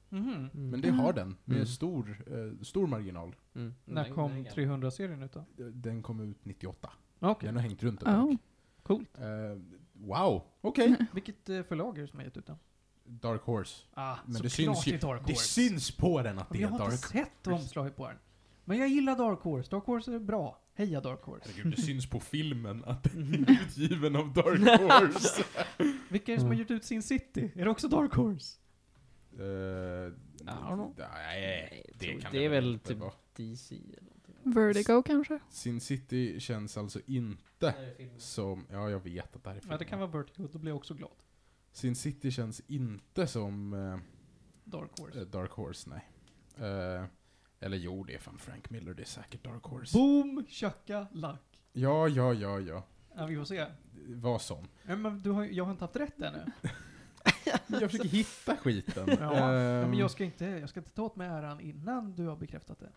Mhm. 0.08 0.28
Mm. 0.54 0.70
Men 0.70 0.80
det 0.80 0.90
har 0.90 1.12
den, 1.12 1.36
med 1.44 1.56
Mm. 1.56 1.66
stor, 1.66 2.24
eh, 2.26 2.62
stor 2.64 2.86
marginal. 2.86 3.34
Mm. 3.54 3.74
När 3.84 4.10
kom 4.10 4.30
300-serien 4.44 5.22
ut 5.22 5.32
då? 5.32 5.44
Den 5.56 6.02
kom 6.02 6.20
ut 6.20 6.44
98. 6.44 6.90
Okej, 7.20 7.46
Den 7.46 7.56
har 7.56 7.62
hängt 7.62 7.82
runt 7.82 8.02
ett 8.02 8.08
Oh. 8.08 8.34
coolt. 8.82 9.18
Eh, 9.18 9.60
wow, 9.92 10.42
okej. 10.60 10.96
Vilket 11.12 11.48
uh, 11.50 11.62
förlag 11.62 11.98
är 11.98 12.02
det 12.02 12.08
som 12.08 12.18
har 12.18 12.24
gett 12.24 12.36
ut 12.36 12.46
den? 12.46 12.56
Dark 13.04 13.42
Horse. 13.42 13.84
Ah, 13.94 14.16
Men 14.24 14.34
så 14.34 14.42
det 14.42 14.50
syns 14.50 14.84
det 14.84 14.90
ju, 14.90 14.98
Dark 14.98 15.26
det 15.26 15.32
Horse. 15.32 15.44
syns 15.48 15.90
på 15.96 16.22
den 16.22 16.38
att 16.38 16.50
det 16.50 16.58
jag 16.58 16.68
är 16.68 16.72
har 16.72 16.78
Dark 16.78 16.92
inte 16.92 17.08
sett 17.08 17.28
Horse. 17.46 17.62
omslaget 17.62 17.96
på 17.96 18.08
den. 18.08 18.16
Men 18.64 18.78
jag 18.78 18.88
gillar 18.88 19.16
Dark 19.18 19.38
Horse. 19.40 19.70
Dark 19.70 19.84
Horse 19.84 20.14
är 20.14 20.18
bra. 20.18 20.60
Heja 20.78 21.00
Dark 21.00 21.22
Horse. 21.22 21.48
Herregud, 21.52 21.72
det 21.76 21.82
syns 21.82 22.06
på 22.10 22.20
filmen 22.20 22.84
att 22.84 23.02
den 23.14 23.34
är 23.34 23.50
utgiven 23.62 24.16
av 24.16 24.32
Dark 24.32 24.58
Horse. 24.80 25.44
Vilka 26.08 26.32
är 26.32 26.36
det 26.36 26.40
som 26.40 26.46
har 26.48 26.54
Mm. 26.54 26.58
gjort 26.58 26.70
ut 26.70 26.84
Sin 26.84 27.02
City? 27.02 27.50
Är 27.54 27.64
det 27.64 27.70
också 27.70 27.88
Dark 27.88 28.14
Horse? 28.14 28.58
Eh, 29.38 29.42
I 29.44 30.44
don't 30.44 30.74
know. 30.74 30.94
Nej, 30.98 31.90
det 31.98 32.20
kan 32.20 32.32
det 32.32 32.44
är 32.44 32.48
väl 32.48 32.78
typ- 32.78 32.98
vara. 32.98 33.12
DC 33.36 33.74
eller 33.74 34.02
någonting. 34.02 34.52
Vertigo 34.54 35.02
kanske? 35.06 35.38
Sin 35.50 35.80
City 35.80 36.40
känns 36.40 36.76
alltså 36.78 37.00
inte 37.06 37.74
som, 38.18 38.66
ja 38.70 38.90
jag 38.90 39.00
vet 39.04 39.36
att 39.36 39.44
det 39.44 39.50
här 39.50 39.56
är 39.56 39.60
Ja, 39.60 39.62
det 39.62 39.78
filmen. 39.78 39.88
kan 39.88 39.98
vara 39.98 40.10
Vertigo. 40.10 40.48
Då 40.52 40.58
blir 40.58 40.70
jag 40.70 40.76
också 40.76 40.94
glad. 40.94 41.10
Sin 41.72 41.96
City 41.96 42.30
känns 42.30 42.62
inte 42.66 43.26
som 43.26 43.72
eh, 43.74 43.98
Dark 44.64 44.90
Horse. 45.00 45.20
eh, 45.20 45.26
Dark 45.26 45.50
Horse, 45.50 45.90
nej. 45.90 46.04
Eller 47.60 47.76
jo, 47.76 48.04
det 48.04 48.14
är 48.14 48.18
fan 48.18 48.38
Frank 48.38 48.70
Miller, 48.70 48.94
det 48.94 49.02
är 49.02 49.06
säkert 49.06 49.44
Dark 49.44 49.64
Horse. 49.64 49.98
Boom, 49.98 50.44
tjacka, 50.48 51.06
lack. 51.12 51.60
Ja, 51.72 52.08
ja, 52.08 52.32
ja, 52.34 52.60
ja. 52.60 52.84
Ja, 53.16 53.26
vi 53.26 53.36
får 53.36 53.44
se. 53.44 53.66
Var 54.08 54.38
sån. 54.38 54.68
Ja, 54.82 54.96
men 54.96 55.22
du 55.22 55.30
har, 55.30 55.44
jag 55.44 55.64
har 55.64 55.70
inte 55.72 55.84
haft 55.84 55.96
rätt 55.96 56.20
ännu. 56.20 56.44
Jag 57.66 57.90
försöker 57.90 58.08
hitta 58.08 58.56
skiten. 58.56 59.04
Ja, 59.08 59.16
ja, 59.20 59.52
Ehm, 59.54 59.90
men 59.90 59.98
jag 59.98 60.10
ska, 60.10 60.24
inte, 60.24 60.44
jag 60.44 60.68
ska 60.68 60.80
inte 60.80 60.90
ta 60.92 61.02
åt 61.02 61.16
mig 61.16 61.28
äran 61.28 61.60
innan 61.60 62.14
du 62.14 62.26
har 62.26 62.36
bekräftat 62.36 62.78
det. 62.80 62.90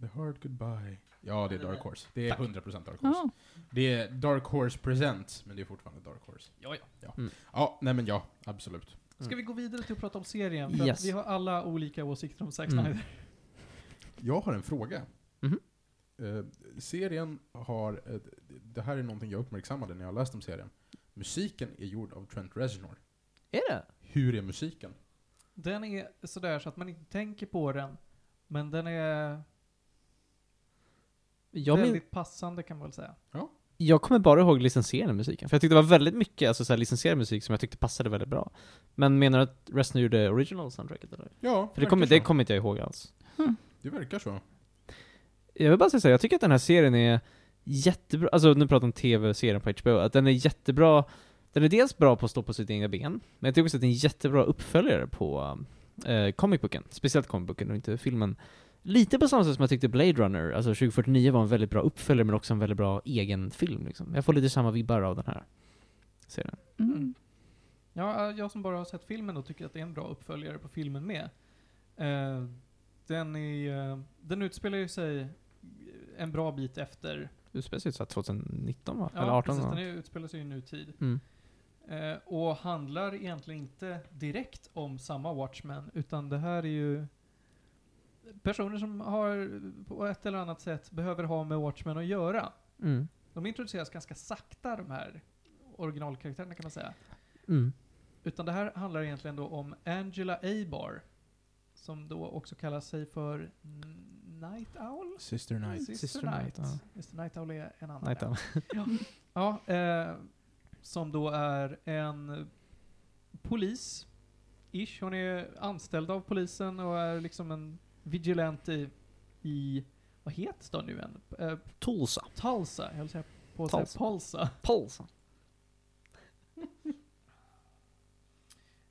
The 0.00 0.06
Hard 0.06 0.42
Goodbye. 0.42 0.98
Ja, 1.20 1.46
det 1.48 1.54
är 1.54 1.58
Dark 1.58 1.78
Horse. 1.80 2.08
Det 2.14 2.28
är 2.30 2.34
100% 2.36 2.72
Dark 2.72 2.86
Horse. 2.86 3.00
Ja. 3.02 3.30
Det 3.70 3.92
är 3.94 4.10
Dark 4.10 4.44
Horse 4.44 4.78
Presents, 4.78 5.46
men 5.46 5.56
det 5.56 5.62
är 5.62 5.66
fortfarande 5.66 6.02
Dark 6.10 6.22
Horse. 6.26 6.50
Ja, 6.60 6.76
ja. 7.00 7.14
Ja, 7.52 7.78
nej 7.82 7.94
men 7.94 8.06
ja, 8.06 8.26
absolut. 8.44 8.96
Ska 9.18 9.36
vi 9.36 9.42
gå 9.42 9.52
vidare 9.52 9.82
till 9.82 9.92
att 9.92 9.98
prata 10.00 10.18
om 10.18 10.24
serien? 10.24 10.78
För 10.78 10.86
Yes. 10.86 10.98
att 10.98 11.04
vi 11.04 11.10
har 11.10 11.22
alla 11.22 11.64
olika 11.64 12.04
åsikter 12.04 12.44
om 12.44 12.52
Zack 12.52 12.72
Mm. 12.72 12.96
Jag 14.20 14.40
har 14.40 14.52
en 14.52 14.62
fråga. 14.62 15.02
Mhm. 15.40 15.60
Eh, 16.18 16.44
serien 16.78 17.38
har, 17.52 18.02
eh, 18.06 18.20
det 18.62 18.82
här 18.82 18.96
är 18.96 19.02
någonting 19.02 19.30
jag 19.30 19.40
uppmärksammade 19.40 19.94
när 19.94 20.04
jag 20.04 20.14
läste 20.14 20.36
om 20.36 20.42
serien. 20.42 20.70
Musiken 21.14 21.68
är 21.78 21.86
gjord 21.86 22.12
av 22.12 22.26
Trent 22.26 22.56
Reznor. 22.56 23.00
Är 23.50 23.60
det? 23.70 23.84
Hur 24.00 24.34
är 24.34 24.42
musiken? 24.42 24.94
Den 25.54 25.84
är 25.84 26.08
sådär 26.22 26.58
så 26.58 26.68
att 26.68 26.76
man 26.76 26.88
inte 26.88 27.04
tänker 27.04 27.46
på 27.46 27.72
den, 27.72 27.96
men 28.46 28.70
den 28.70 28.86
är 28.86 29.42
Jag, 31.50 31.76
min, 31.76 31.84
väldigt 31.84 32.10
passande 32.10 32.62
kan 32.62 32.78
man 32.78 32.86
väl 32.86 32.92
säga. 32.92 33.14
jag 33.76 34.02
kommer 34.02 34.18
bara 34.20 34.40
ihåg 34.40 34.60
licensierade 34.60 35.12
musiken, 35.12 35.48
för 35.48 35.54
jag 35.54 35.60
tyckte 35.60 35.74
det 35.74 35.82
var 35.82 35.88
väldigt 35.88 36.14
mycket 36.14 36.48
alltså, 36.48 36.64
så 36.64 36.76
licensierad 36.76 37.18
musik 37.18 37.44
som 37.44 37.52
jag 37.52 37.60
tyckte 37.60 37.76
passade 37.76 38.10
väldigt 38.10 38.28
bra. 38.28 38.50
Men 38.94 39.18
menar 39.18 39.38
du 39.38 39.44
att 39.44 39.70
Reznor 39.72 40.02
gjorde 40.02 40.30
original 40.30 40.70
soundtracket 40.70 41.12
eller? 41.12 41.30
Ja, 41.40 41.70
För 41.74 41.80
det 41.80 41.86
kommer, 41.86 42.06
det 42.06 42.20
kommer 42.20 42.42
inte 42.42 42.54
jag 42.54 42.64
ihåg 42.64 42.80
alls. 42.80 43.12
Det 43.84 43.90
verkar 43.90 44.18
så. 44.18 44.40
Jag 45.54 45.70
vill 45.70 45.78
bara 45.78 45.90
säga 45.90 46.00
så 46.00 46.08
här, 46.08 46.12
jag 46.12 46.20
tycker 46.20 46.36
att 46.36 46.40
den 46.40 46.50
här 46.50 46.58
serien 46.58 46.94
är 46.94 47.20
jättebra, 47.64 48.28
alltså 48.32 48.52
nu 48.52 48.66
pratar 48.66 48.74
jag 48.74 48.88
om 48.88 48.92
tv-serien 48.92 49.60
på 49.60 49.72
HBO, 49.80 49.96
att 49.98 50.12
den 50.12 50.26
är 50.26 50.30
jättebra, 50.30 51.04
den 51.52 51.62
är 51.62 51.68
dels 51.68 51.96
bra 51.96 52.16
på 52.16 52.24
att 52.24 52.30
stå 52.30 52.42
på 52.42 52.52
sitt 52.54 52.70
egna 52.70 52.88
ben, 52.88 53.20
men 53.38 53.48
jag 53.48 53.54
tycker 53.54 53.64
också 53.64 53.76
att 53.76 53.80
det 53.80 53.86
är 53.86 53.88
en 53.88 53.92
jättebra 53.92 54.42
uppföljare 54.42 55.06
på 55.06 55.58
eh, 56.04 56.32
comicboken, 56.32 56.84
speciellt 56.90 57.26
comicboken 57.26 57.70
och 57.70 57.76
inte 57.76 57.98
filmen. 57.98 58.36
Lite 58.82 59.18
på 59.18 59.28
samma 59.28 59.44
sätt 59.44 59.54
som 59.54 59.62
jag 59.62 59.70
tyckte 59.70 59.88
Blade 59.88 60.12
Runner, 60.12 60.52
alltså 60.52 60.70
2049 60.70 61.32
var 61.32 61.42
en 61.42 61.48
väldigt 61.48 61.70
bra 61.70 61.80
uppföljare 61.80 62.24
men 62.24 62.34
också 62.34 62.52
en 62.52 62.58
väldigt 62.58 62.78
bra 62.78 63.02
egen 63.04 63.50
film 63.50 63.86
liksom. 63.86 64.14
Jag 64.14 64.24
får 64.24 64.32
lite 64.32 64.50
samma 64.50 64.70
vibbar 64.70 65.02
av 65.02 65.16
den 65.16 65.26
här 65.26 65.44
serien. 66.26 66.56
Mm. 66.78 67.14
Ja, 67.92 68.30
jag 68.30 68.50
som 68.50 68.62
bara 68.62 68.76
har 68.76 68.84
sett 68.84 69.04
filmen 69.04 69.36
och 69.36 69.46
tycker 69.46 69.66
att 69.66 69.72
det 69.72 69.78
är 69.78 69.82
en 69.82 69.94
bra 69.94 70.08
uppföljare 70.08 70.58
på 70.58 70.68
filmen 70.68 71.06
med. 71.06 71.30
Eh, 71.96 72.44
den, 73.06 73.36
är, 73.36 73.90
eh, 73.90 73.98
den 74.20 74.42
utspelar 74.42 74.78
ju 74.78 74.88
sig 74.88 75.28
en 76.16 76.32
bra 76.32 76.52
bit 76.52 76.78
efter... 76.78 77.30
Utspelar 77.52 77.80
sig 77.80 77.92
så 77.92 78.02
här 78.02 78.06
2019 78.06 78.98
va? 78.98 79.10
Ja, 79.14 79.22
Eller 79.22 79.32
18 79.32 79.56
precis. 79.56 79.70
Den 79.70 79.78
är, 79.78 79.98
utspelar 79.98 80.28
sig 80.28 80.40
i 80.40 80.44
nutid. 80.44 80.92
Mm. 81.00 81.20
Eh, 81.88 82.18
och 82.24 82.56
handlar 82.56 83.14
egentligen 83.14 83.60
inte 83.60 84.00
direkt 84.10 84.70
om 84.72 84.98
samma 84.98 85.32
Watchmen, 85.32 85.90
utan 85.94 86.28
det 86.28 86.38
här 86.38 86.62
är 86.62 86.68
ju 86.68 87.06
personer 88.42 88.78
som 88.78 89.00
har 89.00 89.60
på 89.84 90.06
ett 90.06 90.26
eller 90.26 90.38
annat 90.38 90.60
sätt 90.60 90.90
behöver 90.90 91.24
ha 91.24 91.44
med 91.44 91.58
Watchmen 91.58 91.98
att 91.98 92.06
göra. 92.06 92.52
Mm. 92.82 93.08
De 93.32 93.46
introduceras 93.46 93.90
ganska 93.90 94.14
sakta, 94.14 94.76
de 94.76 94.90
här 94.90 95.22
originalkaraktärerna 95.76 96.54
kan 96.54 96.64
man 96.64 96.70
säga. 96.70 96.94
Mm. 97.48 97.72
Utan 98.24 98.46
det 98.46 98.52
här 98.52 98.72
handlar 98.74 99.02
egentligen 99.02 99.36
då 99.36 99.46
om 99.46 99.74
Angela 99.84 100.38
Abar, 100.42 101.02
som 101.84 102.08
då 102.08 102.26
också 102.26 102.54
kallar 102.54 102.80
sig 102.80 103.06
för 103.06 103.50
Night 104.40 104.76
Owl? 104.76 105.16
Sister 105.18 105.58
Night. 105.58 105.86
Sister, 105.86 106.06
Sister 106.06 106.22
Night. 106.22 106.58
Night, 106.58 106.82
Mr 106.94 107.16
Night 107.22 107.36
Owl 107.36 107.50
är 107.50 107.72
en 107.78 107.90
annan. 107.90 108.04
Night 108.04 108.22
ja. 108.72 108.82
Owl. 108.82 108.98
Ja, 109.32 109.74
eh, 109.74 110.16
som 110.82 111.12
då 111.12 111.28
är 111.28 111.78
en 111.84 112.50
polis-ish. 113.42 115.00
Hon 115.00 115.14
är 115.14 115.50
anställd 115.60 116.10
av 116.10 116.20
polisen 116.20 116.80
och 116.80 116.98
är 116.98 117.20
liksom 117.20 117.50
en 117.50 117.78
vigilante 118.02 118.90
i, 119.42 119.84
vad 120.22 120.34
heter 120.34 120.64
staden 120.64 120.86
nu 120.86 121.00
än? 121.00 121.20
Eh, 121.38 121.58
Tulsa. 121.78 122.24
Tulsa, 122.34 122.88
jag 122.90 122.98
höll 122.98 123.08
säga 123.08 123.24
på 123.56 123.64
att 123.64 123.70
säga 123.70 123.84
Tulsa. 123.84 123.98
Polsa. 123.98 124.50
Tulsa. 124.62 125.06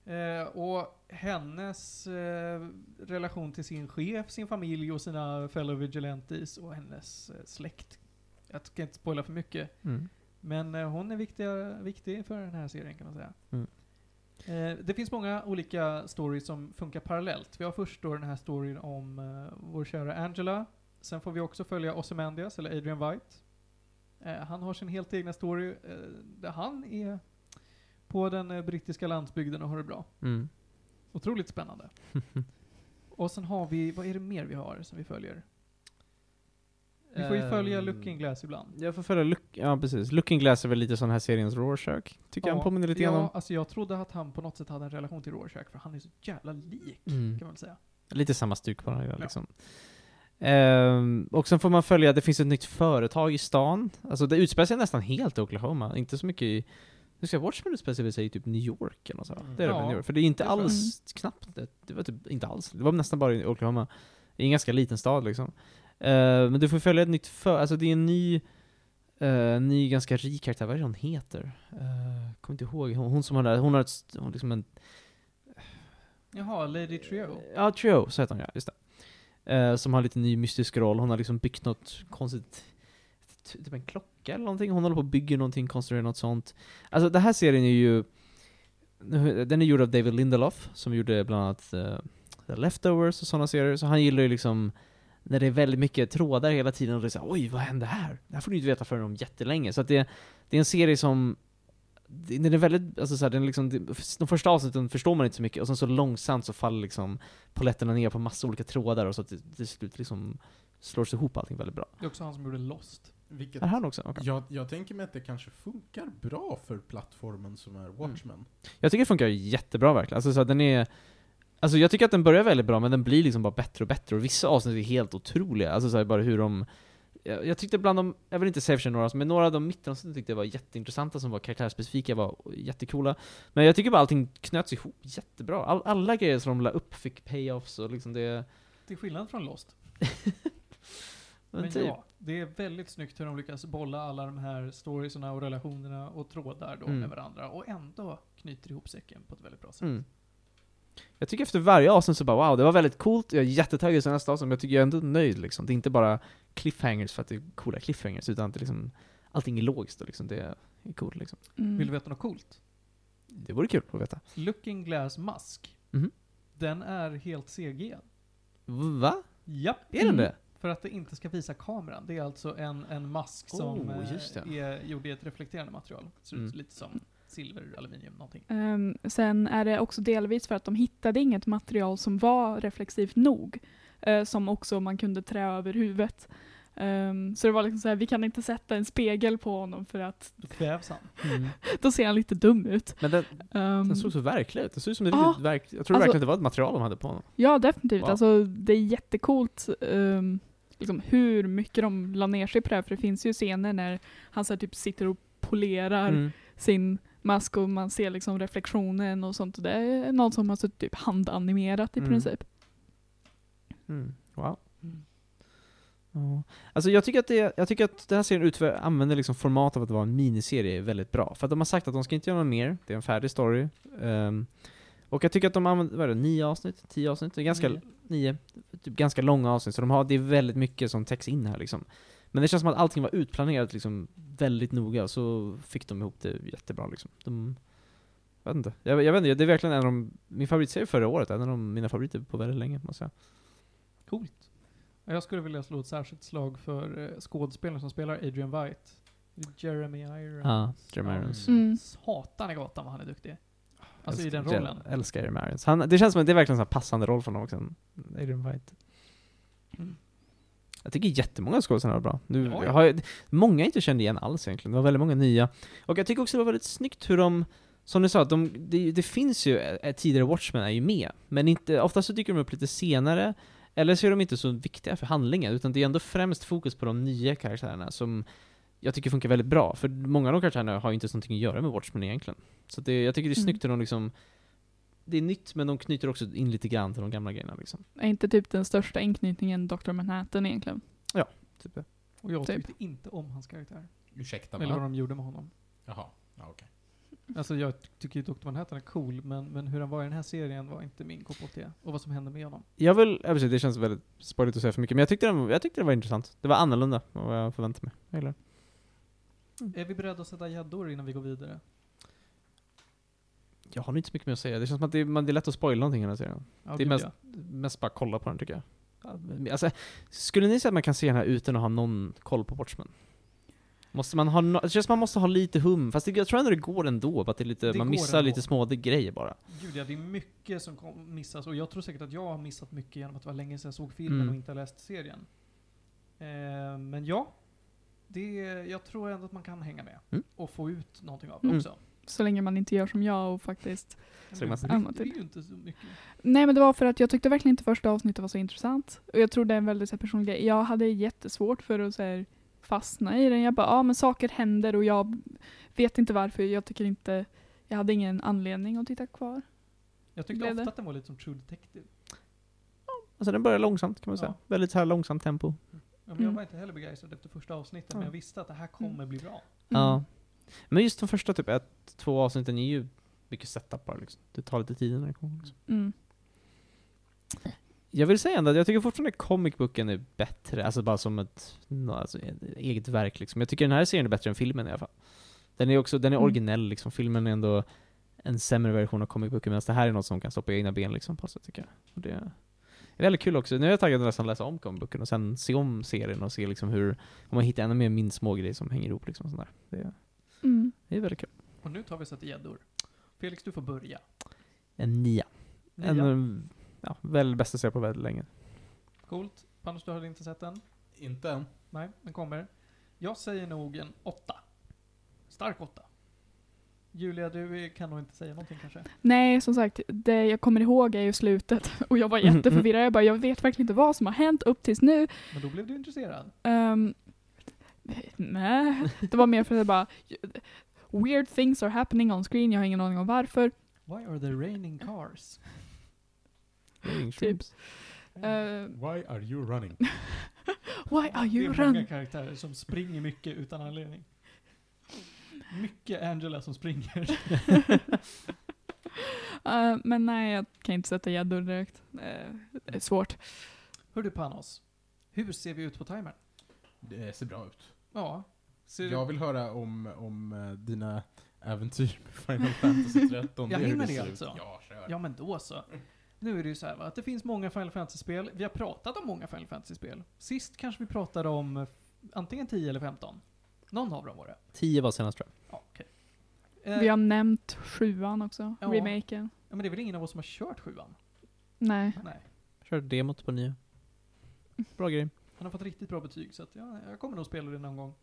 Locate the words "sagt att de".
221.65-222.03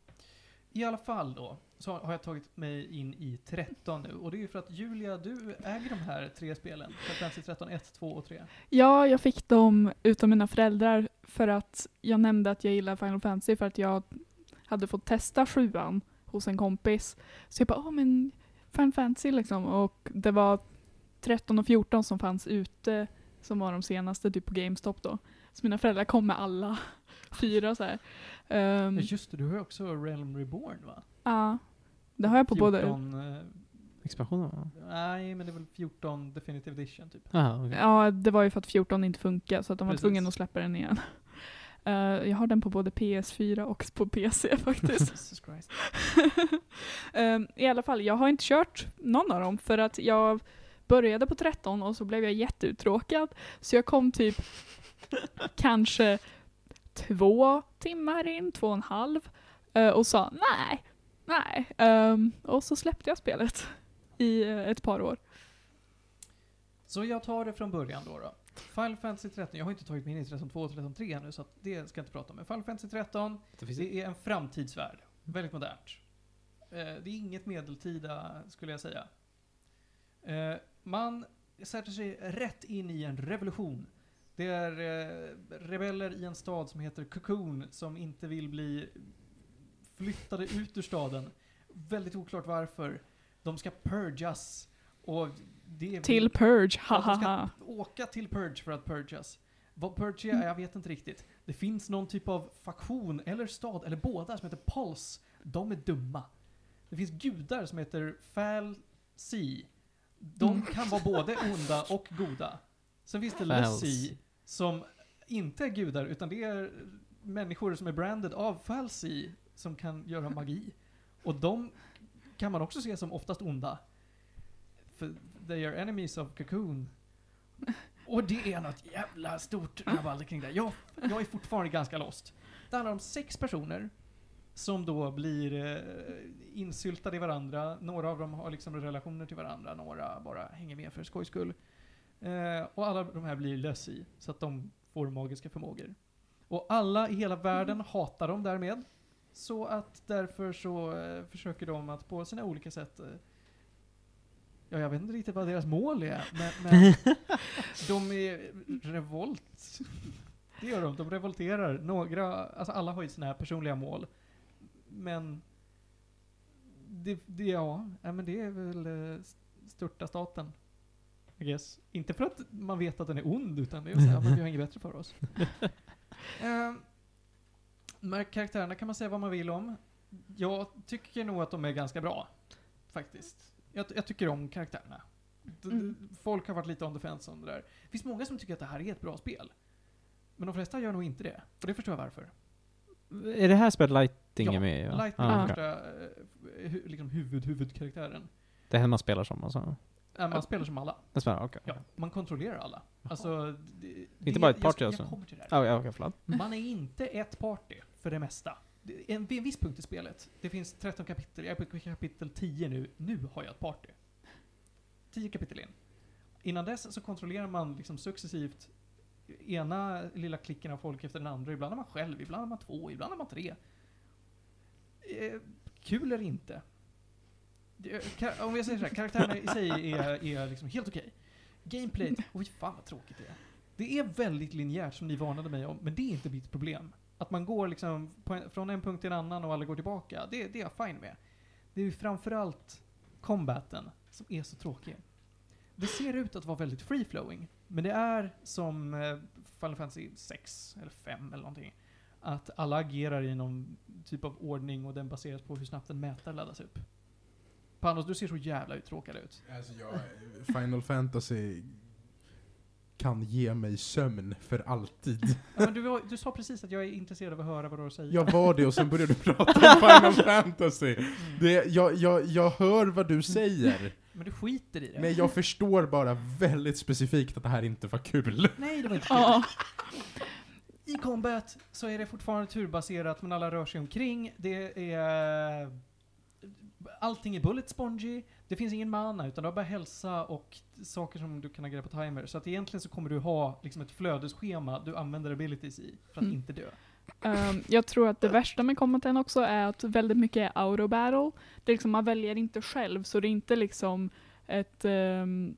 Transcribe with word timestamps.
I 0.73 0.85
alla 0.85 0.99
fall 0.99 1.35
då, 1.35 1.57
så 1.79 1.99
har 1.99 2.13
jag 2.13 2.23
tagit 2.23 2.57
mig 2.57 2.99
in 2.99 3.15
i 3.15 3.39
13 3.45 4.03
nu. 4.03 4.13
Och 4.15 4.31
det 4.31 4.37
är 4.37 4.39
ju 4.39 4.49
för 4.49 4.59
att 4.59 4.71
Julia, 4.71 5.17
du 5.17 5.55
äger 5.65 5.89
de 5.91 5.95
här 5.95 6.29
tre 6.39 6.55
spelen. 6.55 6.93
Fantasy 6.93 7.43
13, 7.43 7.69
1, 7.69 7.93
2 7.93 8.13
och 8.13 8.25
3. 8.25 8.43
Ja, 8.69 9.07
jag 9.07 9.21
fick 9.21 9.49
dem 9.49 9.93
utav 10.03 10.29
mina 10.29 10.47
föräldrar 10.47 11.09
för 11.23 11.49
att 11.49 11.87
jag 12.01 12.21
nämnde 12.21 12.51
att 12.51 12.65
jag 12.65 12.75
gillar 12.75 12.97
Final 12.97 13.21
Fantasy 13.21 13.57
för 13.57 13.67
att 13.67 13.79
jag 13.79 14.03
hade 14.67 14.87
fått 14.87 15.05
testa 15.05 15.47
sjuan 15.47 16.01
hos 16.27 16.49
en 16.49 16.57
kompis. 16.57 17.17
Så 17.49 17.61
jag 17.61 17.67
bara, 17.69 17.79
åh 17.79 17.91
men 17.91 18.33
Final 18.73 18.93
Fantasy 18.93 19.31
liksom. 19.31 19.67
Och 19.67 20.09
det 20.15 20.31
var 20.31 20.59
13 21.21 21.59
och 21.59 21.67
14 21.67 22.05
som 22.05 22.19
fanns 22.19 22.47
ute 22.47 23.07
som 23.41 23.59
var 23.59 23.73
de 23.73 23.83
senaste 23.83 24.31
typ 24.31 24.47
på 24.47 24.55
GameStop 24.55 25.03
då. 25.03 25.19
Så 25.53 25.61
mina 25.63 25.79
föräldrar 25.79 26.05
kom 26.05 26.27
med 26.27 26.41
alla 26.41 26.79
fyra 27.31 27.75
så 27.75 27.85
här. 27.85 27.99
Ja, 28.49 28.91
just 28.91 29.31
det, 29.31 29.37
du 29.37 29.47
har 29.47 29.55
ju 29.55 29.61
också 29.61 29.95
Realm 29.95 30.37
Reborn 30.37 30.87
va? 30.87 31.03
Ja, 31.23 31.59
det 32.17 32.29
har 32.29 32.37
jag 32.37 32.49
på 32.49 32.55
både... 32.55 32.79
14, 32.81 33.21
eh, 33.21 33.43
Expansionen 34.03 34.51
va? 34.51 34.71
nej, 34.89 35.35
men 35.35 35.47
det 35.47 35.53
är 35.53 35.55
väl 35.55 35.67
14 35.67 36.33
Definitive 36.33 36.83
Edition 36.83 37.11
typ. 37.11 37.23
Jaha, 37.31 37.67
okej. 37.67 37.79
Ja, 37.79 38.11
det 38.11 38.31
var 38.31 38.43
ju 38.43 38.51
för 38.51 38.59
att 38.59 38.67
14 38.67 39.05
inte 39.05 39.19
funkar 39.19 39.63
så 39.63 39.73
att 39.73 39.79
de 39.79 39.89
var 39.89 39.95
Precis. 39.95 40.03
tvungna 40.03 40.29
att 40.29 40.35
släppa 40.35 40.61
den 40.61 40.77
igen. 40.77 41.01
Eh, 41.85 41.93
jag 42.29 42.37
har 42.37 42.47
den 42.47 42.61
på 42.61 42.71
både 42.71 42.91
PS4 42.91 43.61
och 43.61 43.85
på 43.95 44.07
PC 44.07 44.57
faktiskt. 44.65 45.43
Ehm, 47.13 47.49
I 47.57 47.67
alla 47.67 47.83
fall, 47.83 48.03
jag 48.03 48.15
har 48.15 48.29
inte 48.29 48.45
kört 48.45 48.87
någon 48.97 49.33
av 49.33 49.41
dem 49.41 49.59
för 49.59 49.79
att 49.79 49.99
jag 49.99 50.41
började 50.87 51.27
på 51.27 51.35
13 51.35 51.83
och 51.83 51.97
så 51.97 52.05
blev 52.05 52.25
jag 52.25 52.33
jätteuttråkad. 52.33 53.29
Så 53.61 53.77
jag 53.77 53.85
kom 53.85 54.13
typ 54.13 54.43
kanske 55.57 56.19
två 56.95 57.63
timmar 57.79 58.29
in, 58.29 58.53
två 58.53 58.67
och 58.67 58.75
en 58.75 58.83
halv 58.83 59.29
eh, 59.75 59.89
och 59.89 60.07
sa 60.07 60.33
nej, 60.33 60.83
nej. 61.25 61.67
Ehm, 61.77 62.33
och 62.43 62.65
så 62.65 62.77
släppte 62.77 63.11
jag 63.11 63.19
spelet 63.19 63.67
i 64.19 64.43
eh, 64.43 64.69
ett 64.69 64.83
par 64.83 65.03
år. 65.03 65.17
Så 66.87 67.05
jag 67.05 67.23
tar 67.23 67.45
det 67.45 67.53
från 67.53 67.71
början 67.71 68.03
då. 68.07 68.19
då. 68.19 68.33
Final 68.55 68.97
Fantasy 68.97 69.29
13, 69.29 69.59
jag 69.59 69.65
har 69.65 69.73
inte 69.73 69.85
tagit 69.85 70.05
mig 70.05 70.15
in 70.15 70.21
i 70.21 70.25
13 70.25 70.51
2 70.51 70.61
och 70.61 70.73
13 70.73 70.95
3 70.95 71.21
nu 71.21 71.33
så 71.33 71.45
det 71.61 71.89
ska 71.89 71.99
jag 71.99 72.03
inte 72.03 72.13
prata 72.13 72.31
om. 72.31 72.37
Men 72.37 72.45
Final 72.45 72.63
Fantasy 72.63 72.89
13, 72.89 73.39
Det 73.59 73.67
finns 73.67 73.79
det 73.79 74.01
är 74.01 74.07
en 74.07 74.15
framtidsvärld. 74.15 74.99
Väldigt 75.25 75.53
modernt. 75.53 75.97
Eh, 76.71 76.77
det 76.77 77.11
är 77.11 77.19
inget 77.19 77.47
medeltida, 77.47 78.43
skulle 78.49 78.73
jag 78.73 78.81
säga. 78.81 79.09
Eh, 80.23 80.55
man 80.83 81.25
sätter 81.63 81.93
sig 81.93 82.17
rätt 82.21 82.65
in 82.65 82.91
i 82.91 83.03
en 83.03 83.17
revolution. 83.17 83.87
Det 84.37 84.47
är 84.47 84.73
eh, 84.73 85.37
rebeller 85.51 86.15
i 86.15 86.25
en 86.25 86.35
stad 86.35 86.69
som 86.69 86.81
heter 86.81 87.05
Cocoon 87.05 87.65
som 87.71 87.97
inte 87.97 88.27
vill 88.27 88.49
bli 88.49 88.89
flyttade 89.97 90.45
ut 90.45 90.77
ur 90.77 90.83
staden. 90.83 91.31
Väldigt 91.69 92.17
oklart 92.17 92.47
varför. 92.47 93.03
De 93.43 93.59
ska 93.59 93.71
purgas. 93.83 94.69
Och 95.03 95.29
det 95.79 96.01
Till 96.01 96.31
Purge, 96.31 96.81
Ja, 96.89 96.95
de 96.97 97.03
ska 97.03 97.11
hahaha. 97.29 97.51
åka 97.67 98.07
till 98.07 98.29
Purge 98.29 98.63
för 98.65 98.73
att 98.73 98.85
purgas. 98.85 99.39
Vad 99.75 99.97
Purge 99.97 100.31
är, 100.33 100.47
jag 100.47 100.55
vet 100.55 100.75
inte 100.75 100.89
riktigt. 100.89 101.25
Det 101.45 101.53
finns 101.53 101.91
någon 101.91 102.07
typ 102.07 102.29
av 102.29 102.51
faktion, 102.63 103.21
eller 103.27 103.47
stad, 103.47 103.85
eller 103.85 103.97
båda, 103.97 104.39
som 104.39 104.47
heter 104.51 104.63
Pulse. 104.67 105.21
De 105.43 105.73
är 105.73 105.77
dumma. 105.77 106.23
Det 106.89 106.97
finns 106.97 107.11
gudar 107.11 107.67
som 107.67 107.79
heter 107.79 108.17
Fal 108.23 108.77
Si. 109.17 109.67
De 110.19 110.51
Mm. 110.53 110.63
kan 110.67 110.89
vara 110.89 111.03
både 111.05 111.37
onda 111.37 111.83
och 111.91 112.09
goda. 112.11 112.59
Sen 113.05 113.21
finns 113.21 113.35
det. 113.39 113.45
Lessi, 113.45 114.19
som 114.45 114.85
inte 115.27 115.65
är 115.65 115.69
gudar, 115.69 116.07
utan 116.07 116.29
det 116.29 116.43
är 116.43 116.71
människor 117.23 117.75
som 117.75 117.87
är 117.87 117.93
branded 117.93 118.33
av 118.35 118.55
Falsi, 118.65 119.35
som 119.55 119.75
kan 119.77 120.05
göra 120.09 120.31
magi. 120.31 120.73
Och 121.25 121.35
de 121.35 121.71
kan 122.37 122.53
man 122.53 122.63
också 122.63 122.81
se 122.83 122.97
som 122.97 123.13
oftast 123.13 123.43
onda. 123.43 123.79
För 124.97 125.15
they 125.51 125.67
are 125.67 125.77
enemies 125.77 126.19
of 126.19 126.29
Cocoon. 126.37 126.89
Och 128.07 128.25
det 128.25 128.53
är 128.53 128.61
något 128.61 128.85
jävla 128.93 129.39
stort 129.39 129.87
rabalder 129.87 130.25
kring 130.25 130.41
det. 130.41 130.51
Jag, 130.51 130.73
jag 131.03 131.21
är 131.21 131.25
fortfarande 131.25 131.71
ganska 131.71 131.99
lost. 131.99 132.35
Det 132.71 132.77
handlar 132.77 132.93
om 132.93 132.99
sex 132.99 133.37
personer 133.37 133.91
som 134.55 134.87
då 134.87 135.11
blir 135.11 135.55
eh, 135.55 136.61
insyltade 136.61 137.17
i 137.17 137.19
varandra. 137.19 137.79
Några 137.81 138.11
av 138.11 138.19
dem 138.19 138.35
har 138.35 138.51
liksom 138.51 138.77
relationer 138.77 139.27
till 139.27 139.37
varandra, 139.37 139.75
några 139.75 140.21
bara 140.21 140.47
hänger 140.47 140.77
med 140.77 140.93
för 140.93 141.05
skojs 141.05 141.29
skull. 141.29 141.55
Eh, 142.21 142.69
och 142.75 142.87
alla 142.87 143.05
de 143.05 143.25
här 143.25 143.37
blir 143.37 143.57
lössi, 143.57 144.07
så 144.19 144.31
att 144.31 144.41
de 144.41 144.71
får 144.93 145.11
magiska 145.11 145.51
förmågor. 145.51 145.95
Och 146.49 146.67
alla 146.69 147.09
i 147.09 147.15
hela 147.15 147.37
världen 147.37 147.81
hatar 147.81 148.29
dem 148.29 148.43
därmed. 148.43 148.85
Så 149.33 149.65
att 149.65 150.03
därför 150.07 150.53
så 150.53 150.99
eh, 150.99 151.25
försöker 151.25 151.67
de 151.67 151.89
att 151.89 152.09
på 152.09 152.25
sina 152.25 152.45
olika 152.45 152.71
sätt 152.71 153.01
eh, 153.01 153.07
Ja, 154.73 154.79
jag 154.79 154.91
vet 154.91 155.03
inte 155.03 155.15
riktigt 155.15 155.35
vad 155.35 155.47
deras 155.47 155.67
mål 155.67 156.03
är, 156.03 156.25
men, 156.33 156.53
men 156.63 156.95
de 157.89 158.13
är 158.13 158.53
revolt. 158.83 159.81
Det 160.61 160.67
gör 160.67 160.83
de, 160.83 160.97
de 160.97 161.11
revolterar. 161.11 161.79
Några, 161.79 162.47
alltså 162.47 162.73
alla 162.73 162.93
har 162.93 163.03
ju 163.03 163.09
sina 163.09 163.35
personliga 163.35 163.75
mål. 163.75 164.07
Men 164.89 165.43
det, 166.89 167.19
det, 167.27 167.45
ja, 167.45 167.89
men 168.03 168.25
det 168.25 168.41
är 168.41 168.51
väl 168.51 168.87
eh, 168.87 169.23
störta 169.69 170.07
staten. 170.07 170.53
I 171.39 171.45
guess. 171.45 171.81
Inte 171.93 172.13
för 172.13 172.25
att 172.25 172.41
man 172.51 172.79
vet 172.79 173.01
att 173.01 173.07
den 173.07 173.19
är 173.19 173.27
ond, 173.27 173.59
utan 173.59 173.85
det 173.85 173.91
är 173.91 173.95
så 173.95 174.01
här, 174.01 174.21
men 174.21 174.35
vi 174.35 174.41
har 174.41 174.49
inget 174.49 174.61
bättre 174.61 174.81
för 174.81 174.97
oss. 174.97 175.15
Eh, 176.41 176.75
de 178.01 178.25
karaktärerna 178.25 178.75
kan 178.75 178.87
man 178.87 178.95
säga 178.95 179.11
vad 179.11 179.21
man 179.21 179.31
vill 179.31 179.51
om. 179.51 179.77
Jag 180.37 180.67
tycker 180.87 181.25
nog 181.25 181.43
att 181.43 181.51
de 181.51 181.65
är 181.65 181.71
ganska 181.71 182.01
bra. 182.01 182.29
Faktiskt. 182.93 183.51
Jag, 183.73 183.87
jag 183.95 184.07
tycker 184.07 184.29
om 184.29 184.49
karaktärerna. 184.49 185.03
Mm. 185.65 186.09
Folk 186.23 186.47
har 186.49 186.55
varit 186.55 186.67
lite 186.67 186.85
on 186.85 186.95
the 186.95 187.01
fence 187.01 187.31
om 187.31 187.41
det 187.41 187.47
där. 187.47 187.65
Det 187.83 187.89
finns 187.91 188.05
många 188.05 188.25
som 188.27 188.39
tycker 188.39 188.53
att 188.55 188.61
det 188.61 188.67
här 188.67 188.81
är 188.81 188.93
ett 188.93 189.01
bra 189.01 189.17
spel. 189.17 189.53
Men 190.37 190.47
de 190.47 190.55
flesta 190.55 190.81
gör 190.81 190.93
nog 190.93 191.05
inte 191.05 191.23
det. 191.23 191.41
Och 191.61 191.67
det 191.67 191.75
förstår 191.75 191.93
jag 191.93 191.99
varför. 192.05 192.31
Är 193.37 193.49
det 193.49 193.55
här 193.55 193.71
spelet 193.71 193.91
Lighting 193.93 194.47
Ja, 194.47 194.53
är 194.53 194.61
med 194.61 194.85
i? 194.85 194.89
va? 194.89 194.97
Lightning 194.97 195.27
Ah, 195.27 195.33
är 195.33 195.45
okej. 195.45 195.55
första 195.55 196.79
eh, 196.79 196.91
liksom 196.91 197.11
huvud, 197.11 197.45
huvudkaraktären. 197.47 198.29
Det 198.69 198.77
är 198.77 198.81
här 198.81 198.87
man 198.89 198.99
spelar 198.99 199.25
som 199.25 199.45
alltså? 199.45 199.77
Äh, 200.19 200.29
man 200.29 200.43
spelar 200.43 200.65
som 200.65 200.79
alla. 200.79 200.97
Det 201.13 201.21
spelar, 201.21 201.45
okej. 201.45 201.63
Ja, 201.65 201.75
man 201.97 202.11
kontrollerar 202.11 202.57
alla. 202.59 202.83
Alltså, 203.03 203.53
det, 203.81 204.07
Inte 204.31 204.41
bara 204.41 204.51
ett 204.51 204.61
party 204.61 204.85
jag, 204.85 204.87
alltså? 204.87 205.03
Jag 205.03 205.11
kommer 205.11 205.27
till 205.27 205.39
det 205.39 205.47
här. 205.51 205.65
Ja, 205.65 205.83
ja, 205.85 205.93
förlåt. 205.93 206.15
Man 206.25 206.53
är 206.53 206.59
inte 206.59 207.07
ett 207.07 207.39
party 207.39 207.77
för 207.97 208.11
det 208.11 208.19
mesta. 208.19 208.59
En, 209.09 209.27
vid 209.27 209.39
en 209.39 209.45
viss 209.45 209.57
punkt 209.57 209.79
i 209.79 209.83
spelet, 209.83 210.31
det 210.41 210.51
finns 210.51 210.73
13 210.73 211.07
kapitel, 211.07 211.45
jag 211.45 211.61
är 211.61 211.65
på 211.65 211.79
kapitel 211.81 212.31
10 212.31 212.69
nu, 212.69 212.91
nu 212.97 213.29
har 213.33 213.43
jag 213.45 213.51
ett 213.51 213.61
party. 213.61 213.89
10 215.11 215.29
kapitel 215.29 215.59
in. 215.61 215.69
Innan 216.43 216.65
dess 216.65 216.95
så 216.95 217.01
kontrollerar 217.01 217.47
man 217.47 217.77
liksom 217.77 217.99
successivt 217.99 218.69
ena 219.47 220.03
lilla 220.15 220.37
klicken 220.37 220.73
av 220.73 220.77
folk 220.77 221.05
efter 221.05 221.19
den 221.19 221.27
andra. 221.27 221.53
Ibland 221.53 221.73
är 221.73 221.77
man 221.77 221.85
själv, 221.85 222.21
ibland 222.21 222.43
är 222.43 222.47
man 222.47 222.59
två, 222.59 222.91
ibland 222.91 223.13
är 223.13 223.17
man 223.17 223.27
tre. 223.29 223.55
Eh, 225.01 225.41
kul 225.81 226.13
eller 226.13 226.25
inte. 226.25 226.63
Det- 227.77 228.41
Om 228.41 228.57
jag 228.57 228.65
säger 228.67 228.79
så 228.79 228.85
här, 228.87 228.95
karaktärerna 228.95 229.39
i 229.39 229.47
sig 229.47 229.93
är, 229.93 230.25
är 230.25 230.47
liksom 230.49 230.69
helt 230.69 230.89
okej. 230.89 231.13
Gameplayt, 231.65 232.19
oj 232.33 232.45
fan 232.45 232.75
vad 232.75 232.85
tråkigt 232.85 233.17
det 233.19 233.25
är. 233.25 233.35
Det 233.77 233.99
är 233.99 234.05
väldigt 234.05 234.55
linjärt 234.55 234.95
som 234.95 235.09
ni 235.09 235.17
varnade 235.17 235.49
mig 235.49 235.67
om, 235.67 235.79
men 235.83 235.95
det 235.95 236.03
är 236.03 236.11
inte 236.11 236.31
mitt 236.31 236.51
problem. 236.51 236.93
Att 237.21 237.31
man 237.31 237.45
går 237.45 237.69
liksom 237.69 238.11
en, 238.25 238.51
från 238.51 238.71
en 238.71 238.81
punkt 238.81 239.01
till 239.01 239.13
en 239.13 239.19
annan 239.19 239.45
och 239.45 239.53
alla 239.53 239.65
går 239.65 239.75
tillbaka, 239.75 240.27
det, 240.31 240.49
det 240.49 240.61
är 240.61 240.63
jag 240.63 240.87
fine 240.87 240.97
med. 240.97 241.17
Det 241.75 241.81
är 241.81 241.85
ju 241.85 241.93
framförallt 241.93 242.83
combaten 243.21 243.91
som 244.11 244.27
är 244.29 244.43
så 244.43 244.57
tråkig. 244.57 244.97
Det 245.77 245.87
ser 245.87 246.13
ut 246.13 246.37
att 246.37 246.45
vara 246.45 246.59
väldigt 246.59 246.83
free-flowing, 246.83 247.47
men 247.67 247.85
det 247.85 247.91
är 247.91 248.37
som 248.43 248.95
eh, 248.95 249.19
Final 249.61 249.77
Fantasy 249.77 250.11
6 250.17 250.77
eller 250.81 250.91
5 250.91 251.27
eller 251.33 251.43
någonting. 251.43 251.75
Att 252.21 252.51
alla 252.57 252.77
agerar 252.77 253.23
i 253.23 253.35
någon 253.35 253.77
typ 254.05 254.25
av 254.25 254.37
ordning 254.41 254.87
och 254.87 254.95
den 254.95 255.09
baseras 255.09 255.43
på 255.43 255.57
hur 255.57 255.65
snabbt 255.65 255.91
en 255.91 256.01
mätare 256.01 256.35
laddas 256.35 256.61
upp. 256.61 256.79
Panos, 257.81 258.07
du 258.07 258.15
ser 258.15 258.29
så 258.29 258.37
jävla 258.37 258.75
uttråkad 258.75 259.17
ut. 259.17 259.43
Alltså 259.57 259.73
jag, 259.73 260.01
Final 260.47 260.83
Fantasy 260.83 261.63
kan 263.01 263.25
ge 263.25 263.55
mig 263.55 263.77
sömn 263.77 264.35
för 264.49 264.63
alltid. 264.67 265.25
Ja, 265.57 265.65
men 265.65 265.75
du, 265.75 266.01
du 266.11 266.17
sa 266.17 266.31
precis 266.31 266.65
att 266.65 266.71
jag 266.71 266.85
är 266.85 266.93
intresserad 266.93 267.33
av 267.33 267.41
att 267.41 267.47
höra 267.47 267.69
vad 267.69 267.79
du 267.79 267.83
har 267.83 267.87
att 267.87 267.93
säga. 267.95 268.13
Jag 268.13 268.33
var 268.33 268.55
det 268.55 268.67
och 268.67 268.75
sen 268.75 268.89
började 268.89 269.15
du 269.15 269.21
prata 269.33 269.73
om 269.75 269.81
Final 269.81 270.13
Fantasy. 270.25 270.95
Mm. 270.95 271.13
Det, 271.41 271.67
jag, 271.67 271.95
jag, 271.95 272.27
jag 272.27 272.51
hör 272.51 272.87
vad 272.87 273.09
du 273.09 273.23
säger, 273.23 273.93
Men 274.13 274.25
du 274.25 274.31
skiter 274.33 274.83
i 274.83 274.93
det. 274.93 275.01
men 275.01 275.15
jag 275.15 275.33
förstår 275.33 275.87
bara 275.87 276.15
väldigt 276.39 276.79
specifikt 276.79 277.37
att 277.37 277.43
det 277.43 277.49
här 277.49 277.63
inte 277.63 277.87
var 277.87 277.99
kul. 277.99 278.49
Nej, 278.57 278.83
det 278.83 278.89
var 278.89 278.95
inte 278.95 279.07
kul. 279.09 279.17
Ja. 279.17 279.43
I 280.85 280.95
combat 280.95 281.57
så 281.73 281.87
är 281.89 281.99
det 281.99 282.07
fortfarande 282.07 282.47
turbaserat, 282.47 283.23
men 283.23 283.33
alla 283.33 283.51
rör 283.51 283.67
sig 283.67 283.81
omkring. 283.81 284.35
Det 284.37 284.93
är... 284.93 285.71
Allting 287.01 287.37
är 287.37 287.41
bullet 287.41 287.69
spongy. 287.71 288.23
Det 288.51 288.57
finns 288.57 288.73
ingen 288.73 288.91
mana, 288.91 289.27
utan 289.27 289.43
du 289.43 289.49
har 289.49 289.55
bara 289.55 289.65
hälsa 289.65 290.25
och 290.25 290.57
saker 290.83 291.19
som 291.19 291.41
du 291.41 291.49
kan 291.49 291.65
agera 291.65 291.83
på 291.83 291.89
timer. 291.89 292.27
Så 292.27 292.39
att 292.39 292.47
egentligen 292.47 292.81
så 292.81 292.89
kommer 292.89 293.11
du 293.11 293.19
ha 293.19 293.61
liksom 293.63 293.83
ett 293.83 293.93
flödesschema 293.93 294.79
du 294.85 294.97
använder 294.97 295.31
abilities 295.33 295.79
i, 295.79 295.95
för 296.13 296.21
att 296.21 296.25
Mm. 296.25 296.37
inte 296.37 296.53
dö. 296.53 296.71
Ehm, 297.23 297.63
jag 297.69 297.87
tror 297.87 298.09
att 298.09 298.21
det 298.21 298.29
värsta 298.29 298.63
med 298.63 298.79
combaten 298.79 299.17
också 299.17 299.41
är 299.41 299.67
att 299.67 299.85
väldigt 299.85 300.17
mycket 300.19 300.43
är 300.43 300.63
auto 300.63 300.89
battle. 300.89 301.31
Det 301.65 301.73
är 301.73 301.75
liksom, 301.75 301.91
man 301.91 302.05
väljer 302.05 302.37
inte 302.39 302.63
själv, 302.63 303.03
så 303.03 303.21
det 303.21 303.29
är 303.29 303.31
inte 303.31 303.57
liksom 303.57 304.11
ett 304.47 304.85
ehm, 304.85 305.57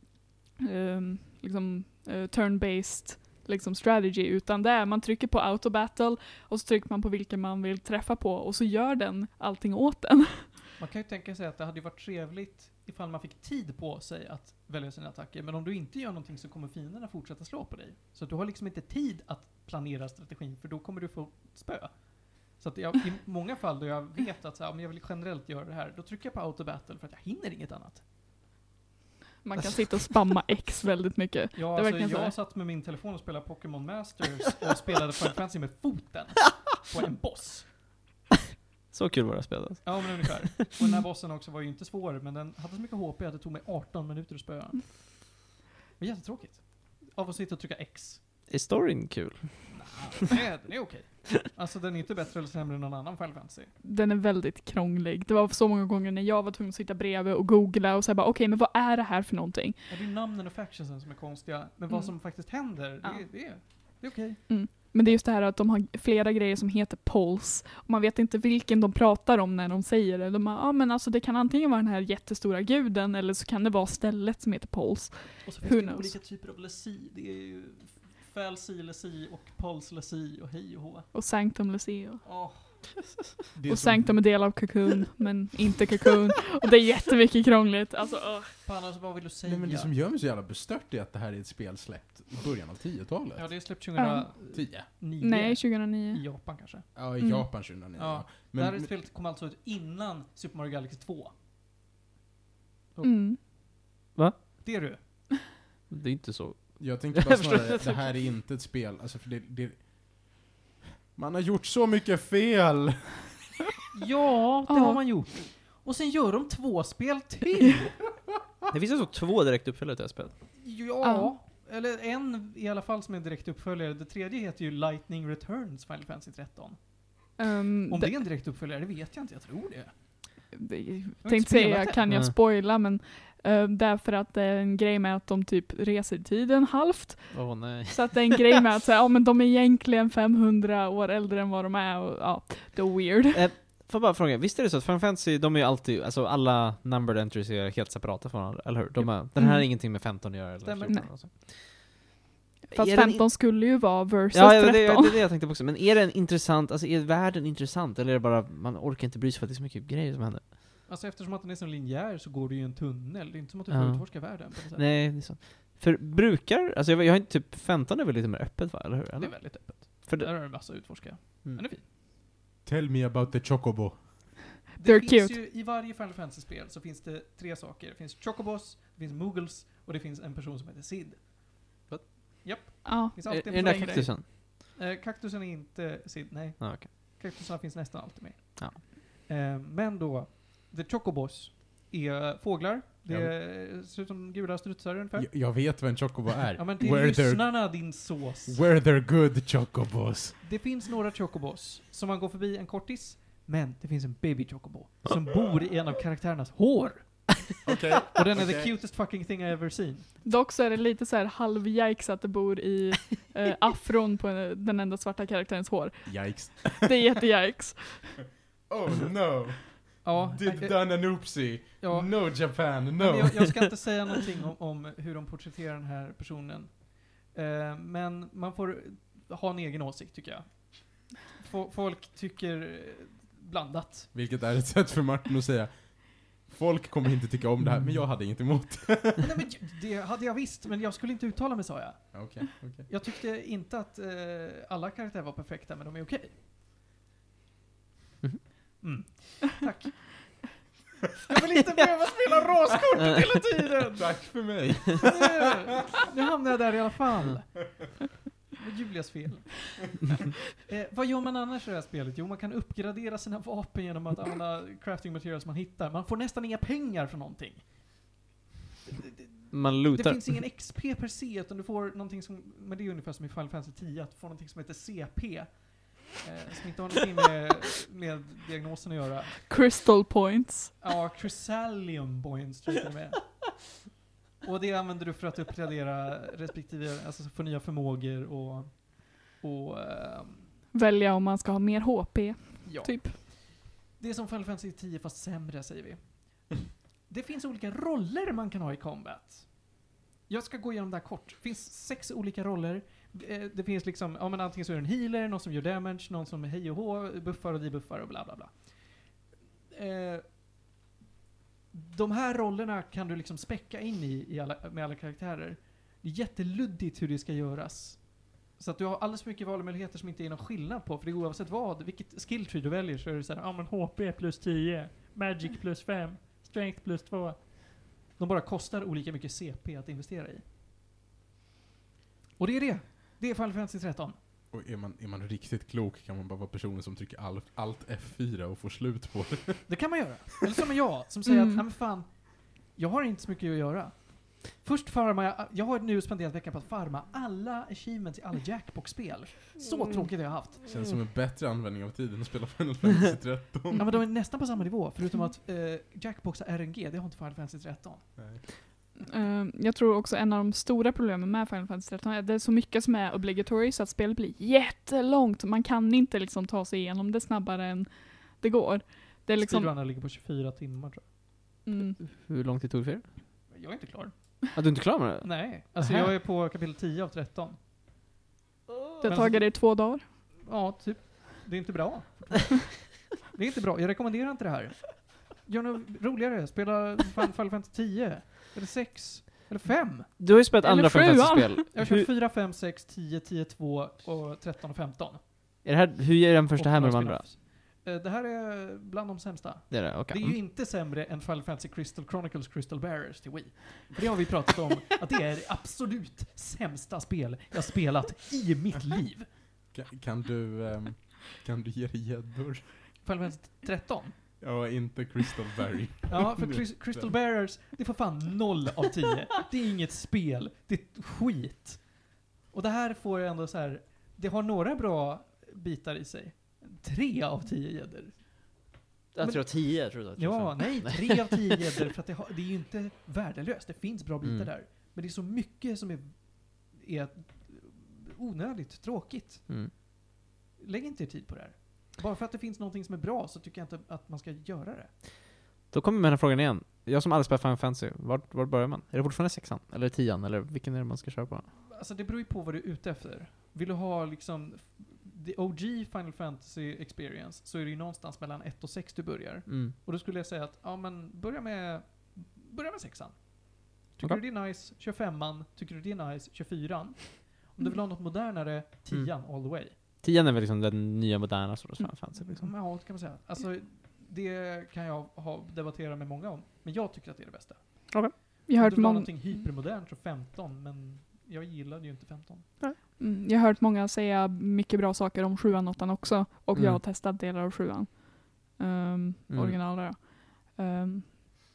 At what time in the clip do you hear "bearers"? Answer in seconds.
402.81-403.21, 417.11-417.59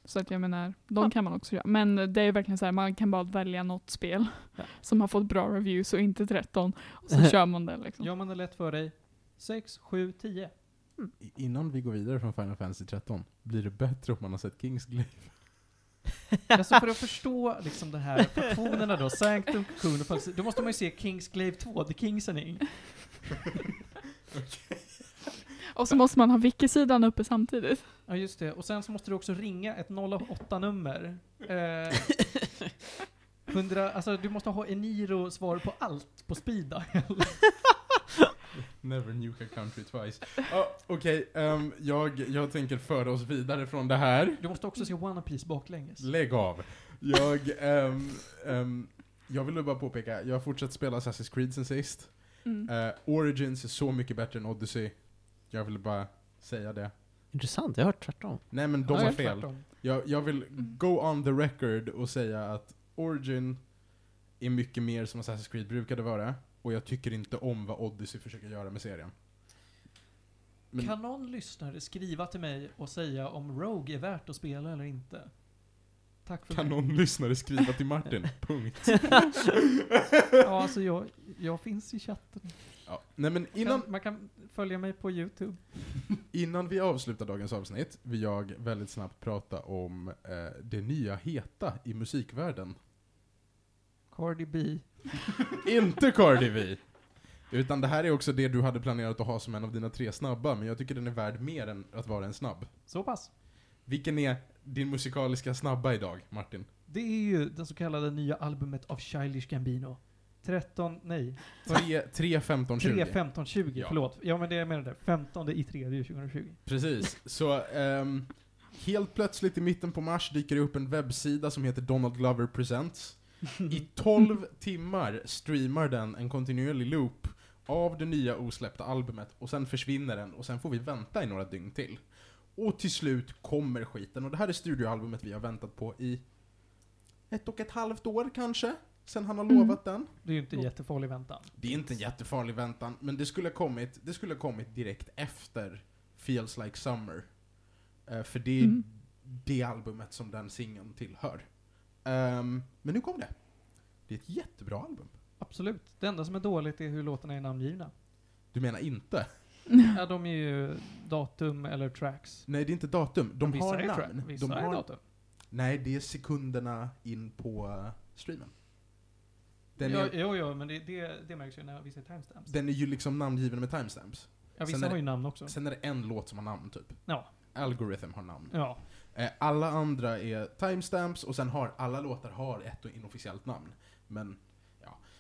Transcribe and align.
så 0.08 0.20
att 0.20 0.32
jag 0.32 0.42
menar, 0.42 0.74
de 0.88 1.04
Ja. 1.04 1.10
kan 1.10 1.24
man 1.24 1.34
också 1.34 1.56
göra. 1.56 1.68
Men 1.68 1.96
det 2.14 2.22
är 2.22 2.32
verkligen 2.32 2.58
så 2.58 2.66
här, 2.66 2.72
man 2.72 2.96
kan 2.96 3.12
bara 3.12 3.24
välja 3.24 3.64
något 3.64 3.90
spel 3.90 4.26
Ja. 4.56 4.64
som 4.82 5.02
har 5.02 5.08
fått 5.08 5.26
bra 5.26 5.48
reviews 5.56 5.94
och 5.94 6.00
inte 6.00 6.28
13. 6.28 6.74
Och 6.80 7.10
så 7.12 7.24
kör 7.30 7.46
man 7.46 7.66
det 7.66 7.78
liksom. 7.78 8.06
Gör 8.06 8.16
man 8.16 8.28
det 8.28 8.36
lätt 8.36 8.56
för 8.56 8.72
dig, 8.72 8.92
6, 9.38 9.78
7, 9.78 10.12
10. 10.12 10.50
I- 11.20 11.32
Innan 11.44 11.72
vi 11.72 11.82
går 11.82 11.92
vidare 11.92 12.20
från 12.20 12.34
Final 12.34 12.56
Fantasy 12.56 12.86
13, 12.86 13.24
blir 13.44 13.64
det 13.64 13.70
bättre 13.72 14.14
om 14.14 14.20
man 14.22 14.32
har 14.32 14.38
sett 14.38 14.62
Kingsglaive? 14.62 15.06
Alltså 16.48 16.76
för 16.80 16.88
att 16.88 16.98
förstå 16.98 17.58
liksom 17.62 17.92
de 17.92 17.98
här 17.98 18.24
faktionerna 18.24 18.96
då, 18.96 19.10
Sanctum, 19.10 19.66
Cocoon 19.82 20.02
och 20.02 20.08
Falsi- 20.08 20.34
då 20.36 20.44
måste 20.44 20.62
man 20.62 20.70
ju 20.70 20.74
se 20.74 20.94
Kingsglaive 20.98 21.56
2, 21.58 21.84
The 21.84 21.94
Kingsening. 21.94 22.60
Och 25.78 25.88
så 25.88 25.96
måste 25.96 26.20
man 26.20 26.32
ha 26.32 26.38
wiki-sidan 26.38 27.04
uppe 27.04 27.24
samtidigt. 27.24 27.84
Ja 28.06 28.16
just 28.16 28.40
det, 28.40 28.52
och 28.52 28.66
sen 28.66 28.84
så 28.84 28.92
måste 28.92 29.12
du 29.12 29.16
också 29.16 29.34
ringa 29.34 29.76
ett 29.76 29.90
08-nummer. 29.90 31.18
Eh, 31.50 31.98
100, 33.56 33.92
alltså 33.92 34.18
du 34.18 34.30
måste 34.30 34.50
ha 34.50 34.68
Eniro 34.68 35.32
svar 35.32 35.58
på 35.58 35.74
allt 35.80 36.28
på 36.28 36.36
speed 36.36 36.66
dial. 36.66 37.24
Never 38.82 39.14
nuke 39.14 39.44
a 39.44 39.48
country 39.54 39.84
twice. 39.84 40.26
Ja, 40.52 40.76
Okej, 40.88 41.30
ehm, 41.34 41.74
jag, 41.80 42.20
jag 42.20 42.52
tänker 42.52 42.78
föra 42.78 43.12
oss 43.12 43.22
vidare 43.22 43.68
från 43.68 43.88
det 43.88 43.96
här. 43.96 44.38
Du 44.42 44.50
måste 44.50 44.68
också 44.68 44.86
se 44.86 44.94
One 44.94 45.22
Piece 45.22 45.48
baklänges. 45.48 46.00
Lägg 46.00 46.34
av. 46.34 46.64
Jag, 47.00 47.40
ehm, 47.60 48.10
ehm, 48.46 48.88
jag 49.28 49.44
vill 49.44 49.64
bara 49.64 49.76
påpeka, 49.76 50.22
jag 50.24 50.36
har 50.36 50.40
fortsatt 50.42 50.74
spela 50.74 51.00
Assassin's 51.00 51.34
Creed 51.34 51.54
sen 51.54 51.66
sist. 51.66 52.10
Mm. 52.46 52.70
Eh, 52.70 52.94
Origins 53.06 53.64
är 53.64 53.68
så 53.70 53.92
mycket 53.92 54.18
bättre 54.18 54.40
än 54.40 54.46
Odyssey. 54.46 54.92
Jag 55.50 55.64
vill 55.66 55.80
bara 55.80 56.08
säga 56.40 56.74
det. 56.74 56.92
Intressant, 57.32 57.78
jag 57.78 57.84
har 57.86 57.88
hört 57.94 58.06
tvärtom. 58.06 58.40
Nej 58.50 58.68
men 58.68 58.86
de 58.86 58.94
har 58.98 59.12
fel. 59.12 59.56
Jag, 59.82 60.08
jag 60.08 60.22
vill 60.22 60.46
go 60.78 60.88
on 61.02 61.24
the 61.24 61.30
record 61.32 61.90
och 61.90 62.10
säga 62.10 62.54
att 62.54 62.76
Origin 62.96 63.58
är 64.40 64.50
mycket 64.50 64.84
mer 64.84 65.06
som 65.06 65.22
Assassin's 65.22 65.52
Creed 65.52 65.68
brukade 65.68 66.02
vara, 66.02 66.36
och 66.62 66.74
jag 66.74 66.86
tycker 66.86 67.14
inte 67.14 67.38
om 67.38 67.66
vad 67.66 67.80
Odyssey 67.80 68.22
försöker 68.22 68.48
göra 68.50 68.70
med 68.70 68.82
serien. 68.82 69.12
Men- 70.70 70.86
Kan 70.88 71.02
någon 71.02 71.32
lyssnare 71.32 71.82
skriva 71.82 72.26
till 72.26 72.40
mig 72.40 72.70
och 72.78 72.90
säga 72.90 73.28
om 73.30 73.60
Rogue 73.62 73.96
är 73.96 74.00
värt 74.00 74.30
att 74.30 74.36
spela 74.36 74.72
eller 74.74 74.84
inte? 74.84 75.22
Tack 76.26 76.46
för 76.46 76.54
Kan 76.54 76.70
mig. 76.70 76.76
någon 76.82 76.96
lyssnare 76.96 77.36
skriva 77.36 77.74
till 77.74 77.86
Martin? 77.86 78.28
Punkt. 78.42 78.90
Ja, 80.32 80.62
alltså 80.62 80.82
jag, 80.82 81.06
jag 81.40 81.62
finns 81.62 81.94
i 81.94 82.00
chatten. 82.00 82.42
Ja. 82.88 83.02
Nej 83.16 83.32
men 83.32 83.48
innan, 83.54 83.82
Kan, 83.82 83.92
man 83.92 84.02
kan 84.02 84.30
följa 84.52 84.78
mig 84.78 84.94
på 84.94 85.12
YouTube. 85.12 85.56
innan 86.32 86.68
vi 86.68 86.80
avslutar 86.80 87.26
dagens 87.26 87.54
avsnitt 87.54 88.00
vill 88.04 88.22
jag 88.22 88.54
väldigt 88.58 88.90
snabbt 88.90 89.20
prata 89.20 89.60
om 89.60 90.08
eh, 90.08 90.64
det 90.64 90.82
nya 90.82 91.16
heta 91.16 91.74
i 91.84 91.94
musikvärlden. 91.94 92.76
Cardi 94.16 94.46
B. 94.46 94.80
Inte 95.68 96.12
Cardi 96.12 96.52
B! 96.52 96.78
Utan 97.52 97.82
det 97.82 97.88
här 97.88 98.04
är 98.04 98.12
också 98.12 98.34
det 98.34 98.48
du 98.48 98.62
hade 98.62 98.80
planerat 98.80 99.22
att 99.22 99.28
ha 99.28 99.40
som 99.40 99.56
en 99.56 99.64
av 99.64 99.72
dina 99.72 99.90
tre 99.90 100.12
snabba, 100.12 100.56
men 100.56 100.68
jag 100.68 100.78
tycker 100.78 100.96
den 100.96 101.08
är 101.08 101.12
värd 101.12 101.42
mer 101.42 101.68
än 101.68 101.86
att 101.94 102.08
vara 102.08 102.26
en 102.26 102.34
snabb. 102.34 102.66
Så 102.86 103.04
pass. 103.04 103.32
Vilken 103.86 104.20
är 104.20 104.36
din 104.64 104.90
musikaliska 104.90 105.54
snabba 105.54 105.94
idag, 105.94 106.26
Martin? 106.30 106.66
Det 106.86 107.00
är 107.00 107.22
ju 107.22 107.50
det 107.50 107.66
så 107.66 107.76
kallade 107.76 108.12
nya 108.12 108.36
albumet 108.36 108.86
av 108.86 108.98
Childish 108.98 109.48
Gambino. 109.48 109.98
13, 110.48 111.00
nej. 111.04 111.34
3, 111.68 112.02
3 112.02 112.42
15, 112.42 112.80
20. 112.80 112.94
3, 112.94 113.06
15, 113.14 113.46
20, 113.46 113.80
Ja. 113.80 113.86
förlåt. 113.88 114.20
Ja 114.22 114.38
men 114.38 114.50
det 114.50 114.56
jag 114.56 114.68
menade, 114.68 114.96
15 115.06 115.50
i 115.50 115.64
tredje 115.64 116.04
2020. 116.04 116.46
Precis. 116.66 117.18
Så 117.26 117.62
ehm, 117.64 118.26
helt 118.86 119.14
plötsligt 119.14 119.58
i 119.58 119.62
mitten 119.62 119.92
på 119.92 120.02
mars 120.02 120.30
dyker 120.30 120.56
det 120.56 120.62
upp 120.62 120.76
en 120.76 120.90
webbsida 120.90 121.52
som 121.52 121.64
heter 121.64 121.82
Donald 121.82 122.18
Glover 122.18 122.48
Presents. 122.48 123.18
I 123.72 123.80
12 123.96 124.46
timmar 124.60 125.22
streamar 125.26 125.88
den 125.88 126.16
en 126.16 126.30
kontinuerlig 126.30 126.86
loop 126.88 127.28
av 127.66 127.98
det 127.98 128.06
nya 128.06 128.38
osläppta 128.38 128.84
albumet 128.84 129.36
och 129.40 129.50
sen 129.50 129.66
försvinner 129.66 130.16
den 130.18 130.34
och 130.34 130.46
sen 130.46 130.60
får 130.60 130.70
vi 130.70 130.78
vänta 130.78 131.24
i 131.24 131.28
några 131.28 131.46
dygn 131.46 131.72
till. 131.72 132.00
Och 132.56 132.80
till 132.80 132.92
slut 132.92 133.42
kommer 133.42 133.86
skiten 133.86 134.26
och 134.26 134.32
det 134.32 134.38
här 134.38 134.48
är 134.48 134.54
studioalbumet 134.54 135.24
vi 135.24 135.32
har 135.34 135.40
väntat 135.40 135.76
på 135.76 135.94
i 136.00 136.22
ett 137.30 137.48
och 137.48 137.60
ett 137.60 137.72
halvt 137.72 138.06
år 138.08 138.30
kanske, 138.36 138.74
sen 139.08 139.26
han 139.26 139.38
har 139.38 139.46
Mm. 139.46 139.58
lovat 139.58 139.84
den. 139.86 140.08
Det 140.24 140.32
är 140.32 140.34
ju 140.34 140.40
inte 140.42 140.56
jättefarlig 140.56 141.10
väntan. 141.10 141.42
Det 141.56 141.68
är 141.68 141.72
inte 141.72 141.94
en 141.94 141.98
jättefarlig 141.98 142.56
väntan, 142.56 142.94
men 143.00 143.18
det 143.18 143.26
skulle 143.26 143.50
ha 143.50 143.54
kommit, 143.54 144.00
det 144.04 144.14
skulle 144.14 144.34
ha 144.34 144.40
kommit 144.40 144.76
direkt 144.76 145.10
efter 145.16 145.84
Feels 146.16 146.58
Like 146.58 146.78
Summer. 146.78 147.24
Eh, 148.08 148.24
för 148.24 148.40
det 148.40 148.60
är 148.60 148.64
Mm. 148.64 148.84
det 149.46 149.64
albumet 149.64 150.14
som 150.14 150.32
den 150.32 150.50
singeln 150.50 150.94
tillhör. 150.94 151.46
Ehm, 152.04 152.64
men 152.82 152.94
nu 152.94 153.02
kom 153.02 153.20
det. 153.20 153.28
Det 154.08 154.16
är 154.16 154.20
ett 154.20 154.30
jättebra 154.30 154.80
album. 154.80 155.08
Absolut. 155.40 155.82
Det 156.00 156.08
enda 156.08 156.26
som 156.26 156.36
är 156.36 156.40
dåligt 156.40 156.82
är 156.82 156.90
hur 156.90 157.04
låtarna 157.04 157.34
är 157.34 157.42
namngivna. 157.42 157.92
Du 158.52 158.60
menar 158.62 158.80
inte? 158.80 159.26
Ja, 159.98 160.06
de 160.06 160.26
är 160.26 160.36
ju 160.36 160.78
datum 161.10 161.66
eller 161.66 161.90
tracks. 161.90 162.44
Nej, 162.48 162.66
det 162.66 162.72
är 162.72 162.74
inte 162.74 162.88
datum. 162.88 163.32
De 163.34 163.52
vissa 163.52 163.66
har 163.66 163.78
är 163.78 163.88
namn. 163.88 164.24
Vissa 164.28 164.48
De 164.48 164.54
är 164.58 164.62
har, 164.62 164.74
datum. 164.74 164.96
nej, 165.50 165.78
det 165.78 165.96
är 165.96 166.00
sekunderna 166.00 166.90
in 167.04 167.32
på 167.32 167.68
eh, 167.68 167.92
streamen. 168.16 168.50
Den, 169.78 169.92
ja, 169.92 170.00
är, 170.00 170.20
Jo, 170.20 170.36
jo, 170.36 170.54
men 170.54 170.68
det, 170.68 170.80
det, 170.80 171.28
det 171.28 171.36
märks 171.36 171.58
ju 171.58 171.64
när 171.64 171.82
vissa 171.82 172.00
är 172.00 172.04
timestamps. 172.04 172.52
den 172.52 172.70
är 172.70 172.74
ju 172.74 172.88
liksom 172.88 173.20
namngiven 173.20 173.60
med 173.60 173.72
timestamps. 173.72 174.28
ja, 174.58 174.66
vissa 174.66 174.90
har 174.90 174.96
ju 174.96 175.02
namn 175.02 175.26
också. 175.26 175.48
Sen 175.48 175.68
är 175.68 175.72
det 175.72 175.78
en 175.82 176.02
låt 176.08 176.30
som 176.30 176.38
har 176.38 176.46
namn, 176.46 176.70
typ. 176.70 176.94
Ja. 177.06 177.28
Algorithm 177.54 178.14
har 178.14 178.24
namn. 178.24 178.50
Ja. 178.54 178.78
Eh, 179.16 179.30
Alla 179.38 179.70
andra 179.70 180.20
är 180.20 180.46
timestamps 180.46 181.24
och 181.24 181.36
sen 181.36 181.50
har 181.50 181.74
alla 181.78 182.02
låtar 182.02 182.30
har 182.30 182.62
ett 182.62 182.86
inofficiellt 182.96 183.46
namn. 183.46 183.68
Men. 184.08 184.38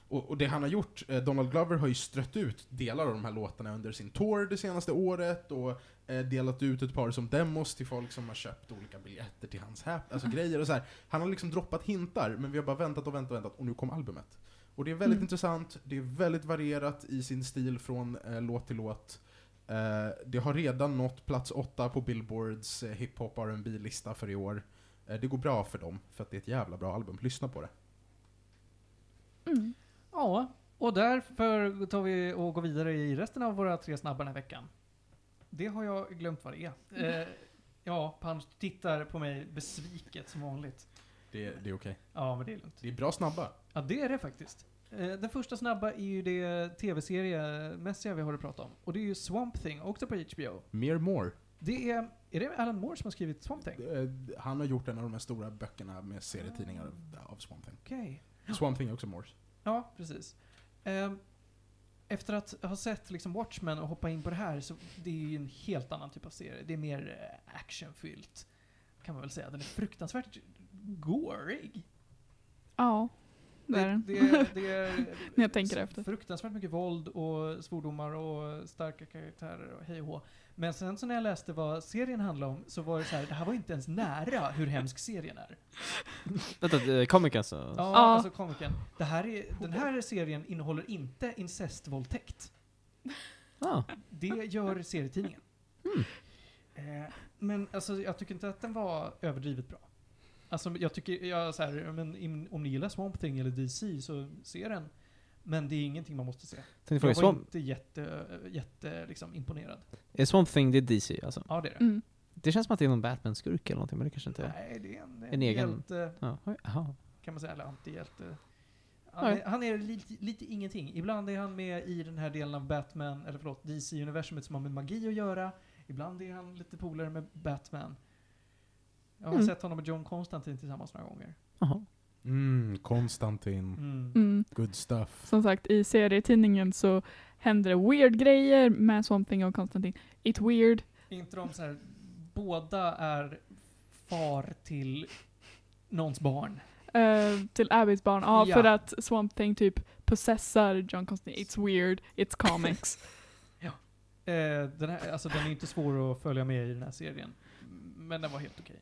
Och, 0.10 0.30
och 0.30 0.38
det 0.38 0.45
han 0.45 0.62
har 0.62 0.70
gjort, 0.70 1.03
eh, 1.08 1.24
Donald 1.24 1.51
Glover 1.51 1.76
har 1.76 1.88
ju 1.88 1.93
strött 1.93 2.36
ut 2.38 2.68
delar 2.70 3.05
av 3.08 3.14
de 3.14 3.26
här 3.26 3.32
låtarna 3.32 3.74
under 3.76 3.91
sin 3.91 4.10
tour 4.10 4.45
det 4.45 4.58
senaste 4.58 4.91
året 4.91 5.51
och 5.51 5.82
eh, 6.08 6.26
delat 6.26 6.64
ut 6.64 6.82
ett 6.82 6.93
par 6.93 7.12
som 7.12 7.28
demos 7.30 7.76
till 7.76 7.86
folk 7.88 8.12
som 8.12 8.28
har 8.28 8.36
köpt 8.36 8.72
olika 8.72 8.99
biljetter 8.99 9.47
till 9.47 9.60
hans 9.60 9.84
hap- 9.86 9.99
alltså 10.12 10.28
grejer 10.28 10.60
och 10.60 10.68
så 10.68 10.74
här. 10.74 10.82
Han 11.08 11.22
har 11.22 11.28
liksom 11.28 11.49
droppat 11.49 11.84
hintar, 11.84 12.36
men 12.39 12.51
vi 12.51 12.58
har 12.58 12.66
bara 12.66 12.76
väntat 12.76 13.08
och 13.08 13.16
väntat 13.16 13.32
och 13.32 13.36
väntat 13.36 13.60
och 13.60 13.66
nu 13.66 13.74
kom 13.74 13.89
albumet. 13.89 14.39
Och 14.76 14.86
det 14.86 14.91
är 14.91 14.95
väldigt 14.95 15.16
Mm. 15.18 15.24
intressant, 15.24 15.80
det 15.84 15.97
är 15.97 16.01
väldigt 16.01 16.45
varierat 16.45 17.03
i 17.05 17.24
sin 17.24 17.43
stil 17.43 17.80
från 17.80 18.18
eh, 18.18 18.41
låt 18.41 18.68
till 18.68 18.76
låt. 18.76 19.22
Eh, 19.68 20.08
det 20.26 20.38
har 20.38 20.53
redan 20.53 20.97
nått 20.97 21.26
plats 21.26 21.51
åtta 21.51 21.89
på 21.89 22.01
Billboards 22.01 22.84
eh, 22.84 22.91
hiphop 22.91 23.38
rb 23.38 23.68
lista 23.68 24.14
för 24.14 24.30
i 24.30 24.36
år. 24.36 24.64
Eh, 25.08 25.20
det 25.20 25.28
går 25.28 25.38
bra 25.38 25.64
för 25.64 25.78
dem, 25.78 25.99
för 26.14 26.24
att 26.24 26.30
det 26.32 26.38
är 26.38 26.41
ett 26.41 26.47
jävla 26.47 26.78
bra 26.78 26.95
album. 26.95 27.18
Lyssna 27.22 27.47
på 27.47 27.62
det. 27.62 27.70
Mm. 29.51 29.74
Ja, 30.12 30.53
och 30.78 30.93
därför 30.93 31.86
tar 31.86 32.01
vi 32.01 32.34
och 32.34 32.53
går 32.53 32.62
vidare 32.62 32.93
i 32.93 33.16
resten 33.16 33.43
av 33.43 33.55
våra 33.55 33.78
tre 33.78 33.97
snabba 33.97 34.18
den 34.18 34.28
här 34.28 34.34
veckan. 34.34 34.64
Det 35.49 35.66
har 35.68 35.84
jag 35.84 36.10
glömt 36.10 36.45
vad 36.45 36.53
det 36.53 36.64
är. 36.95 37.22
Eh, 37.22 37.28
ja, 37.84 38.18
Punch 38.22 38.43
tittar 38.60 39.05
på 39.05 39.20
mig 39.20 39.45
besviket 39.45 40.30
som 40.30 40.41
vanligt. 40.41 40.88
Det, 41.32 41.64
det 41.64 41.70
är 41.70 41.74
okej. 41.74 41.99
Ja, 42.14 42.36
men 42.36 42.45
det 42.45 42.53
är 42.53 42.58
lugnt. 42.58 42.78
Det 42.82 42.88
är 42.88 42.91
bra 42.93 43.12
snabba. 43.12 43.51
Ja, 43.74 43.82
det 43.82 44.01
är 44.01 44.10
det 44.10 44.18
faktiskt. 44.18 44.66
Eh, 44.91 44.97
Den 45.08 45.30
första 45.30 45.58
snabba 45.58 45.91
är 45.91 46.03
ju 46.03 46.22
det 46.22 46.70
tv-seriemässiga 46.70 48.14
vi 48.14 48.22
har 48.22 48.34
att 48.34 48.41
prata 48.41 48.64
om. 48.64 48.72
Och 48.84 48.93
det 48.93 48.99
är 48.99 49.03
ju 49.03 49.16
Swamp 49.16 49.62
Thing, 49.62 49.82
också 49.82 50.08
på 50.08 50.16
HBO. 50.16 50.62
Mer 50.72 50.97
more. 50.97 51.32
Det 51.60 51.91
är, 51.91 52.10
är 52.32 52.39
det 52.39 52.55
Alan 52.58 52.76
Moore 52.80 52.97
som 52.97 53.05
har 53.05 53.12
skrivit 53.12 53.43
Swamp 53.43 53.64
Thing? 53.64 53.88
Eh, 53.93 54.10
Han 54.39 54.60
har 54.60 54.68
gjort 54.68 54.88
en 54.88 54.97
av 54.97 55.03
de 55.03 55.12
här 55.12 55.20
stora 55.20 55.51
böckerna 55.51 56.01
med 56.01 56.24
serietidningar 56.24 56.91
av- 57.28 57.36
Swamp 57.38 57.66
Thing. 57.66 57.76
Okej. 57.84 58.24
Swamp 58.58 58.78
Thing 58.78 58.89
är 58.89 58.93
också 58.93 59.08
Moores. 59.08 59.36
Ja, 59.68 59.91
precis. 59.97 60.36
Ehm, 60.84 61.20
efter 62.07 62.34
att 62.34 62.63
ha 62.63 62.76
sett 62.76 63.11
liksom 63.11 63.34
Watchmen 63.34 63.80
och 63.80 63.88
hoppa 63.88 64.09
in 64.09 64.24
på 64.24 64.30
det 64.30 64.36
här 64.36 64.59
så 64.59 64.76
det 64.95 65.09
är 65.09 65.30
ju 65.30 65.36
en 65.36 65.45
helt 65.45 65.91
annan 65.91 66.09
typ 66.09 66.26
av 66.26 66.30
serie. 66.30 66.63
Det 66.63 66.74
är 66.74 66.78
mer 66.78 67.18
eh, 67.22 67.55
actionfyllt. 67.55 68.47
Kan 69.03 69.15
man 69.15 69.22
väl 69.22 69.30
säga. 69.30 69.49
Den 69.49 69.59
är 69.59 69.65
fruktansvärt 69.65 70.38
gorig. 70.99 71.88
Ja, 72.76 73.07
det 73.65 73.80
är 73.80 73.88
den. 73.88 74.03
det, 74.07 74.20
är, 74.20 74.49
det 74.53 74.68
är 74.68 74.95
När 75.36 75.43
jag 75.43 75.53
tänker 75.53 75.78
efter. 75.78 76.03
fruktansvärt 76.03 76.51
mycket 76.51 76.72
våld 76.72 77.07
och 77.07 77.65
svordomar 77.65 78.11
och 78.11 78.70
starka 78.70 79.05
karaktärer 79.05 79.74
och 79.74 79.84
hej 79.84 80.01
och 80.01 80.07
hå. 80.07 80.22
Men 80.60 80.74
sen 80.74 80.97
så 80.97 81.05
när 81.05 81.16
jag 81.16 81.24
läste 81.24 81.53
vad 81.53 81.84
serien 81.84 82.20
handlade 82.20 82.51
om 82.53 82.64
så 82.68 82.82
var 82.82 82.99
det 82.99 83.05
så 83.05 83.16
här, 83.16 83.26
det 83.26 83.34
här 83.34 83.45
var 83.45 83.53
inte 83.53 83.74
ens 83.74 83.88
nära 83.88 84.47
hur 84.49 84.68
hemsk 84.68 84.99
serien 84.99 85.38
är. 85.38 85.58
Vänta, 86.60 86.99
eh, 86.99 87.05
comic 87.05 87.36
alltså? 87.36 87.55
Ja, 87.55 87.74
Ja. 87.78 87.95
alltså 87.95 88.30
komikern. 88.30 88.72
Det 88.97 89.03
här 89.03 89.26
är, 89.26 89.45
den 89.60 89.74
här 89.74 90.01
serien 90.01 90.45
innehåller 90.45 90.89
inte 90.89 91.34
incestvåldtäkt. 91.38 92.53
Ah. 93.60 93.84
Det 94.10 94.28
gör 94.28 94.82
serietidningen. 94.82 95.41
Mm. 95.86 97.03
Eh, 97.03 97.10
men 97.40 97.68
alltså, 97.72 98.02
jag 98.02 98.18
tycker 98.18 98.34
inte 98.34 98.49
att 98.49 98.61
den 98.61 98.73
var 98.73 99.14
överdrivet 99.22 99.68
bra. 99.68 99.80
Alltså, 100.49 100.76
jag 100.77 100.94
tycker, 100.94 101.26
jag, 101.26 101.56
så 101.56 101.64
här, 101.64 101.91
men, 101.91 102.48
om 102.52 102.64
ni 102.64 102.69
gillar 102.69 102.90
Swamp 102.90 103.19
Thing 103.19 103.40
eller 103.40 103.52
DC 103.52 104.02
så 104.02 104.30
se 104.44 104.68
den. 104.68 104.90
Men 105.49 105.68
det 105.68 105.76
är 105.76 105.86
ingenting 105.86 106.15
man 106.15 106.26
måste 106.26 106.48
se. 106.48 106.57
Jag 106.90 107.02
fråga, 107.02 107.07
var 107.07 107.14
Swamp, 107.14 107.40
inte 107.40 107.60
jätte, 107.60 108.26
jätte 108.52 109.06
liksom, 109.06 109.36
imponerad. 109.36 109.80
är 110.14 110.26
Swamp 110.26 110.49
Thing 110.49 110.72
det 110.72 110.78
är 110.78 110.82
DC 110.82 111.19
alltså? 111.24 111.44
Ja, 111.49 111.61
det 111.61 111.69
är 111.69 111.74
det. 111.80 111.86
Mm. 111.86 112.02
Det 112.34 112.52
känns 112.52 112.68
som 112.68 112.74
att 112.74 112.80
det 112.80 112.86
är 112.86 112.90
någon 112.90 113.02
Batman-skurk 113.02 113.69
eller 113.69 113.76
någonting, 113.76 113.98
men 113.98 114.06
det 114.06 114.11
kanske 114.11 114.30
inte 114.30 114.44
är. 114.44 114.49
Nej, 114.53 114.80
det 114.82 114.98
är 114.98 115.03
en, 115.03 115.24
En 115.24 115.41
egen- 115.41 115.69
hjälte, 115.69 116.11
Ja, 116.19 116.38
kan 117.22 117.34
man 117.34 117.40
säga, 117.41 117.53
eller 117.53 117.64
antihjälte. 117.64 118.38
Han 119.11 119.26
är, 119.34 119.45
han 119.45 119.64
är 119.64 119.78
lite, 119.78 120.14
lite 120.19 120.45
ingenting. 120.45 120.91
Ibland 120.95 121.30
är 121.30 121.38
han 121.40 121.56
med 121.56 121.88
i 121.90 122.03
den 122.03 122.18
här 122.18 122.30
delen 122.30 122.56
av 122.56 122.65
Batman, 122.68 123.22
eller 123.26 123.38
förlåt, 123.38 123.64
DC-universumet 123.64 124.45
som 124.45 124.56
har 124.56 124.61
med 124.61 124.72
magi 124.72 125.07
att 125.07 125.14
göra. 125.14 125.52
Ibland 125.88 126.22
är 126.22 126.34
han 126.34 126.56
lite 126.56 126.78
polare 126.78 127.10
med 127.10 127.28
Batman. 127.34 127.95
Jag 129.18 129.28
har 129.28 129.34
Mm. 129.34 129.45
sett 129.48 129.61
honom 129.61 129.80
och 129.80 129.88
John 129.88 130.03
Constantine 130.03 130.57
tillsammans 130.57 130.94
några 130.94 131.07
gånger. 131.07 131.34
Jaha. 131.60 131.86
Mm, 132.28 132.78
Konstantin. 132.82 133.60
Mm. 133.74 134.12
Mm. 134.16 134.45
Good 134.52 134.76
stuff. 134.76 135.26
Som 135.26 135.44
sagt, 135.44 135.68
i 135.68 135.84
serietidningen 135.84 136.74
så 136.74 137.02
händer 137.38 137.70
det 137.70 137.76
weird 137.90 138.18
grejer 138.20 138.70
med 138.70 139.06
Swamp 139.06 139.30
Thing 139.30 139.45
och 139.45 139.56
Konstantin. 139.56 139.94
It 140.24 140.41
weird. 140.41 140.84
Inte 141.10 141.36
de 141.36 141.54
så 141.54 141.62
här, 141.62 141.78
båda 142.34 142.95
är 142.95 143.40
far 144.08 144.54
till 144.64 145.08
någons 145.90 146.20
barn. 146.20 146.60
Eh, 146.94 147.45
till 147.54 147.68
Abbys 147.72 148.04
barn. 148.04 148.24
Ja, 148.24 148.45
Ja. 148.48 148.56
för 148.56 148.64
att 148.64 148.94
Swamp 149.04 149.36
Thing 149.36 149.56
typ 149.56 149.80
possessar 150.06 150.76
John 150.76 151.06
Constantine. 151.06 151.44
It's 151.45 151.66
weird, 151.66 152.02
it's 152.16 152.36
comics. 152.38 152.99
Eh, 154.26 154.70
den, 154.78 154.90
här, 154.90 155.12
alltså, 155.12 155.30
den 155.30 155.48
är 155.48 155.52
inte 155.52 155.68
svår 155.68 156.12
att 156.12 156.22
följa 156.22 156.44
med 156.45 156.66
i 156.70 156.74
den 156.74 156.84
här 156.84 156.91
serien. 156.91 157.34
Men 157.98 158.22
den 158.22 158.32
var 158.32 158.40
helt 158.40 158.60
okej. 158.60 158.76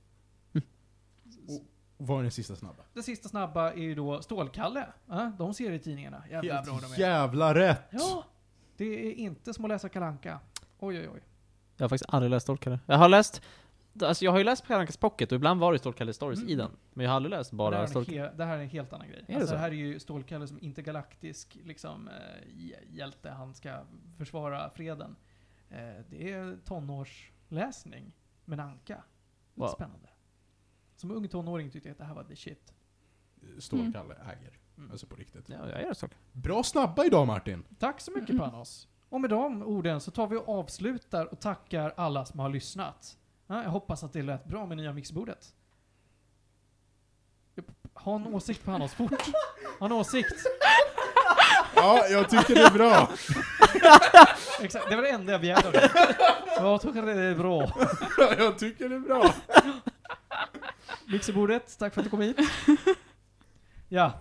Vad 1.98 2.18
är 2.20 2.22
den 2.22 2.32
sista 2.32 2.56
snabba? 2.56 2.84
Det 2.94 3.04
sista 3.04 3.30
snabba 3.30 3.72
är 3.72 3.78
ju 3.78 3.96
då 3.96 4.22
Stålkalle. 4.22 4.88
Ja, 5.08 5.32
de 5.38 5.54
ser 5.54 5.72
i 5.72 5.80
tidningarna. 5.80 6.24
Jävla 6.32 6.62
bra 6.64 6.80
de 6.82 6.94
är. 6.94 7.00
jävla 7.00 7.56
rätt! 7.56 7.82
Ja! 7.92 8.24
Det 8.78 8.86
är 9.08 9.14
inte 9.14 9.54
som 9.54 9.66
att 9.66 9.70
läsa 9.70 9.90
Kalanka. 9.90 10.40
Oj, 10.80 11.00
oj, 11.00 11.10
oj. 11.14 11.22
Jag 11.78 11.84
har 11.84 11.90
faktiskt 11.90 12.10
aldrig 12.14 12.30
läst 12.30 12.44
Stålkalle. 12.44 12.80
Jag 12.86 12.98
har 12.98 13.10
läst, 13.10 13.42
alltså 14.02 14.26
jag 14.26 14.32
har 14.32 14.38
ju 14.38 14.44
läst 14.44 14.68
Kalle 14.68 14.80
Ankas 14.80 14.98
Pocket 14.98 15.32
och 15.32 15.36
ibland 15.36 15.60
var 15.60 15.74
det 15.74 15.80
Stålkalle 15.80 16.14
Stories 16.14 16.40
Mm. 16.40 16.52
i 16.52 16.56
den. 16.56 16.72
Men 16.94 17.04
jag 17.04 17.12
har 17.12 17.16
aldrig 17.16 17.30
läst 17.32 17.50
det, 17.50 17.56
bara 17.56 17.78
är 17.78 17.82
en 17.82 17.88
Stålkalle. 17.88 18.32
det 18.36 18.46
här 18.46 18.58
är 18.58 18.62
en 18.62 18.70
helt 18.70 18.94
annan 18.94 19.08
grej. 19.08 19.24
det 19.28 19.34
alltså, 19.34 19.48
så? 19.48 19.54
det 19.54 19.60
här 19.60 19.68
är 19.68 19.74
ju 19.76 20.00
Stålkalle 20.00 20.48
som 20.48 20.60
intergalaktisk 20.60 21.58
liksom, 21.64 22.08
eh, 22.08 22.14
hj- 22.48 22.74
hjälte. 22.90 23.30
Han 23.30 23.54
ska 23.54 23.80
försvara 24.18 24.70
freden. 24.70 25.16
Eh, 25.70 25.78
det 26.10 26.32
är 26.32 26.58
tonårsläsning 26.66 28.12
med 28.46 28.60
en 28.60 28.66
anka. 28.66 28.94
Lite 29.54 29.62
Wow. 29.62 29.68
spännande. 29.68 30.08
Som 31.06 31.12
ung 31.12 31.28
tonåring 31.28 31.72
tyckte 31.72 31.90
jag 31.90 31.94
att 31.94 31.98
det 31.98 32.06
här 32.06 32.14
var 32.14 32.24
the 32.24 32.36
shit. 32.36 32.74
Stålkalle 33.60 34.14
äger. 34.14 34.60
Mm. 34.78 34.92
Alltså 34.92 35.08
på 35.08 35.16
riktigt. 35.16 35.50
Ja, 35.50 35.70
jag 35.70 35.82
gör 35.82 35.94
så. 35.94 36.10
Bra 36.32 36.64
snabba 36.64 37.06
idag 37.06 37.28
Martin! 37.28 37.64
Tack 37.80 38.02
så 38.02 38.12
mycket 38.12 38.30
Mm. 38.30 38.40
Panos. 38.50 38.88
Och 39.10 39.22
med 39.22 39.30
de 39.30 39.64
orden 39.64 40.02
så 40.02 40.12
tar 40.12 40.28
vi 40.28 40.38
och 40.38 40.50
avslutar 40.50 41.26
och 41.26 41.40
tackar 41.40 41.94
alla 41.98 42.26
som 42.26 42.40
har 42.40 42.50
lyssnat. 42.50 43.18
Ja, 43.48 43.64
jag 43.64 43.70
hoppas 43.70 44.04
att 44.04 44.14
det 44.14 44.22
lät 44.22 44.46
bra 44.46 44.66
med 44.66 44.78
nya 44.78 44.94
mixbordet. 44.94 45.56
Ha 47.94 48.16
en 48.16 48.28
åsikt 48.28 48.66
Panos, 48.66 48.94
fort! 48.94 49.22
Ha 49.80 49.86
en 49.86 49.92
åsikt! 49.92 50.44
Ja, 51.76 52.08
jag 52.08 52.30
tycker 52.30 52.56
det 52.56 52.62
är 52.62 52.72
bra! 52.72 53.10
Exakt, 54.62 54.90
det 54.90 54.96
var 54.96 55.04
det 55.04 55.10
enda 55.10 55.32
jag 55.32 55.42
begärde 55.42 55.68
av 55.68 55.74
dig. 55.74 55.90
Jag 56.58 56.82
tycker 56.82 57.02
det 57.02 57.22
är 57.22 57.36
bra. 57.36 57.72
jag 58.38 58.60
tycker 58.60 58.90
det 58.90 58.96
är 58.96 59.00
bra! 59.00 59.34
Mixerbordet, 61.08 61.78
tack 61.80 61.94
för 61.94 62.02
att 62.02 62.06
du 62.06 62.10
kom 62.10 62.22
hit. 62.22 62.38
Ja. 63.90 64.20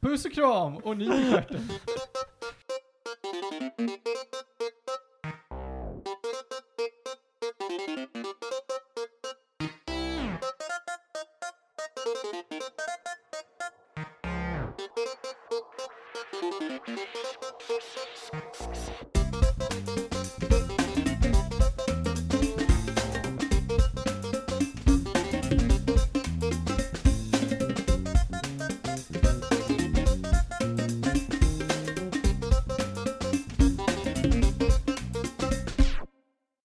Puss 0.00 0.24
och 0.24 0.32
kram 0.32 0.76
och 0.76 0.96
ny 0.96 1.04
i. 1.04 1.42